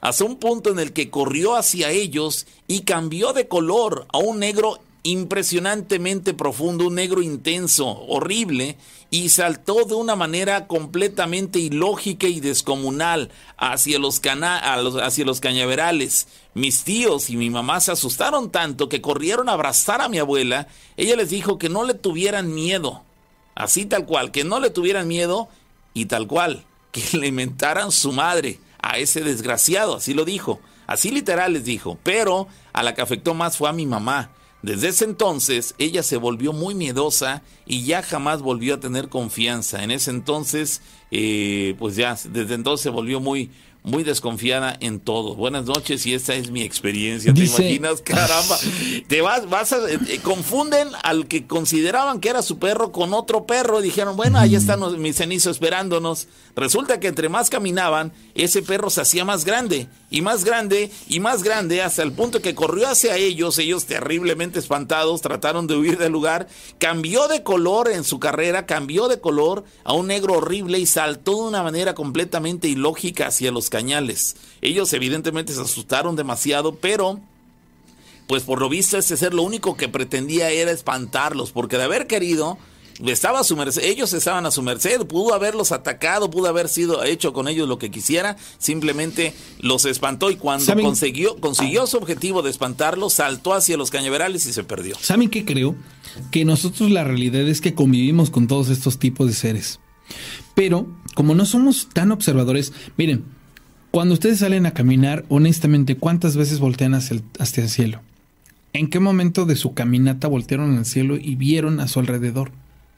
[0.00, 4.38] Hasta un punto en el que corrió hacia ellos y cambió de color a un
[4.38, 8.76] negro impresionantemente profundo, un negro intenso, horrible,
[9.08, 16.26] y saltó de una manera completamente ilógica y descomunal hacia los, hacia los cañaverales.
[16.54, 20.66] Mis tíos y mi mamá se asustaron tanto que corrieron a abrazar a mi abuela.
[20.96, 23.04] Ella les dijo que no le tuvieran miedo,
[23.54, 25.48] así tal cual, que no le tuvieran miedo
[25.94, 31.10] y tal cual, que le mentaran su madre a ese desgraciado, así lo dijo, así
[31.10, 34.32] literal les dijo, pero a la que afectó más fue a mi mamá.
[34.66, 39.84] Desde ese entonces ella se volvió muy miedosa y ya jamás volvió a tener confianza.
[39.84, 40.82] En ese entonces,
[41.12, 43.50] eh, pues ya, desde entonces se volvió muy,
[43.84, 45.36] muy desconfiada en todo.
[45.36, 47.32] Buenas noches y esta es mi experiencia.
[47.32, 48.00] Dice- ¿Te imaginas?
[48.04, 48.58] Caramba.
[49.06, 53.46] Te vas, vas a, eh, confunden al que consideraban que era su perro con otro
[53.46, 53.80] perro.
[53.80, 56.26] Dijeron, bueno, ahí están los- mi cenizo esperándonos.
[56.56, 61.20] Resulta que entre más caminaban, ese perro se hacía más grande y más grande y
[61.20, 63.58] más grande hasta el punto que corrió hacia ellos.
[63.58, 66.48] Ellos terriblemente espantados trataron de huir del lugar.
[66.78, 71.32] Cambió de color en su carrera, cambió de color a un negro horrible y saltó
[71.32, 74.36] de una manera completamente ilógica hacia los cañales.
[74.62, 77.20] Ellos evidentemente se asustaron demasiado, pero
[78.26, 82.06] pues por lo visto ese ser lo único que pretendía era espantarlos, porque de haber
[82.06, 82.56] querido,
[83.04, 87.04] estaba a su merced, ellos estaban a su merced, pudo haberlos atacado, pudo haber sido
[87.04, 90.84] hecho con ellos lo que quisiera, simplemente los espantó y cuando ¿Saben?
[90.84, 94.96] consiguió, consiguió su objetivo de espantarlos, saltó hacia los cañaverales y se perdió.
[95.00, 95.76] ¿Saben qué creo?
[96.30, 99.80] Que nosotros la realidad es que convivimos con todos estos tipos de seres.
[100.54, 103.24] Pero como no somos tan observadores, miren,
[103.90, 108.02] cuando ustedes salen a caminar, honestamente, ¿cuántas veces voltean hacia el, hacia el cielo?
[108.72, 112.52] ¿En qué momento de su caminata voltearon al cielo y vieron a su alrededor?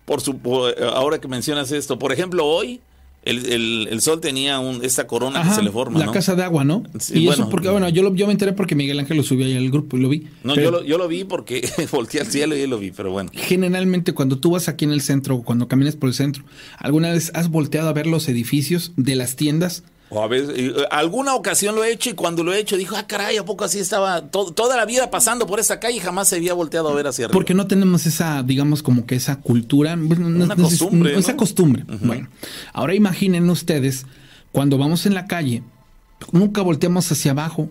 [0.09, 2.81] Por su, por- ahora que mencionas esto, por ejemplo, hoy
[3.25, 6.13] el, el- el sol tenía un, esta corona que se le forma, la ¿no?
[6.13, 6.83] casa de agua, ¿no?
[6.99, 9.45] Sí, y eso porque, bueno, yo, lo- yo me enteré porque Miguel Ángel lo subió
[9.45, 10.27] ahí al grupo y lo vi.
[10.45, 13.31] No, yo lo, yo lo vi porque volteé al cielo y lo vi, pero bueno.
[13.35, 16.43] Generalmente cuando tú vas aquí en el centro o cuando caminas por el centro,
[16.79, 19.83] ¿alguna vez has volteado a ver los edificios de las tiendas?
[20.11, 22.97] O a veces, eh, alguna ocasión lo he hecho y cuando lo he hecho dijo,
[22.97, 26.01] ah, caray, ¿a poco así estaba to- toda la vida pasando por esta calle y
[26.01, 27.35] jamás se había volteado a ver hacia arriba?
[27.35, 31.37] Porque no tenemos esa, digamos, como que esa cultura, no- Una no costumbre, esa ¿no?
[31.37, 31.85] costumbre.
[32.01, 32.29] Bueno,
[32.73, 34.07] ahora imaginen ustedes,
[34.51, 35.63] cuando vamos en la calle,
[36.33, 37.69] nunca volteamos hacia abajo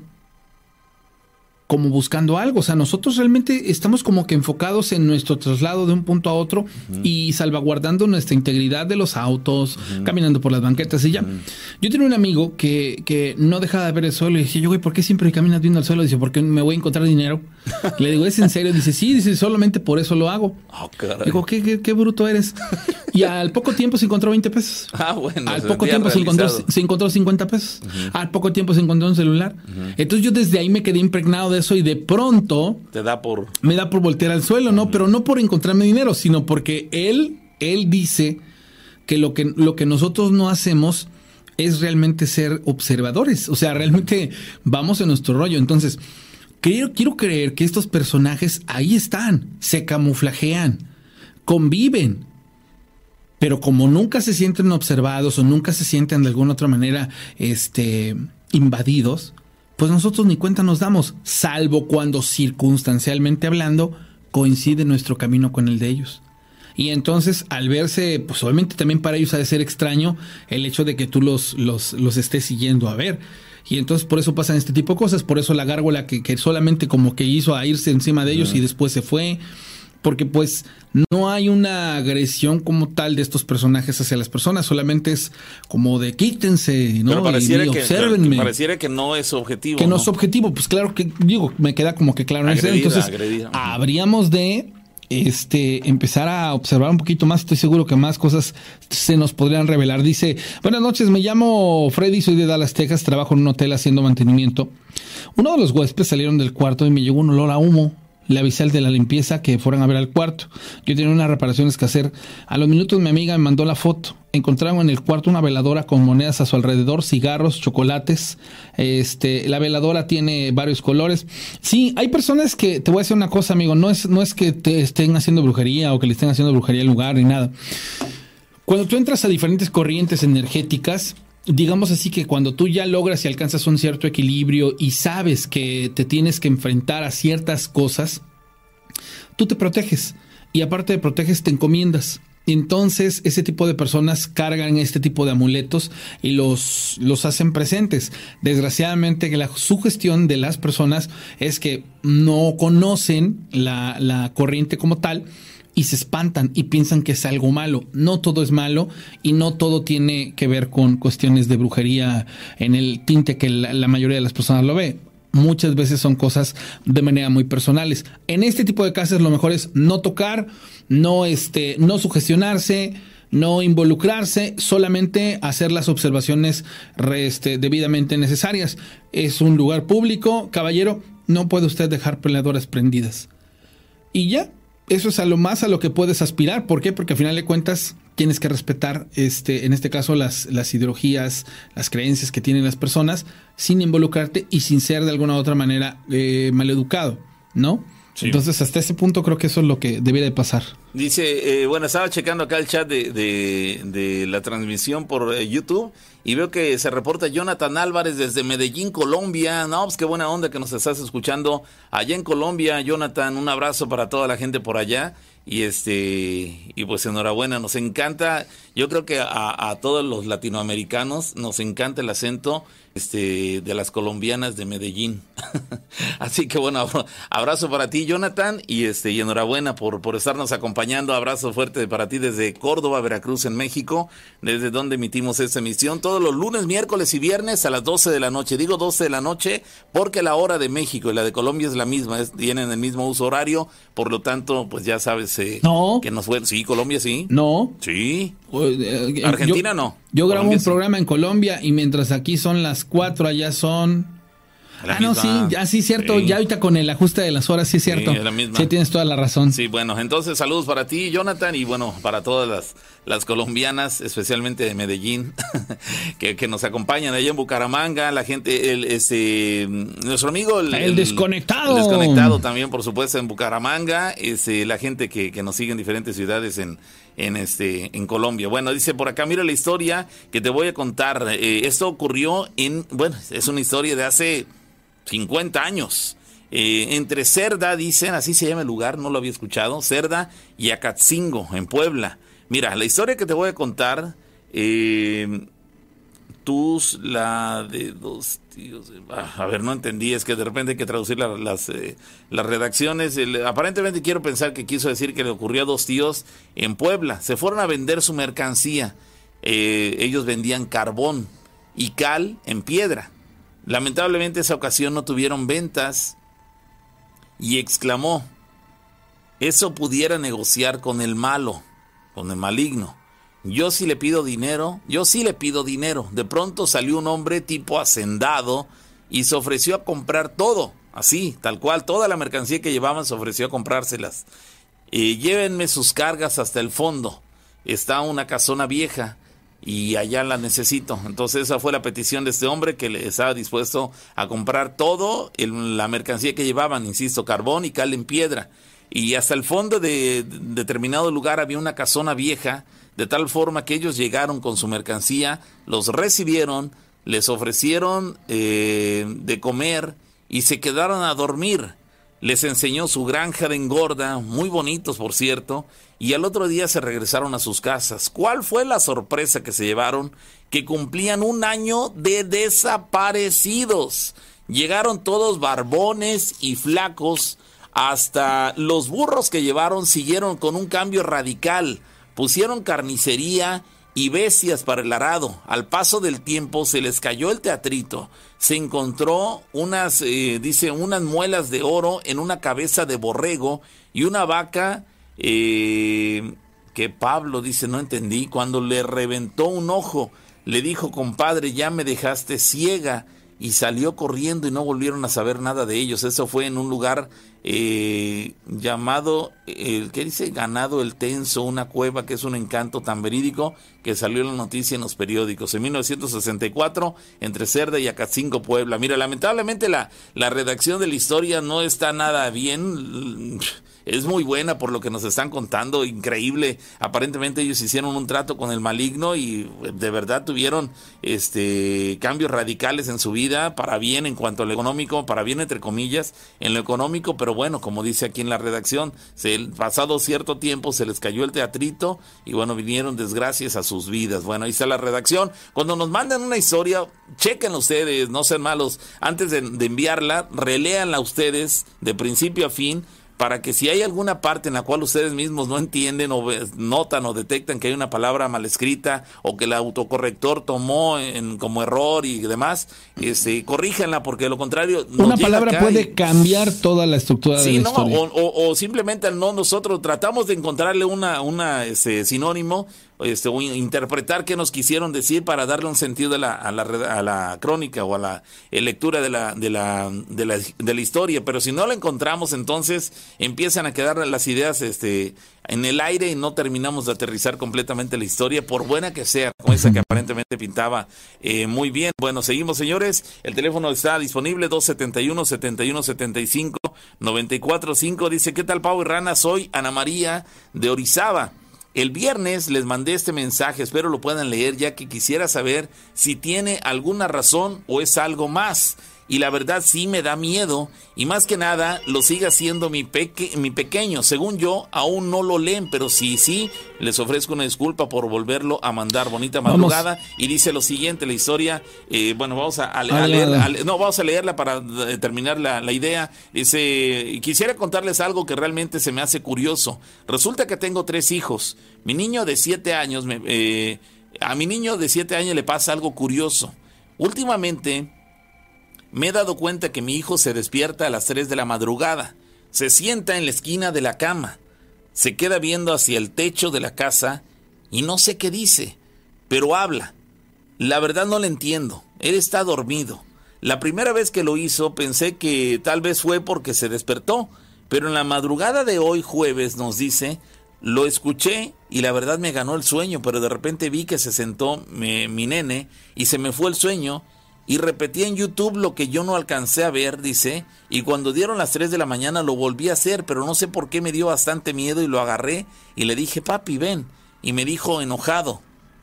[1.68, 2.62] como buscando algo.
[2.62, 6.34] O sea, nosotros realmente estamos como que enfocados en nuestro traslado de un punto a
[6.34, 6.66] otro
[7.04, 11.26] y salvaguardando nuestra integridad de los autos, caminando por las banquetas y ya.
[11.82, 14.70] Yo tenía un amigo que, que no dejaba de ver el suelo y decía, yo,
[14.70, 16.04] güey, ¿por qué siempre caminas viendo el suelo?
[16.04, 17.42] Dice, porque me voy a encontrar dinero.
[18.00, 18.74] Le digo, ¿es en serio?
[18.74, 20.56] Dice, sí, dice, solamente por eso lo hago.
[20.70, 21.26] Ah, caray.
[21.26, 22.54] Digo, ¿qué, qué, qué bruto eres.
[23.14, 24.88] Y al poco tiempo se encontró 20 pesos.
[24.98, 25.50] Ah, bueno.
[25.50, 27.82] Al poco tiempo se encontró, se encontró 50 pesos.
[28.14, 29.56] Al poco tiempo se encontró un celular.
[29.96, 33.48] Entonces yo desde ahí me quedé impregnado de eso y de pronto Te da por...
[33.62, 34.92] me da por voltear al suelo, ¿no?
[34.92, 38.40] Pero no por encontrarme dinero, sino porque él, él dice
[39.06, 41.08] que lo que, lo que nosotros no hacemos
[41.58, 43.50] es realmente ser observadores.
[43.50, 44.30] O sea, realmente
[44.64, 45.58] vamos en nuestro rollo.
[45.58, 46.00] Entonces,
[46.62, 50.80] quiero, quiero creer que estos personajes ahí están, se camuflajean,
[51.46, 52.26] conviven.
[53.40, 58.16] Pero como nunca se sienten observados o nunca se sienten de alguna otra manera este,
[58.52, 59.34] invadidos,
[59.76, 63.96] pues nosotros ni cuenta nos damos, salvo cuando circunstancialmente hablando
[64.32, 66.22] coincide nuestro camino con el de ellos.
[66.76, 70.16] Y entonces, al verse, pues obviamente también para ellos ha de ser extraño
[70.48, 73.20] el hecho de que tú los, los, los estés siguiendo a ver.
[73.70, 76.38] Y entonces por eso pasan este tipo de cosas, por eso la gárgola que, que
[76.38, 79.40] solamente como que hizo a irse encima de ellos y después se fue,
[80.02, 80.66] porque pues
[81.12, 85.32] no hay una agresión como tal de estos personajes hacia las personas, solamente es
[85.68, 87.12] como de quítense, ¿no?
[87.12, 89.78] Pero pareciera, y, y que, pareciera que no es objetivo.
[89.78, 90.02] que no ¿no?
[90.02, 93.50] es objetivo, pues claro que digo, me queda como que claro Agredida, entonces agredida.
[93.54, 94.72] Habríamos de
[95.10, 98.54] este empezar a observar un poquito más, estoy seguro que más cosas
[98.90, 100.04] se nos podrían revelar.
[100.04, 104.02] Dice, "Buenas noches, me llamo Freddy, soy de Dallas, Texas, trabajo en un hotel haciendo
[104.02, 104.70] mantenimiento.
[105.36, 107.94] Uno de los huéspedes salieron del cuarto y me llegó un olor a humo.
[108.28, 110.50] Le avisé de la limpieza que fueran a ver al cuarto.
[110.86, 112.12] Yo tenía unas reparaciones que hacer.
[112.48, 114.16] A los minutos mi amiga me mandó la foto.
[114.34, 118.38] Encontraron en el cuarto una veladora con monedas a su alrededor, cigarros, chocolates.
[118.76, 121.28] Este, la veladora tiene varios colores.
[121.62, 124.34] Sí, hay personas que, te voy a decir una cosa, amigo, no es, no es
[124.34, 127.52] que te estén haciendo brujería o que le estén haciendo brujería al lugar ni nada.
[128.66, 131.16] Cuando tú entras a diferentes corrientes energéticas,
[131.48, 135.92] digamos así que cuando tú ya logras y alcanzas un cierto equilibrio y sabes que
[135.94, 138.22] te tienes que enfrentar a ciertas cosas,
[139.36, 140.16] tú te proteges
[140.54, 142.22] y aparte de proteges te encomiendas.
[142.48, 145.92] Entonces, ese tipo de personas cargan este tipo de amuletos
[146.22, 148.14] y los, los hacen presentes.
[148.42, 151.10] Desgraciadamente, la sugestión de las personas
[151.40, 155.26] es que no conocen la, la corriente como tal
[155.78, 157.84] y se espantan y piensan que es algo malo.
[157.94, 158.90] No todo es malo
[159.22, 162.26] y no todo tiene que ver con cuestiones de brujería
[162.58, 164.98] en el tinte que la, mayoría de las personas lo ve.
[165.34, 166.56] Muchas veces son cosas
[166.86, 168.06] de manera muy personales.
[168.26, 170.48] En este tipo de casos lo mejor es no tocar,
[170.90, 172.96] no este, no sugestionarse,
[173.30, 176.66] no involucrarse, solamente hacer las observaciones
[177.14, 178.80] este, debidamente necesarias.
[179.12, 183.30] Es un lugar público, caballero, no puede usted dejar peleadoras prendidas.
[184.12, 184.50] Y ya,
[184.90, 186.66] eso es a lo más a lo que puedes aspirar.
[186.66, 186.94] ¿Por qué?
[186.94, 191.46] Porque al final de cuentas tienes que respetar, este, en este caso, las, las ideologías,
[191.76, 195.56] las creencias que tienen las personas, sin involucrarte y sin ser de alguna u otra
[195.56, 197.20] manera eh, maleducado,
[197.54, 197.84] ¿no?
[198.22, 200.64] Entonces, hasta ese punto creo que eso es lo que debería de pasar.
[200.94, 205.48] Dice, eh, bueno, estaba checando acá el chat de, de, de la transmisión por eh,
[205.48, 205.92] YouTube
[206.24, 209.68] y veo que se reporta Jonathan Álvarez desde Medellín, Colombia.
[209.68, 213.38] No, pues qué buena onda que nos estás escuchando allá en Colombia, Jonathan.
[213.38, 215.16] Un abrazo para toda la gente por allá.
[215.48, 218.46] Y este y pues enhorabuena nos encanta
[218.78, 222.64] yo creo que a, todos los latinoamericanos nos encanta el acento
[222.94, 225.24] este, de las colombianas de Medellín.
[226.20, 226.88] Así que bueno,
[227.32, 231.16] abrazo para ti, Jonathan, y este, y enhorabuena por, por estarnos acompañando.
[231.16, 234.10] Abrazo fuerte para ti desde Córdoba, Veracruz, en México,
[234.44, 238.20] desde donde emitimos esta emisión todos los lunes, miércoles y viernes a las 12 de
[238.20, 238.58] la noche.
[238.58, 241.76] Digo 12 de la noche porque la hora de México y la de Colombia es
[241.76, 246.00] la misma, es, tienen el mismo uso horario, por lo tanto, pues ya sabes no.
[246.02, 246.46] que nos fue.
[246.46, 247.28] Sí, Colombia sí.
[247.30, 247.74] No.
[247.80, 248.34] Sí.
[248.54, 249.96] Eh, Argentina yo, no.
[250.12, 250.66] Yo grabo Colombia un sí.
[250.66, 254.17] programa en Colombia y mientras aquí son las cuatro, allá son.
[254.84, 256.20] Ah, no, sí, ya sí, cierto.
[256.20, 256.26] Sí.
[256.28, 258.12] Ya ahorita con el ajuste de las horas, sí, cierto.
[258.12, 258.58] es la misma.
[258.58, 259.52] Sí, tienes toda la razón.
[259.52, 262.76] Sí, bueno, entonces saludos para ti, Jonathan, y bueno, para todas las,
[263.06, 265.34] las colombianas, especialmente de Medellín,
[266.20, 271.78] que, que nos acompañan allá en Bucaramanga, la gente, el, este, nuestro amigo El desconectado.
[271.78, 275.78] el desconectado también, por supuesto, en Bucaramanga, este, la gente que, que nos sigue en
[275.78, 276.78] diferentes ciudades en,
[277.18, 278.48] en este en Colombia.
[278.48, 281.26] Bueno, dice por acá, mira la historia que te voy a contar.
[281.30, 284.46] Eh, esto ocurrió en, bueno, es una historia de hace
[285.08, 286.18] 50 años.
[286.52, 290.70] Eh, entre Cerda, dicen, así se llama el lugar, no lo había escuchado, Cerda y
[290.72, 292.18] Acatzingo, en Puebla.
[292.50, 294.16] Mira, la historia que te voy a contar,
[294.54, 295.42] eh,
[296.46, 300.78] tus, la de dos tíos, ah, a ver, no entendí, es que de repente hay
[300.78, 301.98] que traducir la- las, eh,
[302.30, 303.20] las redacciones.
[303.46, 306.24] Aparentemente quiero pensar que quiso decir que le ocurrió a dos tíos
[306.56, 307.20] en Puebla.
[307.20, 308.96] Se fueron a vender su mercancía.
[309.42, 311.28] Eh, ellos vendían carbón
[311.76, 313.12] y cal en piedra.
[313.68, 316.16] Lamentablemente esa ocasión no tuvieron ventas
[317.38, 318.24] y exclamó,
[319.42, 321.62] eso pudiera negociar con el malo,
[322.16, 322.96] con el maligno.
[323.44, 326.08] Yo sí le pido dinero, yo sí le pido dinero.
[326.14, 328.68] De pronto salió un hombre tipo hacendado
[329.10, 333.16] y se ofreció a comprar todo, así, tal cual, toda la mercancía que llevaban se
[333.16, 334.26] ofreció a comprárselas.
[334.92, 337.22] Eh, llévenme sus cargas hasta el fondo.
[337.66, 339.18] Está una casona vieja
[339.70, 340.98] y allá la necesito.
[341.06, 345.30] Entonces esa fue la petición de este hombre que le estaba dispuesto a comprar todo
[345.36, 348.50] el- la mercancía que llevaban, insisto, carbón y cal en piedra.
[348.90, 352.64] Y hasta el fondo de, de determinado lugar había una casona vieja,
[352.96, 356.72] de tal forma que ellos llegaron con su mercancía, los recibieron,
[357.04, 359.96] les ofrecieron eh, de comer
[360.30, 361.76] y se quedaron a dormir.
[362.22, 365.66] Les enseñó su granja de engorda, muy bonitos por cierto,
[366.00, 368.10] y al otro día se regresaron a sus casas.
[368.10, 370.12] ¿Cuál fue la sorpresa que se llevaron?
[370.50, 374.14] Que cumplían un año de desaparecidos.
[374.48, 377.38] Llegaron todos barbones y flacos,
[377.74, 381.80] hasta los burros que llevaron siguieron con un cambio radical.
[382.16, 383.64] Pusieron carnicería
[383.94, 385.42] y bestias para el arado.
[385.48, 388.10] Al paso del tiempo se les cayó el teatrito.
[388.38, 393.62] Se encontró unas, eh, dice, unas muelas de oro en una cabeza de borrego
[393.94, 394.86] y una vaca
[395.18, 396.36] eh,
[396.74, 400.12] que Pablo dice, no entendí, cuando le reventó un ojo,
[400.46, 403.06] le dijo, compadre, ya me dejaste ciega
[403.40, 406.04] y salió corriendo y no volvieron a saber nada de ellos.
[406.04, 407.10] Eso fue en un lugar
[407.44, 410.32] eh, llamado, el ¿qué dice?
[410.32, 413.54] Ganado el Tenso, una cueva que es un encanto tan verídico
[413.84, 415.54] que salió en la noticia en los periódicos.
[415.54, 418.80] En 1964, entre Cerda y Acatzingo, Puebla.
[418.80, 423.40] Mira, lamentablemente la, la redacción de la historia no está nada bien.
[423.88, 426.60] Es muy buena por lo que nos están contando, increíble.
[426.80, 432.90] Aparentemente ellos hicieron un trato con el maligno y de verdad tuvieron este cambios radicales
[432.90, 436.54] en su vida para bien en cuanto a lo económico, para bien entre comillas, en
[436.54, 440.86] lo económico, pero bueno, como dice aquí en la redacción, se, pasado cierto tiempo se
[440.86, 444.26] les cayó el teatrito y bueno, vinieron desgracias a sus vidas.
[444.26, 445.32] Bueno, ahí está la redacción.
[445.54, 446.86] Cuando nos mandan una historia,
[447.16, 448.82] chequen ustedes, no sean malos.
[449.00, 452.84] Antes de, de enviarla, reléanla ustedes de principio a fin
[453.18, 456.24] para que si hay alguna parte en la cual ustedes mismos no entienden o
[456.56, 461.38] notan o detectan que hay una palabra mal escrita o que el autocorrector tomó en,
[461.38, 462.68] como error y demás,
[463.02, 467.58] este, corríjanla porque de lo contrario Una palabra puede y- cambiar toda la estructura Sí,
[467.58, 468.00] de la no, historia.
[468.00, 472.68] o, o- o simplemente no nosotros tratamos de encontrarle una, una este, sinónimo,
[473.00, 476.64] este, o interpretar qué nos quisieron decir para darle un sentido a la, a la,
[476.64, 480.74] a la crónica o a la eh, lectura de la, de, la, de, la, de
[480.74, 481.24] la historia.
[481.24, 485.16] Pero si no la encontramos, entonces empiezan a quedar las ideas este,
[485.48, 489.32] en el aire y no terminamos de aterrizar completamente la historia, por buena que sea,
[489.40, 490.88] como esa que aparentemente pintaba
[491.22, 491.92] eh, muy bien.
[492.00, 493.04] Bueno, seguimos, señores.
[493.24, 496.58] El teléfono está disponible, 271-7175,
[497.00, 498.10] 945.
[498.10, 499.16] Dice, ¿qué tal, Pau y Rana?
[499.16, 501.32] Soy Ana María de Orizaba.
[501.78, 506.16] El viernes les mandé este mensaje, espero lo puedan leer, ya que quisiera saber si
[506.16, 508.78] tiene alguna razón o es algo más.
[509.08, 512.84] Y la verdad sí me da miedo y más que nada lo sigue haciendo mi,
[512.84, 514.04] peque mi pequeño.
[514.04, 518.60] Según yo, aún no lo leen, pero sí, sí, les ofrezco una disculpa por volverlo
[518.64, 519.10] a mandar.
[519.10, 519.98] Bonita madrugada.
[520.18, 524.36] Y dice lo siguiente, la historia, eh, bueno, vamos a, leer, no, vamos a leerla
[524.36, 524.62] para
[525.00, 526.12] terminar la, la idea.
[526.34, 529.80] Dice, quisiera contarles algo que realmente se me hace curioso.
[530.08, 531.58] Resulta que tengo tres hijos.
[531.84, 533.80] Mi niño de siete años, me, eh,
[534.20, 536.54] a mi niño de siete años le pasa algo curioso.
[536.98, 537.92] Últimamente
[538.92, 542.16] me he dado cuenta que mi hijo se despierta a las 3 de la madrugada,
[542.52, 544.40] se sienta en la esquina de la cama,
[544.94, 547.24] se queda viendo hacia el techo de la casa
[547.70, 548.78] y no sé qué dice,
[549.28, 549.94] pero habla.
[550.58, 553.04] La verdad no le entiendo, él está dormido.
[553.42, 557.30] La primera vez que lo hizo pensé que tal vez fue porque se despertó,
[557.70, 560.20] pero en la madrugada de hoy jueves nos dice,
[560.62, 564.12] lo escuché y la verdad me ganó el sueño, pero de repente vi que se
[564.12, 567.04] sentó mi, mi nene y se me fue el sueño
[567.48, 571.38] y repetí en YouTube lo que yo no alcancé a ver, dice, y cuando dieron
[571.38, 573.94] las 3 de la mañana lo volví a hacer, pero no sé por qué me
[573.94, 575.46] dio bastante miedo y lo agarré
[575.76, 576.86] y le dije, papi, ven,
[577.22, 578.42] y me dijo enojado,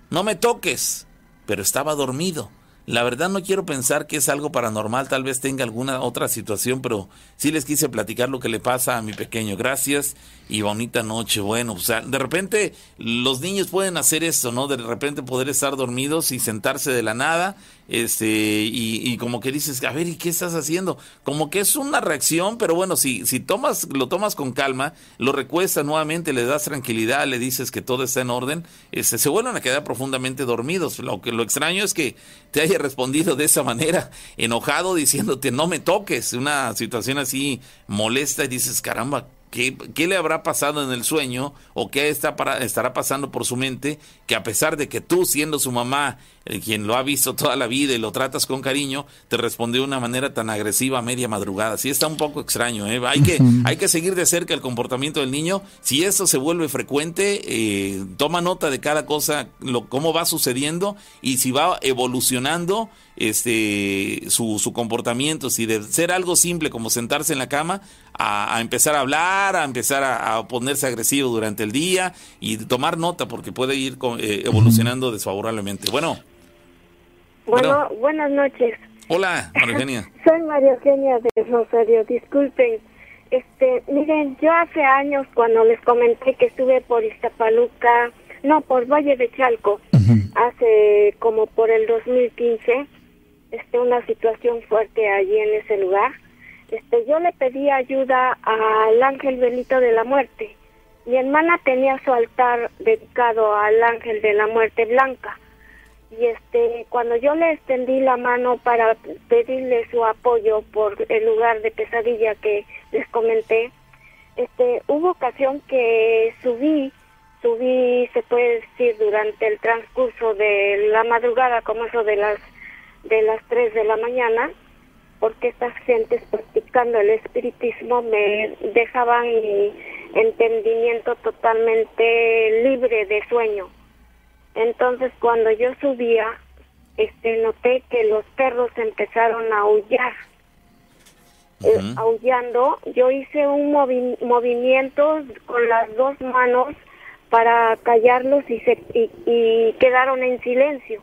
[0.09, 1.07] no me toques,
[1.47, 2.51] pero estaba dormido.
[2.86, 6.82] La verdad no quiero pensar que es algo paranormal, tal vez tenga alguna otra situación,
[6.82, 9.57] pero sí les quise platicar lo que le pasa a mi pequeño.
[9.57, 10.16] Gracias
[10.51, 11.41] y bonita noche.
[11.41, 14.69] Bueno, o sea, de repente los niños pueden hacer esto, ¿no?
[14.69, 17.57] De repente poder estar dormidos y sentarse de la nada
[17.89, 22.01] este y, como que dices a ver y qué estás haciendo como que es una
[22.01, 26.65] reacción pero bueno si si tomas lo tomas con calma lo recuestas nuevamente le das
[26.65, 30.98] tranquilidad le dices que todo está en orden este, se vuelven a quedar profundamente dormidos.
[30.98, 32.16] Lo que lo extraño es que
[32.51, 38.44] te haya respondido de esa manera enojado diciéndote no me toques una situación así molesta
[38.44, 42.93] y dices caramba ¿Qué, le habrá pasado en el sueño o qué está para, estará
[42.93, 46.89] pasando por su mente que a pesar de que tú siendo su mamá, eh, quien
[46.89, 50.01] lo ha visto toda la vida y lo tratas con cariño, te respondió de una
[50.01, 51.79] manera tan agresiva a media madrugada?
[51.79, 53.01] Sí está un poco extraño, ¿eh?
[53.07, 55.63] hay, que, hay que seguir de cerca el comportamiento del niño.
[55.83, 60.97] Si eso se vuelve frecuente, eh, toma nota de cada cosa, lo, cómo va sucediendo
[61.23, 67.33] y si va evolucionando este su, su comportamiento, si de ser algo simple como sentarse
[67.33, 67.83] en la cama,
[68.17, 73.29] a, empezar a hablar, a empezar a, ponerse agresivo durante el día y tomar nota
[73.29, 75.91] porque puede ir eh, evolucionando desfavorablemente.
[75.91, 76.16] Bueno.
[77.47, 78.79] Bueno, buenas noches.
[79.09, 80.11] Hola, María Eugenia.
[80.25, 82.05] Soy María Eugenia de Rosario.
[82.05, 82.81] Disculpen.
[83.31, 88.12] Este, miren, yo hace años cuando les comenté que estuve por Iztapaluca,
[88.43, 89.81] no, por Valle de Chalco,
[90.35, 92.87] hace como por el 2015,
[93.51, 96.12] este, una situación fuerte allí en ese lugar
[96.77, 100.57] este, yo le pedí ayuda al ángel Benito de la Muerte.
[101.07, 105.39] Mi hermana tenía su altar dedicado al ángel de la muerte blanca.
[106.11, 108.97] Y este, cuando yo le extendí la mano para
[109.29, 113.71] pedirle su apoyo por el lugar de pesadilla que les comenté,
[114.37, 116.93] este, hubo ocasión que subí,
[117.43, 122.39] subí, se puede decir, durante el transcurso de la madrugada, como eso de las,
[123.03, 124.51] de las 3 de la mañana,
[125.25, 129.73] porque estas gentes practicando el espiritismo me dejaban mi
[130.13, 133.71] entendimiento totalmente libre de sueño.
[134.55, 136.27] Entonces cuando yo subía,
[136.99, 140.13] este noté que los perros empezaron a aullar.
[141.63, 146.75] Eh, aullando, yo hice un movimiento con las dos manos
[147.31, 151.01] para callarlos y, se, y quedaron en silencio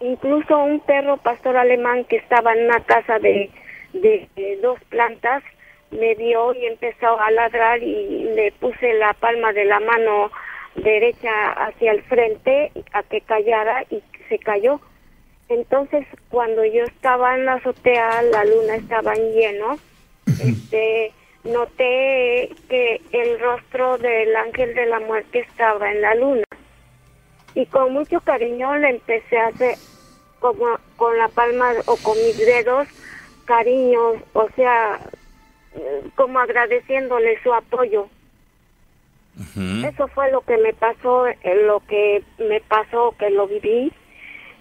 [0.00, 3.50] incluso un perro pastor alemán que estaba en una casa de,
[3.92, 4.28] de,
[4.62, 5.42] dos plantas
[5.90, 10.30] me vio y empezó a ladrar y le puse la palma de la mano
[10.76, 14.80] derecha hacia el frente a que callara y se cayó.
[15.48, 19.78] Entonces, cuando yo estaba en la azotea, la luna estaba en lleno,
[20.26, 21.12] este,
[21.42, 26.44] noté que el rostro del ángel de la muerte estaba en la luna.
[27.54, 29.76] Y con mucho cariño le empecé a hacer,
[30.40, 32.88] como con la palma o con mis dedos
[33.44, 35.00] cariños, o sea,
[36.16, 38.08] como agradeciéndole su apoyo.
[39.86, 43.90] Eso fue lo que me pasó, eh, lo que me pasó, que lo viví.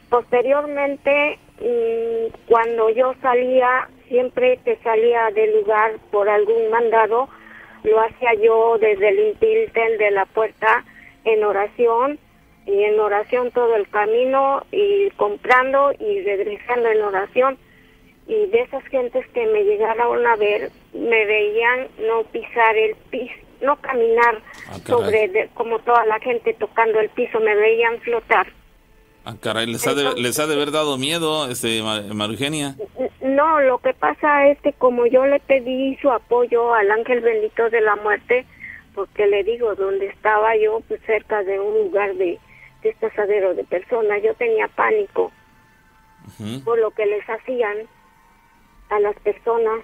[0.10, 7.28] Posteriormente, mm, cuando yo salía, siempre que salía del lugar por algún mandado,
[7.84, 10.86] lo hacía yo desde el intilten de la puerta
[11.26, 12.18] en oración
[12.66, 17.58] y en oración todo el camino y comprando y regresando en oración.
[18.28, 23.50] Y de esas gentes que me llegaron a ver me veían no pisar el piso
[23.62, 28.48] no caminar ah, sobre como toda la gente tocando el piso me veían flotar.
[29.26, 32.76] Ah, caray, les ha, de, les ha de haber dado miedo, este, Marugenia.
[33.22, 37.70] No, lo que pasa es que como yo le pedí su apoyo al ángel bendito
[37.70, 38.46] de la muerte,
[38.96, 42.40] porque le digo, donde estaba yo, pues cerca de un lugar de,
[42.84, 45.32] estasadero de personas, yo tenía pánico
[46.64, 47.78] por lo que les hacían
[48.90, 49.84] a las personas.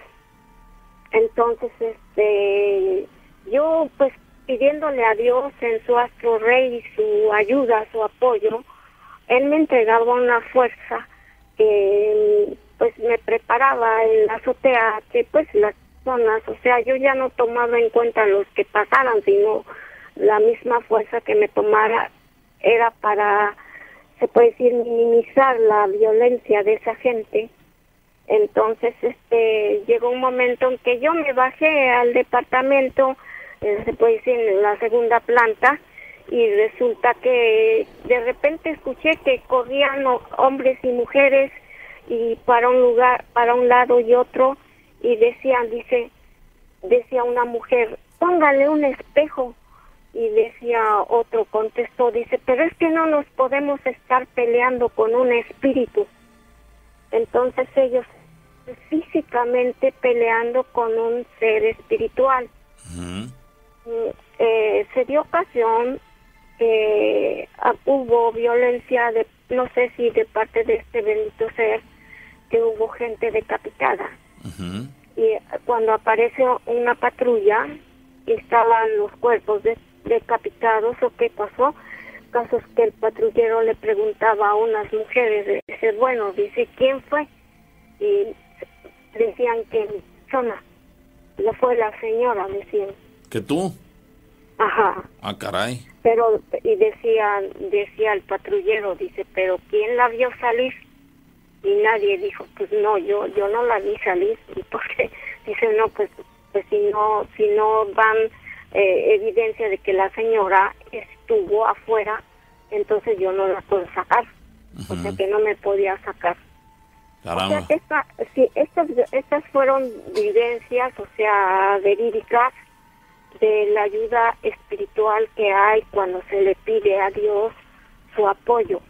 [1.11, 3.07] Entonces, este,
[3.51, 4.13] yo pues
[4.45, 8.63] pidiéndole a Dios en su astro rey su ayuda, su apoyo,
[9.27, 11.07] él me entregaba una fuerza
[11.57, 15.73] que pues me preparaba en la azotea que pues las
[16.03, 19.63] personas, o sea, yo ya no tomaba en cuenta los que pasaran, sino
[20.15, 22.11] la misma fuerza que me tomara
[22.65, 23.55] era para,
[24.19, 27.49] se puede decir, minimizar la violencia de esa gente.
[28.27, 33.15] Entonces, este, llegó un momento en que yo me bajé al departamento,
[33.61, 35.79] eh, se puede decir, en la segunda planta,
[36.31, 40.03] y resulta que de repente escuché que corrían
[40.37, 41.51] hombres y mujeres
[42.07, 44.57] y para un lugar, para un lado y otro
[45.03, 46.09] y decían, dice,
[46.81, 49.53] decía una mujer, póngale un espejo
[50.15, 55.31] y decía otro contestó, dice, pero es que no nos podemos estar peleando con un
[55.33, 56.07] espíritu.
[57.11, 58.05] Entonces ellos
[58.89, 62.47] físicamente peleando con un ser espiritual.
[62.95, 63.25] Mm,
[64.39, 65.99] eh, se dio ocasión
[66.57, 71.81] que ah, hubo violencia de no sé si de parte de este bendito ser
[72.49, 74.09] que hubo gente decapitada
[75.15, 77.67] y cuando aparece una patrulla
[78.25, 79.63] y estaban los cuerpos
[80.05, 81.75] decapitados o qué pasó
[82.31, 87.27] casos que el patrullero le preguntaba a unas mujeres dice bueno dice quién fue
[87.99, 88.35] y
[89.17, 89.87] decían que
[90.31, 90.61] zona
[91.37, 92.89] lo fue la señora decían
[93.29, 93.73] que tú
[94.57, 95.03] Ajá.
[95.21, 95.81] Ah, caray.
[96.01, 97.41] Pero, y decía,
[97.71, 100.73] decía el patrullero, dice, pero ¿quién la vio salir?
[101.63, 104.37] Y nadie dijo, pues no, yo, yo no la vi salir.
[104.55, 105.09] Y porque,
[105.45, 106.09] dice, no, pues,
[106.51, 108.17] pues si no, si no van
[108.75, 112.21] eh, evidencia de que la señora estuvo afuera,
[112.71, 114.25] entonces yo no la puedo sacar.
[114.89, 116.35] O sea que no me podía sacar.
[117.23, 117.59] Caramba.
[117.59, 122.53] O sea, esta, sí, estas, estas fueron vivencias, o sea, verídicas,
[123.39, 127.53] de la ayuda espiritual que hay cuando se le pide a Dios
[128.15, 128.81] su apoyo,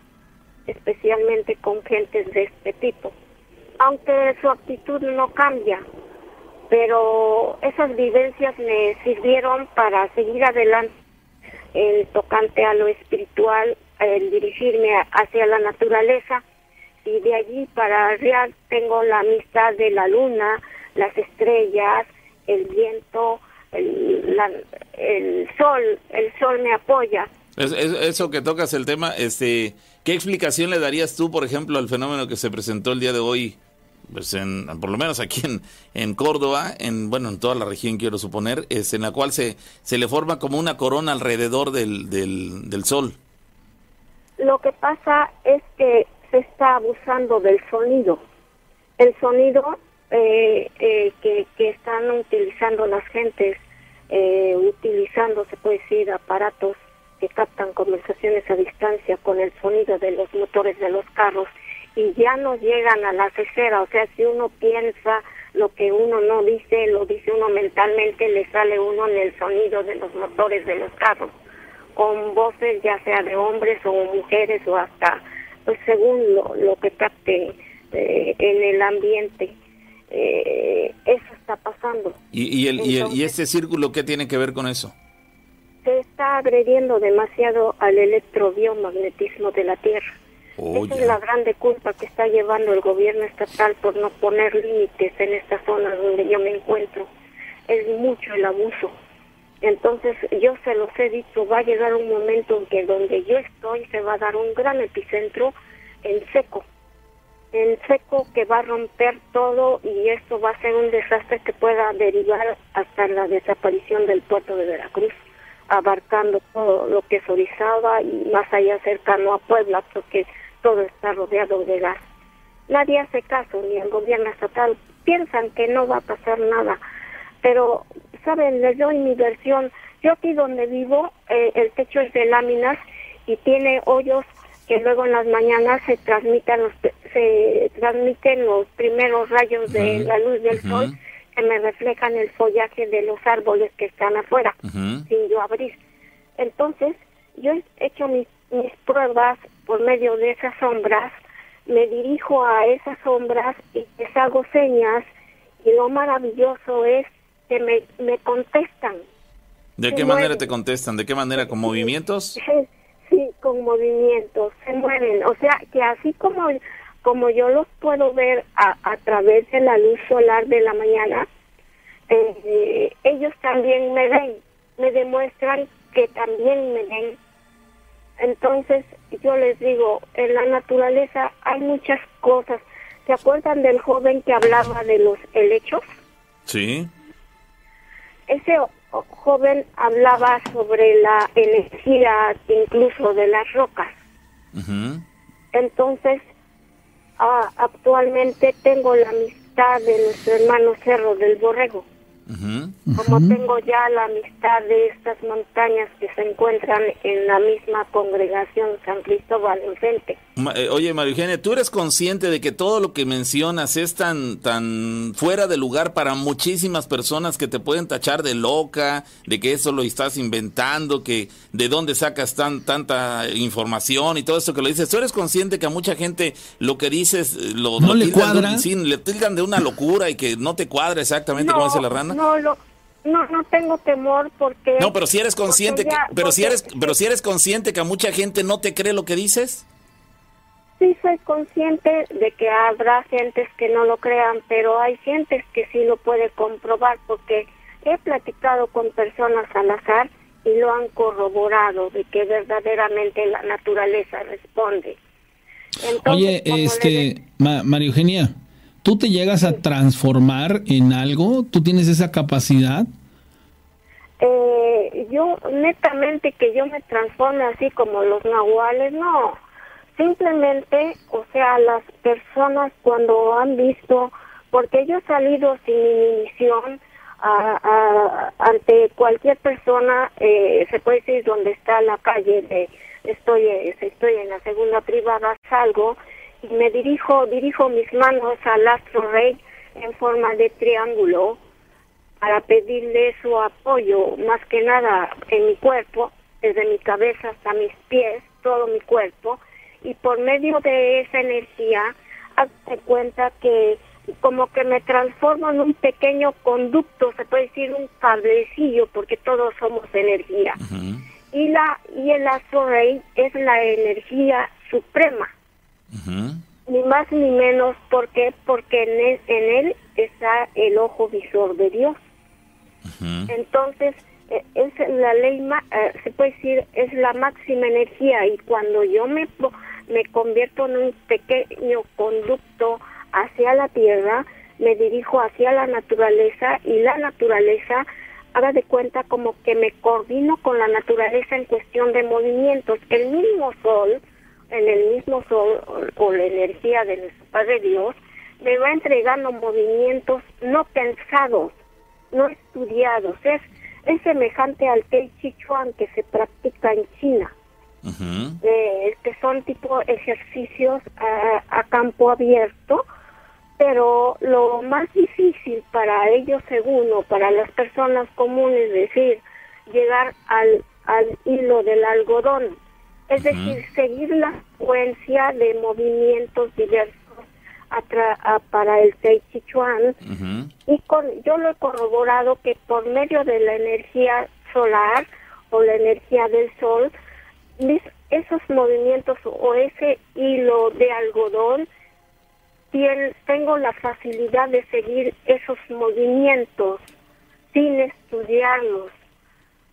[0.67, 3.11] especialmente con gentes de este tipo.
[3.79, 5.79] Aunque su actitud no cambia,
[6.69, 10.93] pero esas vivencias me sirvieron para seguir adelante
[11.73, 16.43] en tocante a lo espiritual, el dirigirme hacia la naturaleza
[17.05, 20.61] y de allí para arriba tengo la amistad de la luna,
[20.95, 22.07] las estrellas,
[22.47, 23.39] el viento,
[23.71, 24.37] el,
[24.93, 27.27] el sol, el sol me apoya.
[27.57, 32.27] eso que tocas el tema, este, ¿qué explicación le darías tú, por ejemplo, al fenómeno
[32.27, 33.55] que se presentó el día de hoy,
[34.11, 35.61] pues en, por lo menos aquí en,
[35.94, 39.56] en Córdoba, en bueno, en toda la región quiero suponer, es en la cual se,
[39.84, 43.14] se le forma como una corona alrededor del, del, del sol?
[44.38, 48.19] Lo que pasa es que se está abusando del sonido.
[48.98, 49.77] El sonido
[50.11, 53.57] eh, eh, que, que, están utilizando las gentes,
[54.10, 56.77] eh, utilizando, se puede decir, aparatos
[57.19, 61.48] que captan conversaciones a distancia con el sonido de los motores de los carros
[61.95, 65.23] y ya no llegan a la cesera, o sea, si uno piensa
[65.53, 69.84] lo que uno no dice, lo dice uno mentalmente, le sale uno en el sonido
[69.84, 71.31] de los motores de los carros,
[71.93, 75.22] con voces ya sea de hombres o mujeres o hasta,
[75.63, 77.53] pues según lo, lo que capte
[77.93, 79.53] eh, en el ambiente
[80.09, 82.13] eh, eso está pasando.
[82.31, 84.93] ¿Y, el, y, este círculo qué tiene que ver con eso?
[85.84, 90.13] Se está agrediendo demasiado al electrobiomagnetismo de la Tierra.
[90.57, 94.56] Oh, Esa es la grande culpa que está llevando el gobierno estatal por no poner
[94.56, 97.07] límites en esta zona donde yo me encuentro.
[97.68, 98.91] Es mucho el abuso.
[99.61, 103.38] Entonces yo se los he dicho, va a llegar un momento en que donde yo
[103.38, 105.53] estoy se va a dar un gran epicentro
[106.03, 106.64] en seco
[107.56, 111.53] en seco que va a romper todo y esto va a ser un desastre que
[111.53, 115.14] pueda derivar hasta la desaparición del puerto de Veracruz,
[115.69, 120.26] abarcando todo lo que es Orizaba y más allá cercano a Puebla, porque
[120.65, 121.97] todo está rodeado de gas.
[122.69, 124.75] Nadie hace caso, ni el gobierno estatal.
[125.03, 126.79] Piensan que no va a pasar nada,
[127.43, 127.85] pero,
[128.23, 128.63] ¿saben?
[128.63, 129.71] Les doy mi versión.
[130.01, 132.79] Yo aquí donde vivo, eh, el techo es de láminas
[133.27, 134.25] y tiene hoyos
[134.67, 136.73] que luego en las mañanas se transmitan los
[137.13, 140.97] se transmiten los primeros rayos de la luz del sol
[141.35, 145.77] que me reflejan el follaje de los árboles que están afuera sin yo abrir
[146.37, 146.95] entonces
[147.37, 151.11] yo he hecho mis, mis pruebas por medio de esas sombras,
[151.65, 155.03] me dirijo a esas sombras y les hago señas
[155.63, 157.05] y lo maravilloso es
[157.49, 158.95] que me, me contestan.
[159.77, 160.95] ¿De Se qué manera te contestan?
[160.97, 161.47] ¿De qué manera?
[161.47, 162.39] ¿Con movimientos?
[163.07, 165.23] Sí, con movimientos, se mueven.
[165.25, 166.47] O sea, que así como,
[167.03, 171.27] como yo los puedo ver a, a través de la luz solar de la mañana,
[172.09, 174.35] eh, ellos también me ven,
[174.79, 177.17] me demuestran que también me ven.
[178.19, 178.85] Entonces,
[179.21, 182.61] yo les digo, en la naturaleza hay muchas cosas.
[183.05, 185.81] ¿Se acuerdan del joven que hablaba de los helechos?
[186.45, 186.87] Sí.
[188.27, 188.57] ese
[188.91, 193.91] joven hablaba sobre la energía incluso de las rocas.
[195.51, 196.21] Entonces,
[197.19, 201.83] ah, actualmente tengo la amistad de nuestro hermano Cerro del Borrego.
[202.27, 202.72] Ujú.
[202.95, 208.69] Como tengo ya la amistad de estas montañas que se encuentran en la misma congregación
[208.84, 210.18] San Cristóbal enfrente.
[210.35, 213.93] Ma- eh, Oye, María Eugenia, ¿tú eres consciente de que todo lo que mencionas es
[213.93, 219.39] tan, tan fuera de lugar para muchísimas personas que te pueden tachar de loca, de
[219.39, 224.53] que eso lo estás inventando, que de dónde sacas tan, tanta información y todo eso
[224.53, 224.89] que lo dices?
[224.89, 228.06] ¿Tú eres consciente que a mucha gente lo que dices eh, lo, ¿No lo le
[228.06, 228.57] tildan de cuadra?
[228.57, 231.89] sí, le tildan de una locura y que no te cuadra exactamente como dice la
[231.89, 232.14] rana?
[232.15, 232.57] No, lo-
[233.03, 234.77] no, no tengo temor porque...
[234.79, 237.79] No, pero si eres consciente, ya- que, pero si eres, pero si eres consciente que
[237.81, 239.65] a mucha gente no te cree lo que dices.
[240.79, 245.67] Sí soy consciente de que habrá gentes que no lo crean, pero hay gentes que
[245.71, 247.47] sí lo puede comprobar porque
[247.85, 250.09] he platicado con personas al azar
[250.43, 254.97] y lo han corroborado de que verdaderamente la naturaleza responde.
[255.89, 258.29] Entonces, Oye, le este, de- Ma- María Eugenia,
[258.85, 261.43] ¿tú te llegas a transformar en algo?
[261.51, 262.85] ¿Tú tienes esa capacidad?
[264.19, 269.33] Eh, yo netamente que yo me transforme así como los nahuales, no.
[269.97, 274.11] Simplemente, o sea, las personas cuando han visto,
[274.51, 276.79] porque yo he salido sin inhibición
[277.21, 282.69] a- ante cualquier persona, eh, se puede decir donde está la calle, de,
[283.03, 285.97] estoy, eh, estoy en la segunda privada, salgo
[286.51, 289.38] me dirijo, dirijo mis manos al astro rey
[289.76, 291.38] en forma de triángulo
[292.19, 296.11] para pedirle su apoyo, más que nada en mi cuerpo,
[296.41, 299.39] desde mi cabeza hasta mis pies, todo mi cuerpo,
[299.84, 301.95] y por medio de esa energía,
[302.35, 303.77] hazte cuenta que
[304.22, 309.53] como que me transformo en un pequeño conducto, se puede decir un cablecillo, porque todos
[309.59, 310.53] somos energía.
[311.31, 315.34] Y la y el astro rey es la energía suprema
[316.67, 321.69] Ni más ni menos porque porque en él, en él está el ojo visor de
[321.69, 321.95] Dios.
[323.01, 323.95] Entonces
[324.29, 328.25] eh, es la ley eh, se puede decir es la máxima energía.
[328.25, 329.27] Y cuando yo me
[329.87, 332.79] me convierto en un pequeño conducto
[333.11, 334.25] hacia la tierra
[334.59, 337.85] me dirijo hacia la naturaleza y la naturaleza
[338.33, 342.79] haga de cuenta como que me coordino con la naturaleza en cuestión de movimientos.
[342.89, 344.01] El mismo sol
[344.49, 345.61] en el mismo sol
[345.97, 347.95] o, la energía de nuestro Padre Dios
[348.41, 351.51] me va entregando movimientos no pensados
[352.11, 353.15] no estudiados.
[353.23, 353.41] Es,
[353.85, 357.31] es semejante al Tai Chi Chuan que se practica en China,
[358.41, 362.85] eh, que son tipo ejercicios a, a campo abierto,
[363.57, 369.19] pero lo más difícil para ellos, según o para las personas comunes, es decir,
[369.72, 372.57] llegar al, al hilo del algodón,
[373.10, 376.95] es decir, seguir la secuencia de movimientos diversos
[378.23, 379.95] a- para el Tai Chi Chuan
[380.68, 385.06] y con, yo lo he corroborado que por medio de la energía solar
[385.49, 386.91] o la energía del sol,
[387.60, 391.68] mis- esos movimientos o ese hilo de algodón,
[393.26, 396.82] tengo la facilidad de seguir esos movimientos
[397.53, 398.91] sin estudiarlos.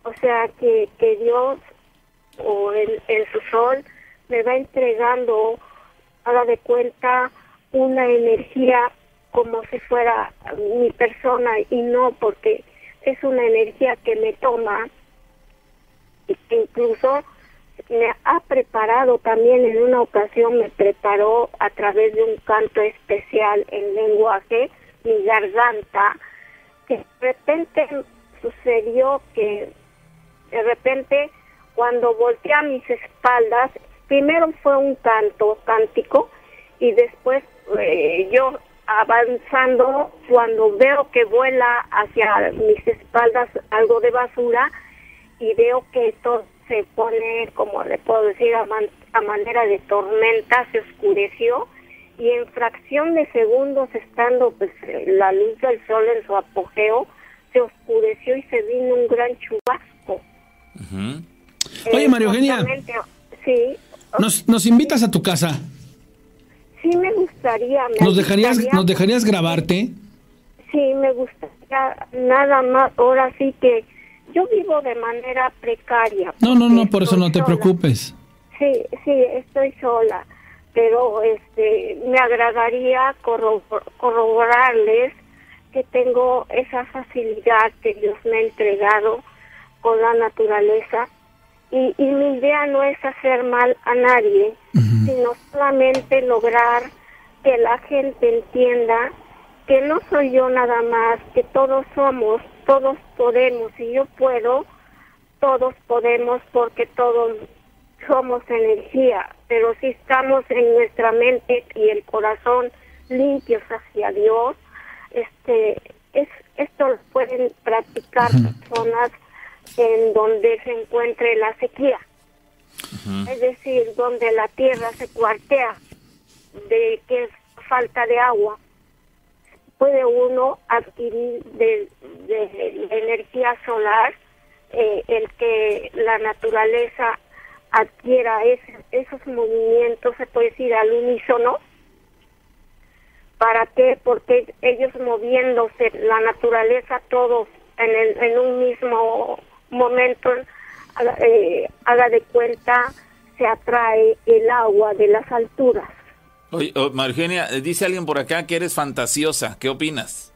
[0.03, 1.59] O sea que, que Dios
[2.37, 3.83] o en, su sol
[4.29, 5.59] me va entregando,
[6.23, 7.31] haga de cuenta,
[7.71, 8.91] una energía
[9.31, 10.31] como si fuera
[10.79, 12.63] mi persona y no porque
[13.01, 14.87] es una energía que me toma
[16.27, 17.23] y que incluso
[17.89, 23.65] me ha preparado también en una ocasión me preparó a través de un canto especial
[23.71, 24.69] en lenguaje
[25.03, 26.15] mi garganta
[26.87, 27.87] que de repente
[28.41, 29.69] sucedió que
[30.51, 31.31] de repente
[31.75, 33.71] cuando volteé a mis espaldas
[34.07, 36.29] primero fue un canto cántico
[36.79, 37.43] y después
[37.79, 44.69] eh, yo avanzando cuando veo que vuela hacia mis espaldas algo de basura
[45.39, 49.79] y veo que todas se pone, como le puedo decir, a, man- a manera de
[49.79, 51.67] tormenta, se oscureció
[52.17, 54.71] y en fracción de segundos, estando pues
[55.07, 57.07] la luz del sol en su apogeo,
[57.51, 60.21] se oscureció y se vino un gran chubasco.
[61.91, 62.65] Oye, Eh, María Eugenia.
[63.45, 63.75] Sí,
[64.19, 65.59] Nos, nos invitas a tu casa.
[66.81, 67.81] sí me gustaría.
[67.89, 69.89] me ¿Nos dejarías, gustaría- nos dejarías grabarte?
[70.71, 72.91] Sí, me gustaría nada más.
[72.97, 73.83] Ahora sí que
[74.33, 76.33] yo vivo de manera precaria.
[76.39, 77.45] No, no, no, por eso no te sola.
[77.45, 78.13] preocupes.
[78.59, 78.71] Sí,
[79.03, 80.25] sí, estoy sola,
[80.73, 85.13] pero este me agradaría corrobor- corroborarles
[85.73, 89.23] que tengo esa facilidad que Dios me ha entregado
[89.81, 91.07] con la naturaleza
[91.73, 96.83] y, y mi idea no es hacer mal a nadie, sino solamente lograr
[97.43, 99.11] que la gente entienda
[99.65, 104.67] que no soy yo nada más, que todos somos, todos podemos y yo puedo,
[105.39, 107.37] todos podemos porque todos
[108.07, 112.71] somos energía, pero si estamos en nuestra mente y el corazón
[113.09, 114.55] limpios hacia Dios,
[115.09, 115.81] este,
[116.13, 119.09] es, esto lo pueden practicar personas
[119.77, 121.99] en donde se encuentre la sequía,
[123.29, 125.75] es decir, donde la tierra se cuartea,
[126.69, 127.29] de que es
[127.67, 128.57] falta de agua,
[129.77, 131.87] puede uno adquirir de,
[132.27, 134.13] de energía solar
[134.71, 137.19] eh, el que la naturaleza
[137.71, 141.57] adquiera ese- esos movimientos, se puede decir al unísono.
[143.37, 143.97] ¿Para qué?
[144.03, 147.47] Porque ellos moviéndose, la naturaleza, todos
[147.77, 149.39] en, el- en un mismo
[149.73, 150.29] momento,
[150.95, 152.93] haga, eh, haga de cuenta,
[153.37, 155.89] se atrae el agua de las alturas.
[156.51, 159.57] Oye, oh, María Eugenia, eh, dice alguien por acá que eres fantasiosa.
[159.59, 160.33] ¿Qué opinas?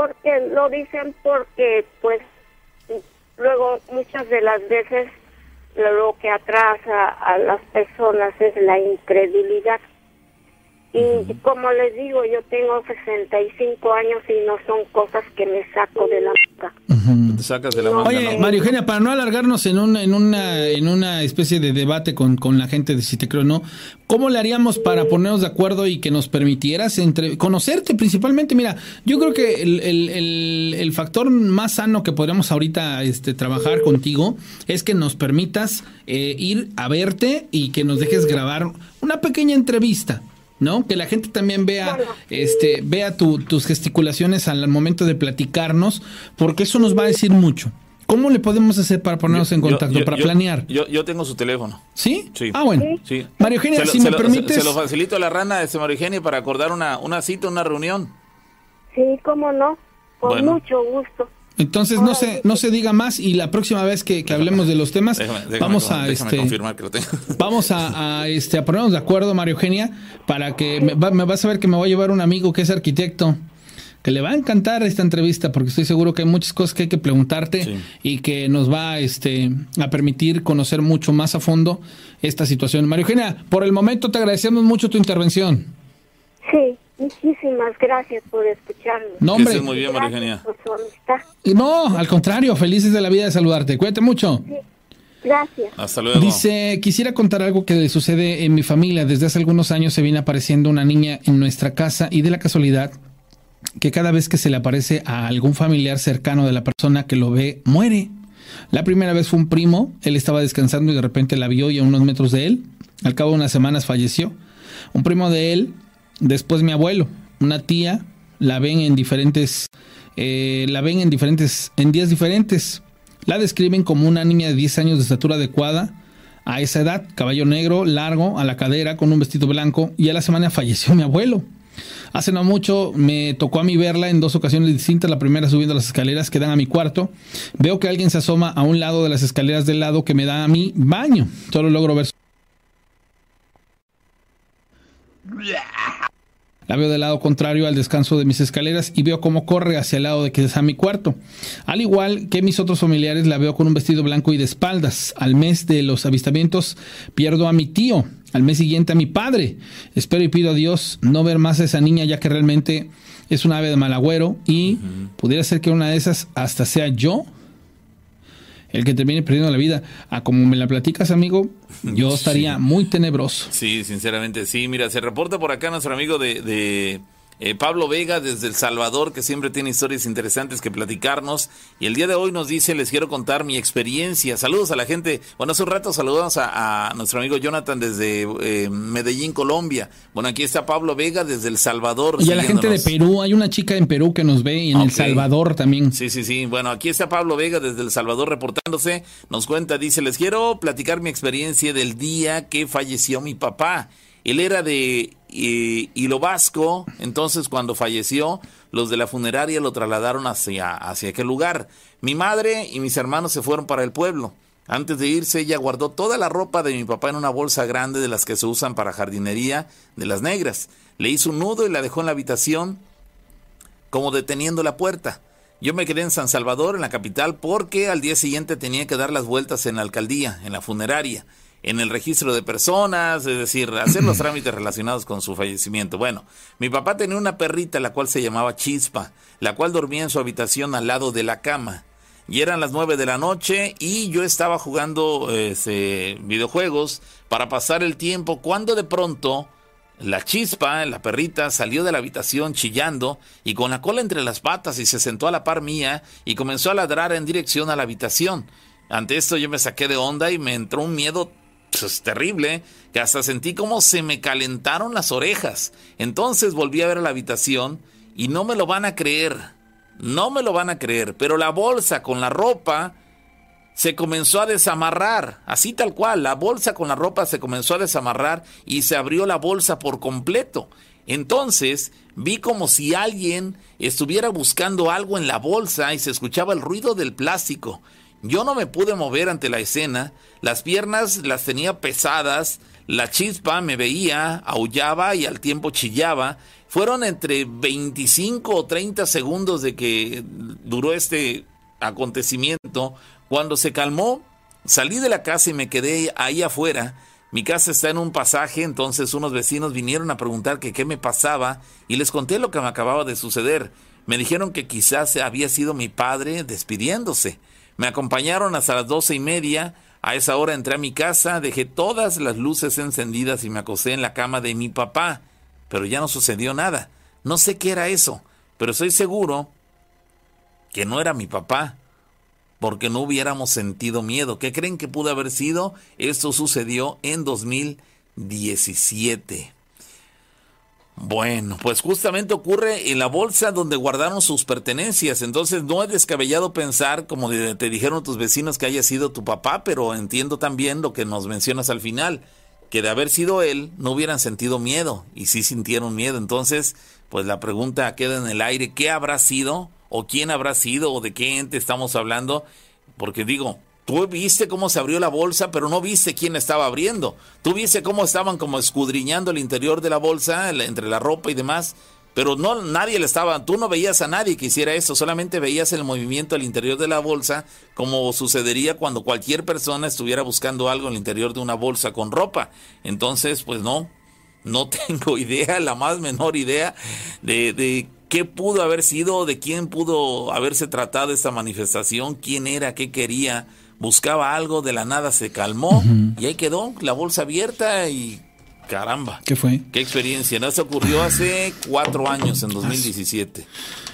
[0.00, 2.22] porque lo dicen porque pues
[3.36, 5.10] luego muchas de las veces
[5.76, 9.78] lo que atrasa a las personas es la incredulidad
[10.92, 16.08] y como les digo yo tengo 65 años y no son cosas que me saco
[16.08, 16.74] de la boca
[17.36, 18.08] Te sacas de la manga.
[18.08, 18.40] Oye, ¿no?
[18.40, 22.36] María Eugenia, para no alargarnos en, un, en, una, en una especie de debate con,
[22.36, 23.62] con la gente de si te creo o no,
[24.08, 28.54] ¿cómo le haríamos para ponernos de acuerdo y que nos permitieras entre, conocerte principalmente?
[28.54, 33.32] Mira, yo creo que el, el, el, el factor más sano que podríamos ahorita este,
[33.32, 34.36] trabajar contigo
[34.66, 39.54] es que nos permitas eh, ir a verte y que nos dejes grabar una pequeña
[39.54, 40.22] entrevista.
[40.60, 40.86] ¿No?
[40.86, 42.12] Que la gente también vea, Bueno.
[42.28, 46.02] este, vea tu- tus gesticulaciones al momento de platicarnos,
[46.36, 47.72] porque eso nos va a decir mucho.
[48.06, 50.66] ¿Cómo le podemos hacer para ponernos en contacto, yo- para yo- planear?
[50.66, 51.80] Yo, yo tengo su teléfono.
[51.94, 52.30] ¿Sí?
[52.34, 52.50] Sí.
[52.52, 52.82] Ah, bueno.
[53.04, 53.26] Sí.
[53.38, 54.52] María Eugenia, Se lo- si se me lo- permites.
[54.54, 57.48] Se, se lo facilito a la rana, este María Eugenia, para acordar una, una cita,
[57.48, 58.12] una reunión.
[58.94, 59.78] sí cómo no
[60.18, 60.54] con Bueno.
[60.54, 61.28] mucho gusto
[61.58, 64.74] Entonces no se, no se diga más y la próxima vez que, que hablemos de
[64.74, 67.06] los temas, Déjame, déjame vamos a déjame este, confirmar que lo tengo.
[67.38, 69.90] vamos a, a, este a ponernos de acuerdo, María Eugenia,
[70.26, 72.52] para que me, va- me vas a ver que me voy a llevar un amigo
[72.52, 73.36] que es arquitecto.
[74.02, 76.84] Que le va a encantar esta entrevista porque estoy seguro que hay muchas cosas que
[76.84, 77.74] hay que preguntarte Sí.
[78.02, 81.82] y que nos va este, a permitir conocer mucho más a fondo
[82.22, 82.86] esta situación.
[82.88, 85.66] María Eugenia, por el momento te agradecemos mucho tu intervención.
[86.50, 89.54] sí muchísimas gracias por escucharme No, Que hombre.
[89.54, 90.42] estés muy bien, María Eugenia.
[90.44, 91.16] por su amistad
[91.54, 93.76] No, al contrario, felices de la vida de saludarte.
[93.78, 94.44] Cuídate mucho.
[95.24, 96.20] gracias Hasta luego.
[96.20, 99.04] Dice, quisiera contar algo que sucede en mi familia.
[99.04, 102.38] Desde hace algunos años se viene apareciendo una niña en nuestra casa y de la
[102.38, 102.92] casualidad
[103.80, 107.16] que cada vez que se le aparece a algún familiar cercano de la persona que
[107.16, 108.08] lo ve, muere.
[108.70, 111.78] La primera vez fue un primo, él estaba descansando y de repente la vio y
[111.78, 112.62] a unos metros de él,
[113.04, 114.32] al cabo de unas semanas falleció.
[114.92, 115.74] Un primo de él,
[116.20, 117.08] después mi abuelo,
[117.40, 118.04] una tía,
[118.38, 119.66] la ven en diferentes,
[120.16, 122.82] eh, la ven en diferentes, en días diferentes.
[123.26, 125.94] La describen como una niña de 10 años de estatura adecuada
[126.44, 130.14] a esa edad, caballo negro, largo, a la cadera, con un vestido blanco, y a
[130.14, 131.42] la semana falleció mi abuelo.
[132.12, 135.10] Hace no mucho me tocó a mí verla en dos ocasiones distintas.
[135.10, 137.10] La primera subiendo las escaleras que dan a mi cuarto.
[137.56, 140.24] Veo que alguien se asoma a un lado de las escaleras del lado que me
[140.24, 141.28] da a mi baño.
[141.52, 142.08] Solo logro ver.
[146.70, 149.96] La veo del lado contrario al descanso de mis escaleras y veo cómo corre hacia
[149.96, 151.16] el lado de que es a mi cuarto.
[151.66, 155.12] Al igual que mis otros familiares, la veo con un vestido blanco y de espaldas.
[155.16, 156.76] Al mes de los avistamientos
[157.16, 158.04] pierdo a mi tío.
[158.32, 159.56] Al mes siguiente a mi padre.
[159.96, 162.88] Espero y pido a Dios no ver más a esa niña ya que realmente
[163.30, 164.78] es un ave de mal agüero y
[165.16, 167.24] pudiera ser que una de esas hasta sea yo
[168.72, 169.82] el que termine perdiendo la vida.
[170.08, 171.48] A como me la platicas, amigo,
[171.82, 173.48] yo estaría muy tenebroso.
[173.50, 174.68] Sí, sinceramente, sí.
[174.68, 177.00] Mira, se reporta por acá nuestro amigo de, de
[177.40, 181.48] eh, Pablo Vega desde El Salvador, que siempre tiene historias interesantes que platicarnos.
[181.80, 184.36] Y el día de hoy nos dice, les quiero contar mi experiencia.
[184.36, 185.22] Saludos a la gente.
[185.38, 189.88] Bueno, hace un rato saludamos a, nuestro amigo Jonathan desde eh, Medellín, Colombia.
[190.12, 192.18] Bueno, aquí está Pablo Vega desde El Salvador.
[192.20, 194.72] Y a la gente de Perú, hay una chica en Perú que nos ve y
[194.72, 195.92] en El Salvador también.
[195.92, 196.44] Sí, sí, sí.
[196.44, 199.02] Bueno, aquí está Pablo Vega desde El Salvador reportándose.
[199.30, 203.88] Nos cuenta, dice, les quiero platicar mi experiencia del día que falleció mi papá.
[204.24, 208.40] Él era de Hilo Vasco, entonces cuando falleció,
[208.70, 211.68] los de la funeraria lo trasladaron hacia, hacia aquel lugar.
[212.00, 214.32] Mi madre y mis hermanos se fueron para el pueblo.
[214.66, 218.00] Antes de irse, ella guardó toda la ropa de mi papá en una bolsa grande
[218.00, 219.66] de las que se usan para jardinería
[219.96, 220.68] de las negras.
[220.98, 222.78] Le hizo un nudo y la dejó en la habitación
[223.90, 225.20] como deteniendo la puerta.
[225.60, 228.96] Yo me quedé en San Salvador, en la capital, porque al día siguiente tenía que
[228.96, 231.26] dar las vueltas en la alcaldía, en la funeraria
[231.62, 235.98] en el registro de personas, es decir, hacer los trámites relacionados con su fallecimiento.
[235.98, 236.24] Bueno,
[236.58, 240.18] mi papá tenía una perrita la cual se llamaba Chispa, la cual dormía en su
[240.18, 241.84] habitación al lado de la cama.
[242.28, 247.82] Y eran las nueve de la noche y yo estaba jugando este, videojuegos para pasar
[247.82, 249.48] el tiempo cuando de pronto
[249.98, 254.40] la chispa, la perrita, salió de la habitación chillando y con la cola entre las
[254.40, 257.76] patas y se sentó a la par mía y comenzó a ladrar en dirección a
[257.76, 258.46] la habitación.
[258.88, 261.32] Ante esto yo me saqué de onda y me entró un miedo
[261.72, 265.72] es terrible, que hasta sentí como se me calentaron las orejas.
[265.98, 267.80] Entonces volví a ver a la habitación
[268.14, 269.36] y no me lo van a creer,
[269.98, 272.94] no me lo van a creer, pero la bolsa con la ropa
[273.74, 277.78] se comenzó a desamarrar, así tal cual, la bolsa con la ropa se comenzó a
[277.78, 280.68] desamarrar y se abrió la bolsa por completo.
[281.06, 286.60] Entonces vi como si alguien estuviera buscando algo en la bolsa y se escuchaba el
[286.60, 287.80] ruido del plástico.
[288.22, 293.60] Yo no me pude mover ante la escena, las piernas las tenía pesadas, la chispa
[293.60, 296.38] me veía, aullaba y al tiempo chillaba.
[296.68, 301.44] Fueron entre 25 o 30 segundos de que duró este
[301.80, 302.94] acontecimiento.
[303.28, 304.22] Cuando se calmó,
[304.64, 306.96] salí de la casa y me quedé ahí afuera.
[307.32, 310.98] Mi casa está en un pasaje, entonces unos vecinos vinieron a preguntar que qué me
[310.98, 313.70] pasaba y les conté lo que me acababa de suceder.
[314.06, 317.38] Me dijeron que quizás había sido mi padre despidiéndose.
[317.80, 319.74] Me acompañaron hasta las doce y media.
[320.02, 323.94] A esa hora entré a mi casa, dejé todas las luces encendidas y me acosté
[323.94, 325.22] en la cama de mi papá.
[325.70, 326.90] Pero ya no sucedió nada.
[327.24, 328.20] No sé qué era eso,
[328.58, 329.48] pero estoy seguro
[330.74, 331.78] que no era mi papá,
[332.58, 334.38] porque no hubiéramos sentido miedo.
[334.38, 335.72] ¿Qué creen que pudo haber sido?
[335.96, 339.54] Esto sucedió en 2017.
[340.96, 346.52] Bueno, pues justamente ocurre en la bolsa donde guardaron sus pertenencias, entonces no es descabellado
[346.52, 350.92] pensar, como te dijeron tus vecinos, que haya sido tu papá, pero entiendo también lo
[350.92, 352.22] que nos mencionas al final,
[352.68, 356.76] que de haber sido él no hubieran sentido miedo, y sí sintieron miedo, entonces
[357.08, 359.70] pues la pregunta queda en el aire, ¿qué habrá sido?
[359.88, 360.92] ¿O quién habrá sido?
[360.92, 362.44] ¿O de qué ente estamos hablando?
[362.96, 363.58] Porque digo,
[363.90, 367.16] Tú viste cómo se abrió la bolsa, pero no viste quién estaba abriendo.
[367.42, 371.34] Tú viste cómo estaban como escudriñando el interior de la bolsa, entre la ropa y
[371.34, 371.74] demás.
[372.14, 375.72] Pero no, nadie le estaba, tú no veías a nadie que hiciera eso, solamente veías
[375.72, 380.86] el movimiento al interior de la bolsa, como sucedería cuando cualquier persona estuviera buscando algo
[380.86, 382.52] en el interior de una bolsa con ropa.
[382.84, 383.90] Entonces, pues no,
[384.44, 386.76] no tengo idea, la más menor idea
[387.22, 392.76] de, de qué pudo haber sido, de quién pudo haberse tratado esta manifestación, quién era,
[392.76, 393.48] qué quería
[393.80, 395.82] buscaba algo, de la nada se calmó
[396.18, 398.20] y ahí quedó la bolsa abierta y
[398.70, 399.20] Caramba.
[399.24, 399.62] ¿Qué fue?
[399.72, 400.38] Qué experiencia.
[400.38, 400.48] ¿no?
[400.52, 403.44] Se ocurrió hace cuatro años, en 2017.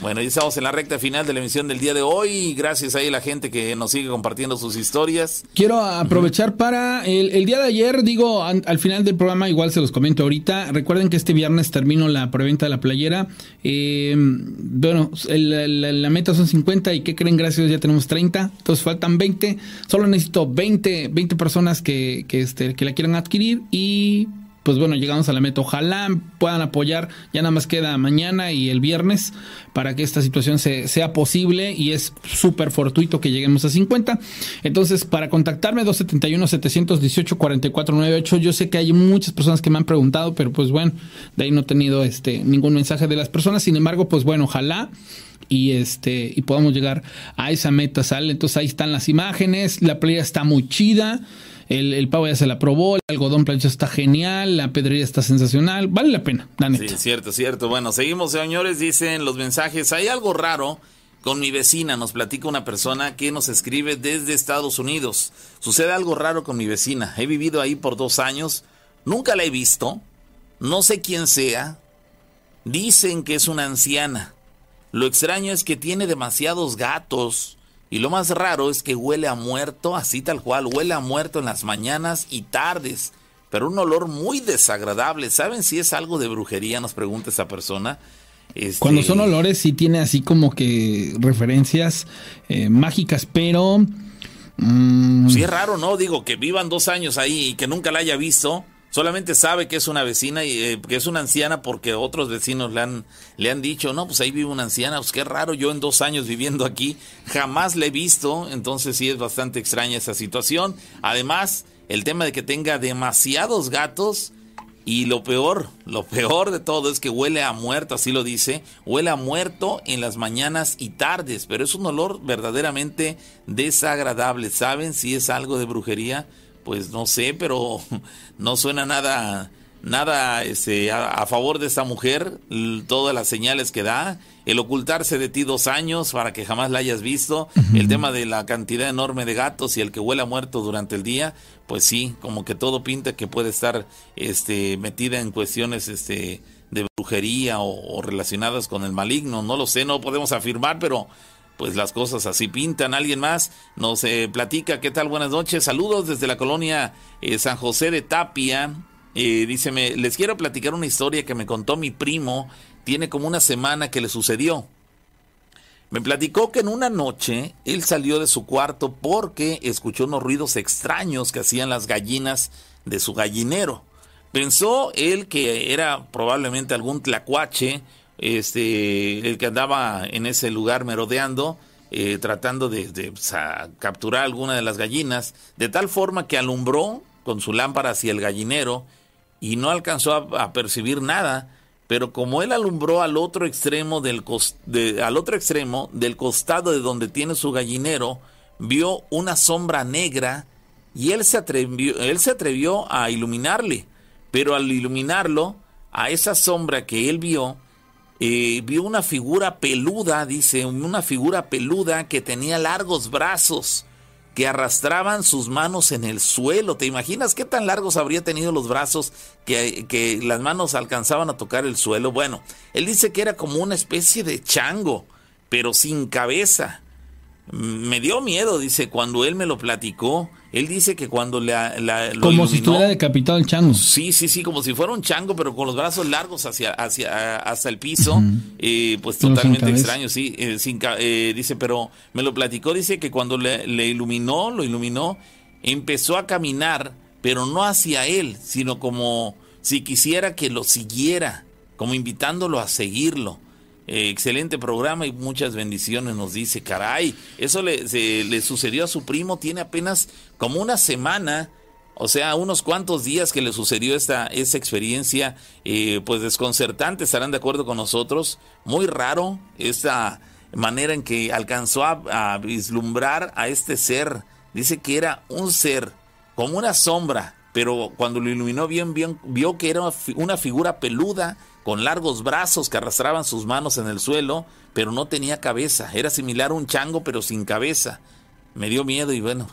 [0.02, 2.52] Bueno, ya estamos en la recta final de la emisión del día de hoy.
[2.52, 5.44] Gracias ahí a la gente que nos sigue compartiendo sus historias.
[5.54, 9.92] Quiero aprovechar para el, día de ayer, digo, al, final del programa, igual se los
[9.92, 10.72] comento ahorita.
[10.72, 13.28] Recuerden que este viernes termino la preventa de la playera.
[13.64, 17.38] Eh, bueno, la, meta son 50 y ¿qué creen?
[17.38, 18.50] Gracias, ya tenemos 30.
[18.58, 19.56] Entonces faltan 20.
[19.86, 24.28] Solo necesito 20, 20 personas que, que, este, que la quieran adquirir y
[24.66, 25.60] pues bueno, llegamos a la meta.
[25.60, 29.32] Ojalá puedan apoyar, ya nada más queda mañana y el viernes
[29.72, 34.18] para que esta situación sea posible y es súper fortuito que lleguemos a 50.
[34.64, 40.50] Entonces, para contactarme 271-718-4498, yo sé que hay muchas personas que me han preguntado, pero
[40.50, 40.90] pues bueno,
[41.36, 43.62] de ahí no he tenido este, ningún mensaje de las personas.
[43.62, 44.90] Sin embargo, pues bueno, ojalá
[45.48, 47.04] y este y podamos llegar
[47.36, 48.32] a esa meta, ¿sale?
[48.32, 51.20] Entonces ahí están las imágenes, la playa está muy chida
[51.68, 55.22] el, el pavo ya se la probó, el algodón plancha está genial, la pedrería está
[55.22, 57.68] sensacional, vale la pena, la Sí, cierto, cierto.
[57.68, 60.80] Bueno, seguimos, señores, dicen los mensajes, hay algo raro
[61.22, 65.32] con mi vecina, nos platica una persona que nos escribe desde Estados Unidos.
[65.58, 68.64] Sucede algo raro con mi vecina, he vivido ahí por dos años,
[69.04, 70.00] nunca la he visto,
[70.60, 71.78] no sé quién sea,
[72.66, 74.34] Dicen que es una anciana.
[74.90, 77.55] Lo extraño es que tiene demasiados gatos.
[77.88, 81.38] Y lo más raro es que huele a muerto, así tal cual, huele a muerto
[81.38, 83.12] en las mañanas y tardes.
[83.50, 85.30] Pero un olor muy desagradable.
[85.30, 86.80] ¿Saben si es algo de brujería?
[86.80, 87.98] Nos pregunta esa persona.
[88.54, 92.06] Este, Cuando son olores sí tiene así como que referencias
[92.48, 93.84] eh, mágicas, pero...
[94.56, 95.96] mm, Sí es raro, ¿no?
[95.96, 98.64] Digo, que vivan dos años ahí y que nunca la haya visto.
[98.96, 102.72] Solamente sabe que es una vecina y eh, que es una anciana porque otros vecinos
[102.72, 103.04] le han,
[103.36, 106.00] le han dicho, no, pues ahí vive una anciana, pues qué raro, yo en dos
[106.00, 106.96] años viviendo aquí
[107.26, 110.76] jamás la he visto, entonces sí es bastante extraña esa situación.
[111.02, 114.32] Además, el tema de que tenga demasiados gatos
[114.86, 118.62] y lo peor, lo peor de todo es que huele a muerto, así lo dice,
[118.86, 124.48] huele a muerto en las mañanas y tardes, pero es un olor verdaderamente desagradable.
[124.48, 126.26] ¿Saben si es algo de brujería?
[126.66, 127.80] Pues no sé, pero
[128.38, 129.52] no suena nada
[129.82, 132.40] nada este, a, a favor de esta mujer,
[132.88, 136.80] todas las señales que da, el ocultarse de ti dos años para que jamás la
[136.80, 140.60] hayas visto, el tema de la cantidad enorme de gatos y el que huela muerto
[140.60, 141.34] durante el día,
[141.68, 143.86] pues sí, como que todo pinta que puede estar
[144.16, 149.68] este, metida en cuestiones este, de brujería o, o relacionadas con el maligno, no lo
[149.68, 151.06] sé, no podemos afirmar, pero
[151.56, 152.94] pues las cosas así pintan.
[152.94, 155.08] Alguien más nos eh, platica, ¿qué tal?
[155.08, 158.74] Buenas noches, saludos desde la colonia eh, San José de Tapia.
[159.14, 162.48] Eh, dice, les quiero platicar una historia que me contó mi primo,
[162.84, 164.66] tiene como una semana que le sucedió.
[165.88, 170.56] Me platicó que en una noche él salió de su cuarto porque escuchó unos ruidos
[170.56, 172.50] extraños que hacían las gallinas
[172.84, 173.82] de su gallinero.
[174.32, 177.82] Pensó él que era probablemente algún tlacuache,
[178.18, 181.58] este, el que andaba en ese lugar merodeando,
[181.90, 183.34] eh, tratando de, pues,
[183.78, 188.20] capturar alguna de las gallinas, de tal forma que alumbró con su lámpara hacia el
[188.20, 188.84] gallinero
[189.40, 191.54] y no alcanzó a, percibir nada,
[191.86, 194.24] pero como él alumbró al otro extremo del
[195.02, 198.20] al otro extremo del costado de donde tiene su gallinero,
[198.58, 200.46] vio una sombra negra
[200.94, 203.84] y él se atrevió, él se atrevió a iluminarle,
[204.30, 205.56] pero al iluminarlo
[205.92, 207.56] a esa sombra que él vio,
[208.18, 213.86] vio una figura peluda, dice, una figura peluda que tenía largos brazos
[214.36, 216.76] que arrastraban sus manos en el suelo.
[216.76, 219.14] ¿Te imaginas qué tan largos habría tenido los brazos
[219.46, 222.12] que, que las manos alcanzaban a tocar el suelo?
[222.12, 222.42] Bueno,
[222.74, 225.06] él dice que era como una especie de chango,
[225.48, 226.82] pero sin cabeza.
[227.52, 230.28] Me dio miedo, dice, cuando él me lo platicó.
[230.52, 233.74] Él dice que cuando la, la- lo como si estuviera decapitado el chango.
[233.74, 237.36] Sí, sí, sí, como si fuera un chango, pero con los brazos largos hacia, hacia,
[237.36, 238.20] hasta el piso,
[238.58, 242.98] eh, pues Pero totalmente extraño, sí, eh, sin eh, dice, pero me lo platicó, dice
[242.98, 245.18] que cuando le, le iluminó, lo iluminó,
[245.62, 251.44] empezó a caminar, pero no hacia él, sino como si quisiera que lo siguiera,
[251.76, 253.38] como invitándolo a seguirlo.
[253.88, 259.38] Eh, excelente programa y muchas bendiciones, nos dice, caray, eso le, sucedió a su primo,
[259.38, 260.08] tiene apenas
[260.38, 261.50] como una semana,
[261.94, 267.30] o sea, unos cuantos días que le sucedió esta, esa experiencia, eh, pues desconcertante, estarán
[267.30, 270.20] de acuerdo con nosotros, muy raro esta
[270.52, 275.92] manera en que alcanzó a, a vislumbrar a este ser, dice que era un ser
[276.34, 279.82] como una sombra, pero cuando lo iluminó bien, bien vio que era
[280.16, 285.06] una figura peluda con largos brazos que arrastraban sus manos en el suelo, pero no
[285.06, 285.90] tenía cabeza.
[285.92, 287.98] Era similar a un chango, pero sin cabeza.
[288.54, 289.48] Me dio miedo y bueno,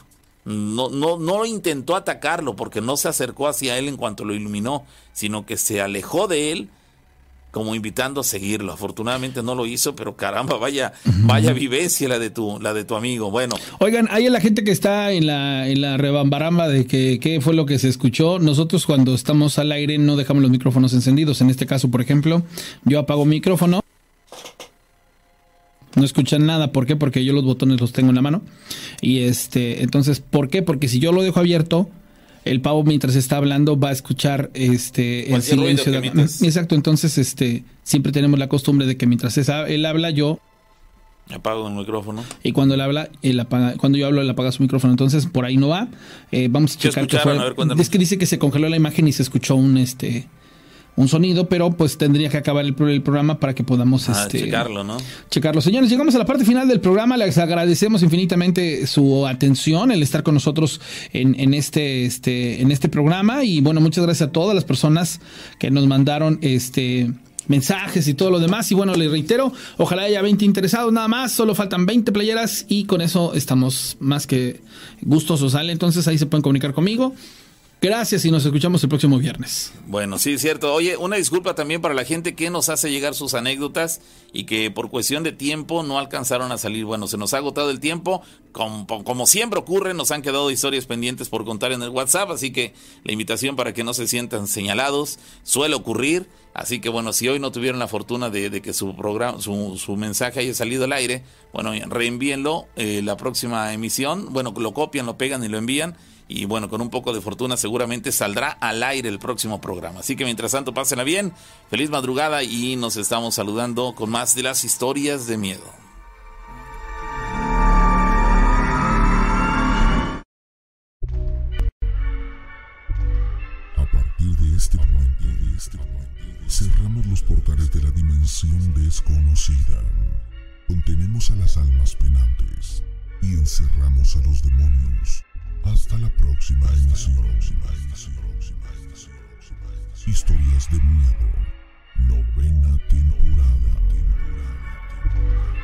[0.45, 4.85] no, no, no intentó atacarlo porque no se acercó hacia él en cuanto lo iluminó,
[5.11, 6.69] sino que se alejó de él
[7.53, 8.73] como invitando a seguirlo.
[8.73, 12.95] Afortunadamente no lo hizo, pero caramba, vaya, vaya vivencia la de tu, la de tu
[12.95, 13.29] amigo.
[13.29, 17.41] Bueno, Oigan, hay la gente que está en la, en la rebambaramba de que qué
[17.41, 18.39] fue lo que se escuchó.
[18.39, 21.41] Nosotros cuando estamos al aire no dejamos los micrófonos encendidos.
[21.41, 22.41] En este caso, por ejemplo,
[22.85, 23.81] yo apago mi micrófono.
[25.95, 26.95] No escuchan nada, ¿por qué?
[26.95, 28.41] Porque yo los botones los tengo en la mano.
[28.99, 30.63] Y este, entonces, ¿por qué?
[30.63, 31.87] Porque si yo lo dejo abierto,
[32.45, 36.21] el pavo mientras está hablando va a escuchar este el silencio que de.
[36.41, 40.39] Exacto, entonces este siempre tenemos la costumbre de que mientras esa- él habla, yo
[41.33, 42.23] apago el micrófono.
[42.43, 44.91] y cuando él habla, él apaga, cuando yo hablo, él apaga su micrófono.
[44.93, 45.87] Entonces, por ahí no va.
[46.31, 47.37] Eh, vamos a ¿Qué checar que escucharon?
[47.37, 47.41] fue.
[47.43, 47.81] A ver, cuéntame.
[47.81, 50.27] es que dice que se congeló la imagen y se escuchó un este
[50.95, 54.23] un sonido, pero pues tendría que acabar el, pro- el programa para que podamos A
[54.23, 54.97] este, checarlo, ¿no?
[55.31, 55.59] checarlo.
[55.61, 57.17] Señores, llegamos a la parte final del programa.
[57.17, 60.79] Les agradecemos infinitamente su atención, el estar con nosotros
[61.11, 63.43] en, en este, este, en este programa.
[63.43, 65.19] Y bueno, muchas gracias a todas las personas
[65.59, 67.11] que nos mandaron este
[67.47, 68.71] mensajes y todo lo demás.
[68.71, 71.31] Y bueno, les reitero, ojalá haya 20 interesados nada más.
[71.33, 74.61] Solo faltan 20 playeras y con eso estamos más que
[75.01, 75.51] gustosos.
[75.53, 75.71] ¿sale?
[75.73, 77.13] Entonces ahí se pueden comunicar conmigo.
[77.83, 79.73] Gracias y nos escuchamos el próximo viernes.
[79.87, 80.73] Bueno, sí, cierto.
[80.73, 83.99] Oye, una disculpa también para la gente que nos hace llegar sus anécdotas
[84.31, 86.85] y que por cuestión de tiempo no alcanzaron a salir.
[86.85, 88.21] Bueno, se nos ha agotado el tiempo.
[88.53, 92.53] Como, como, siempre ocurre, nos han quedado historias pendientes por contar en el WhatsApp, así
[92.53, 92.73] que
[93.03, 96.29] la invitación para que no se sientan señalados suele ocurrir.
[96.53, 100.39] Así que bueno, si hoy no tuvieron la fortuna de, que su programa, su, mensaje
[100.39, 104.31] haya salido al aire, bueno, reenvíenlo eh, la próxima emisión.
[104.31, 105.97] Bueno, lo copian, lo pegan y lo envían
[106.35, 109.99] y bueno, con un poco de fortuna seguramente saldrá al aire el próximo programa.
[109.99, 111.31] Así que mientras tanto, pásenla bien,
[111.69, 115.63] feliz madrugada y nos estamos saludando con más de las historias de miedo.
[123.77, 129.83] A partir de este momento, de este momento, cerramos los portales de la dimensión desconocida.
[130.67, 132.81] Contenemos a las almas penantes
[133.21, 135.23] y encerramos a los demonios
[135.63, 137.33] hasta la próxima emisión.
[140.05, 141.29] Historias de miedo.
[142.07, 143.71] Novena temporada.
[143.89, 144.73] temporada,
[145.03, 145.63] temporada.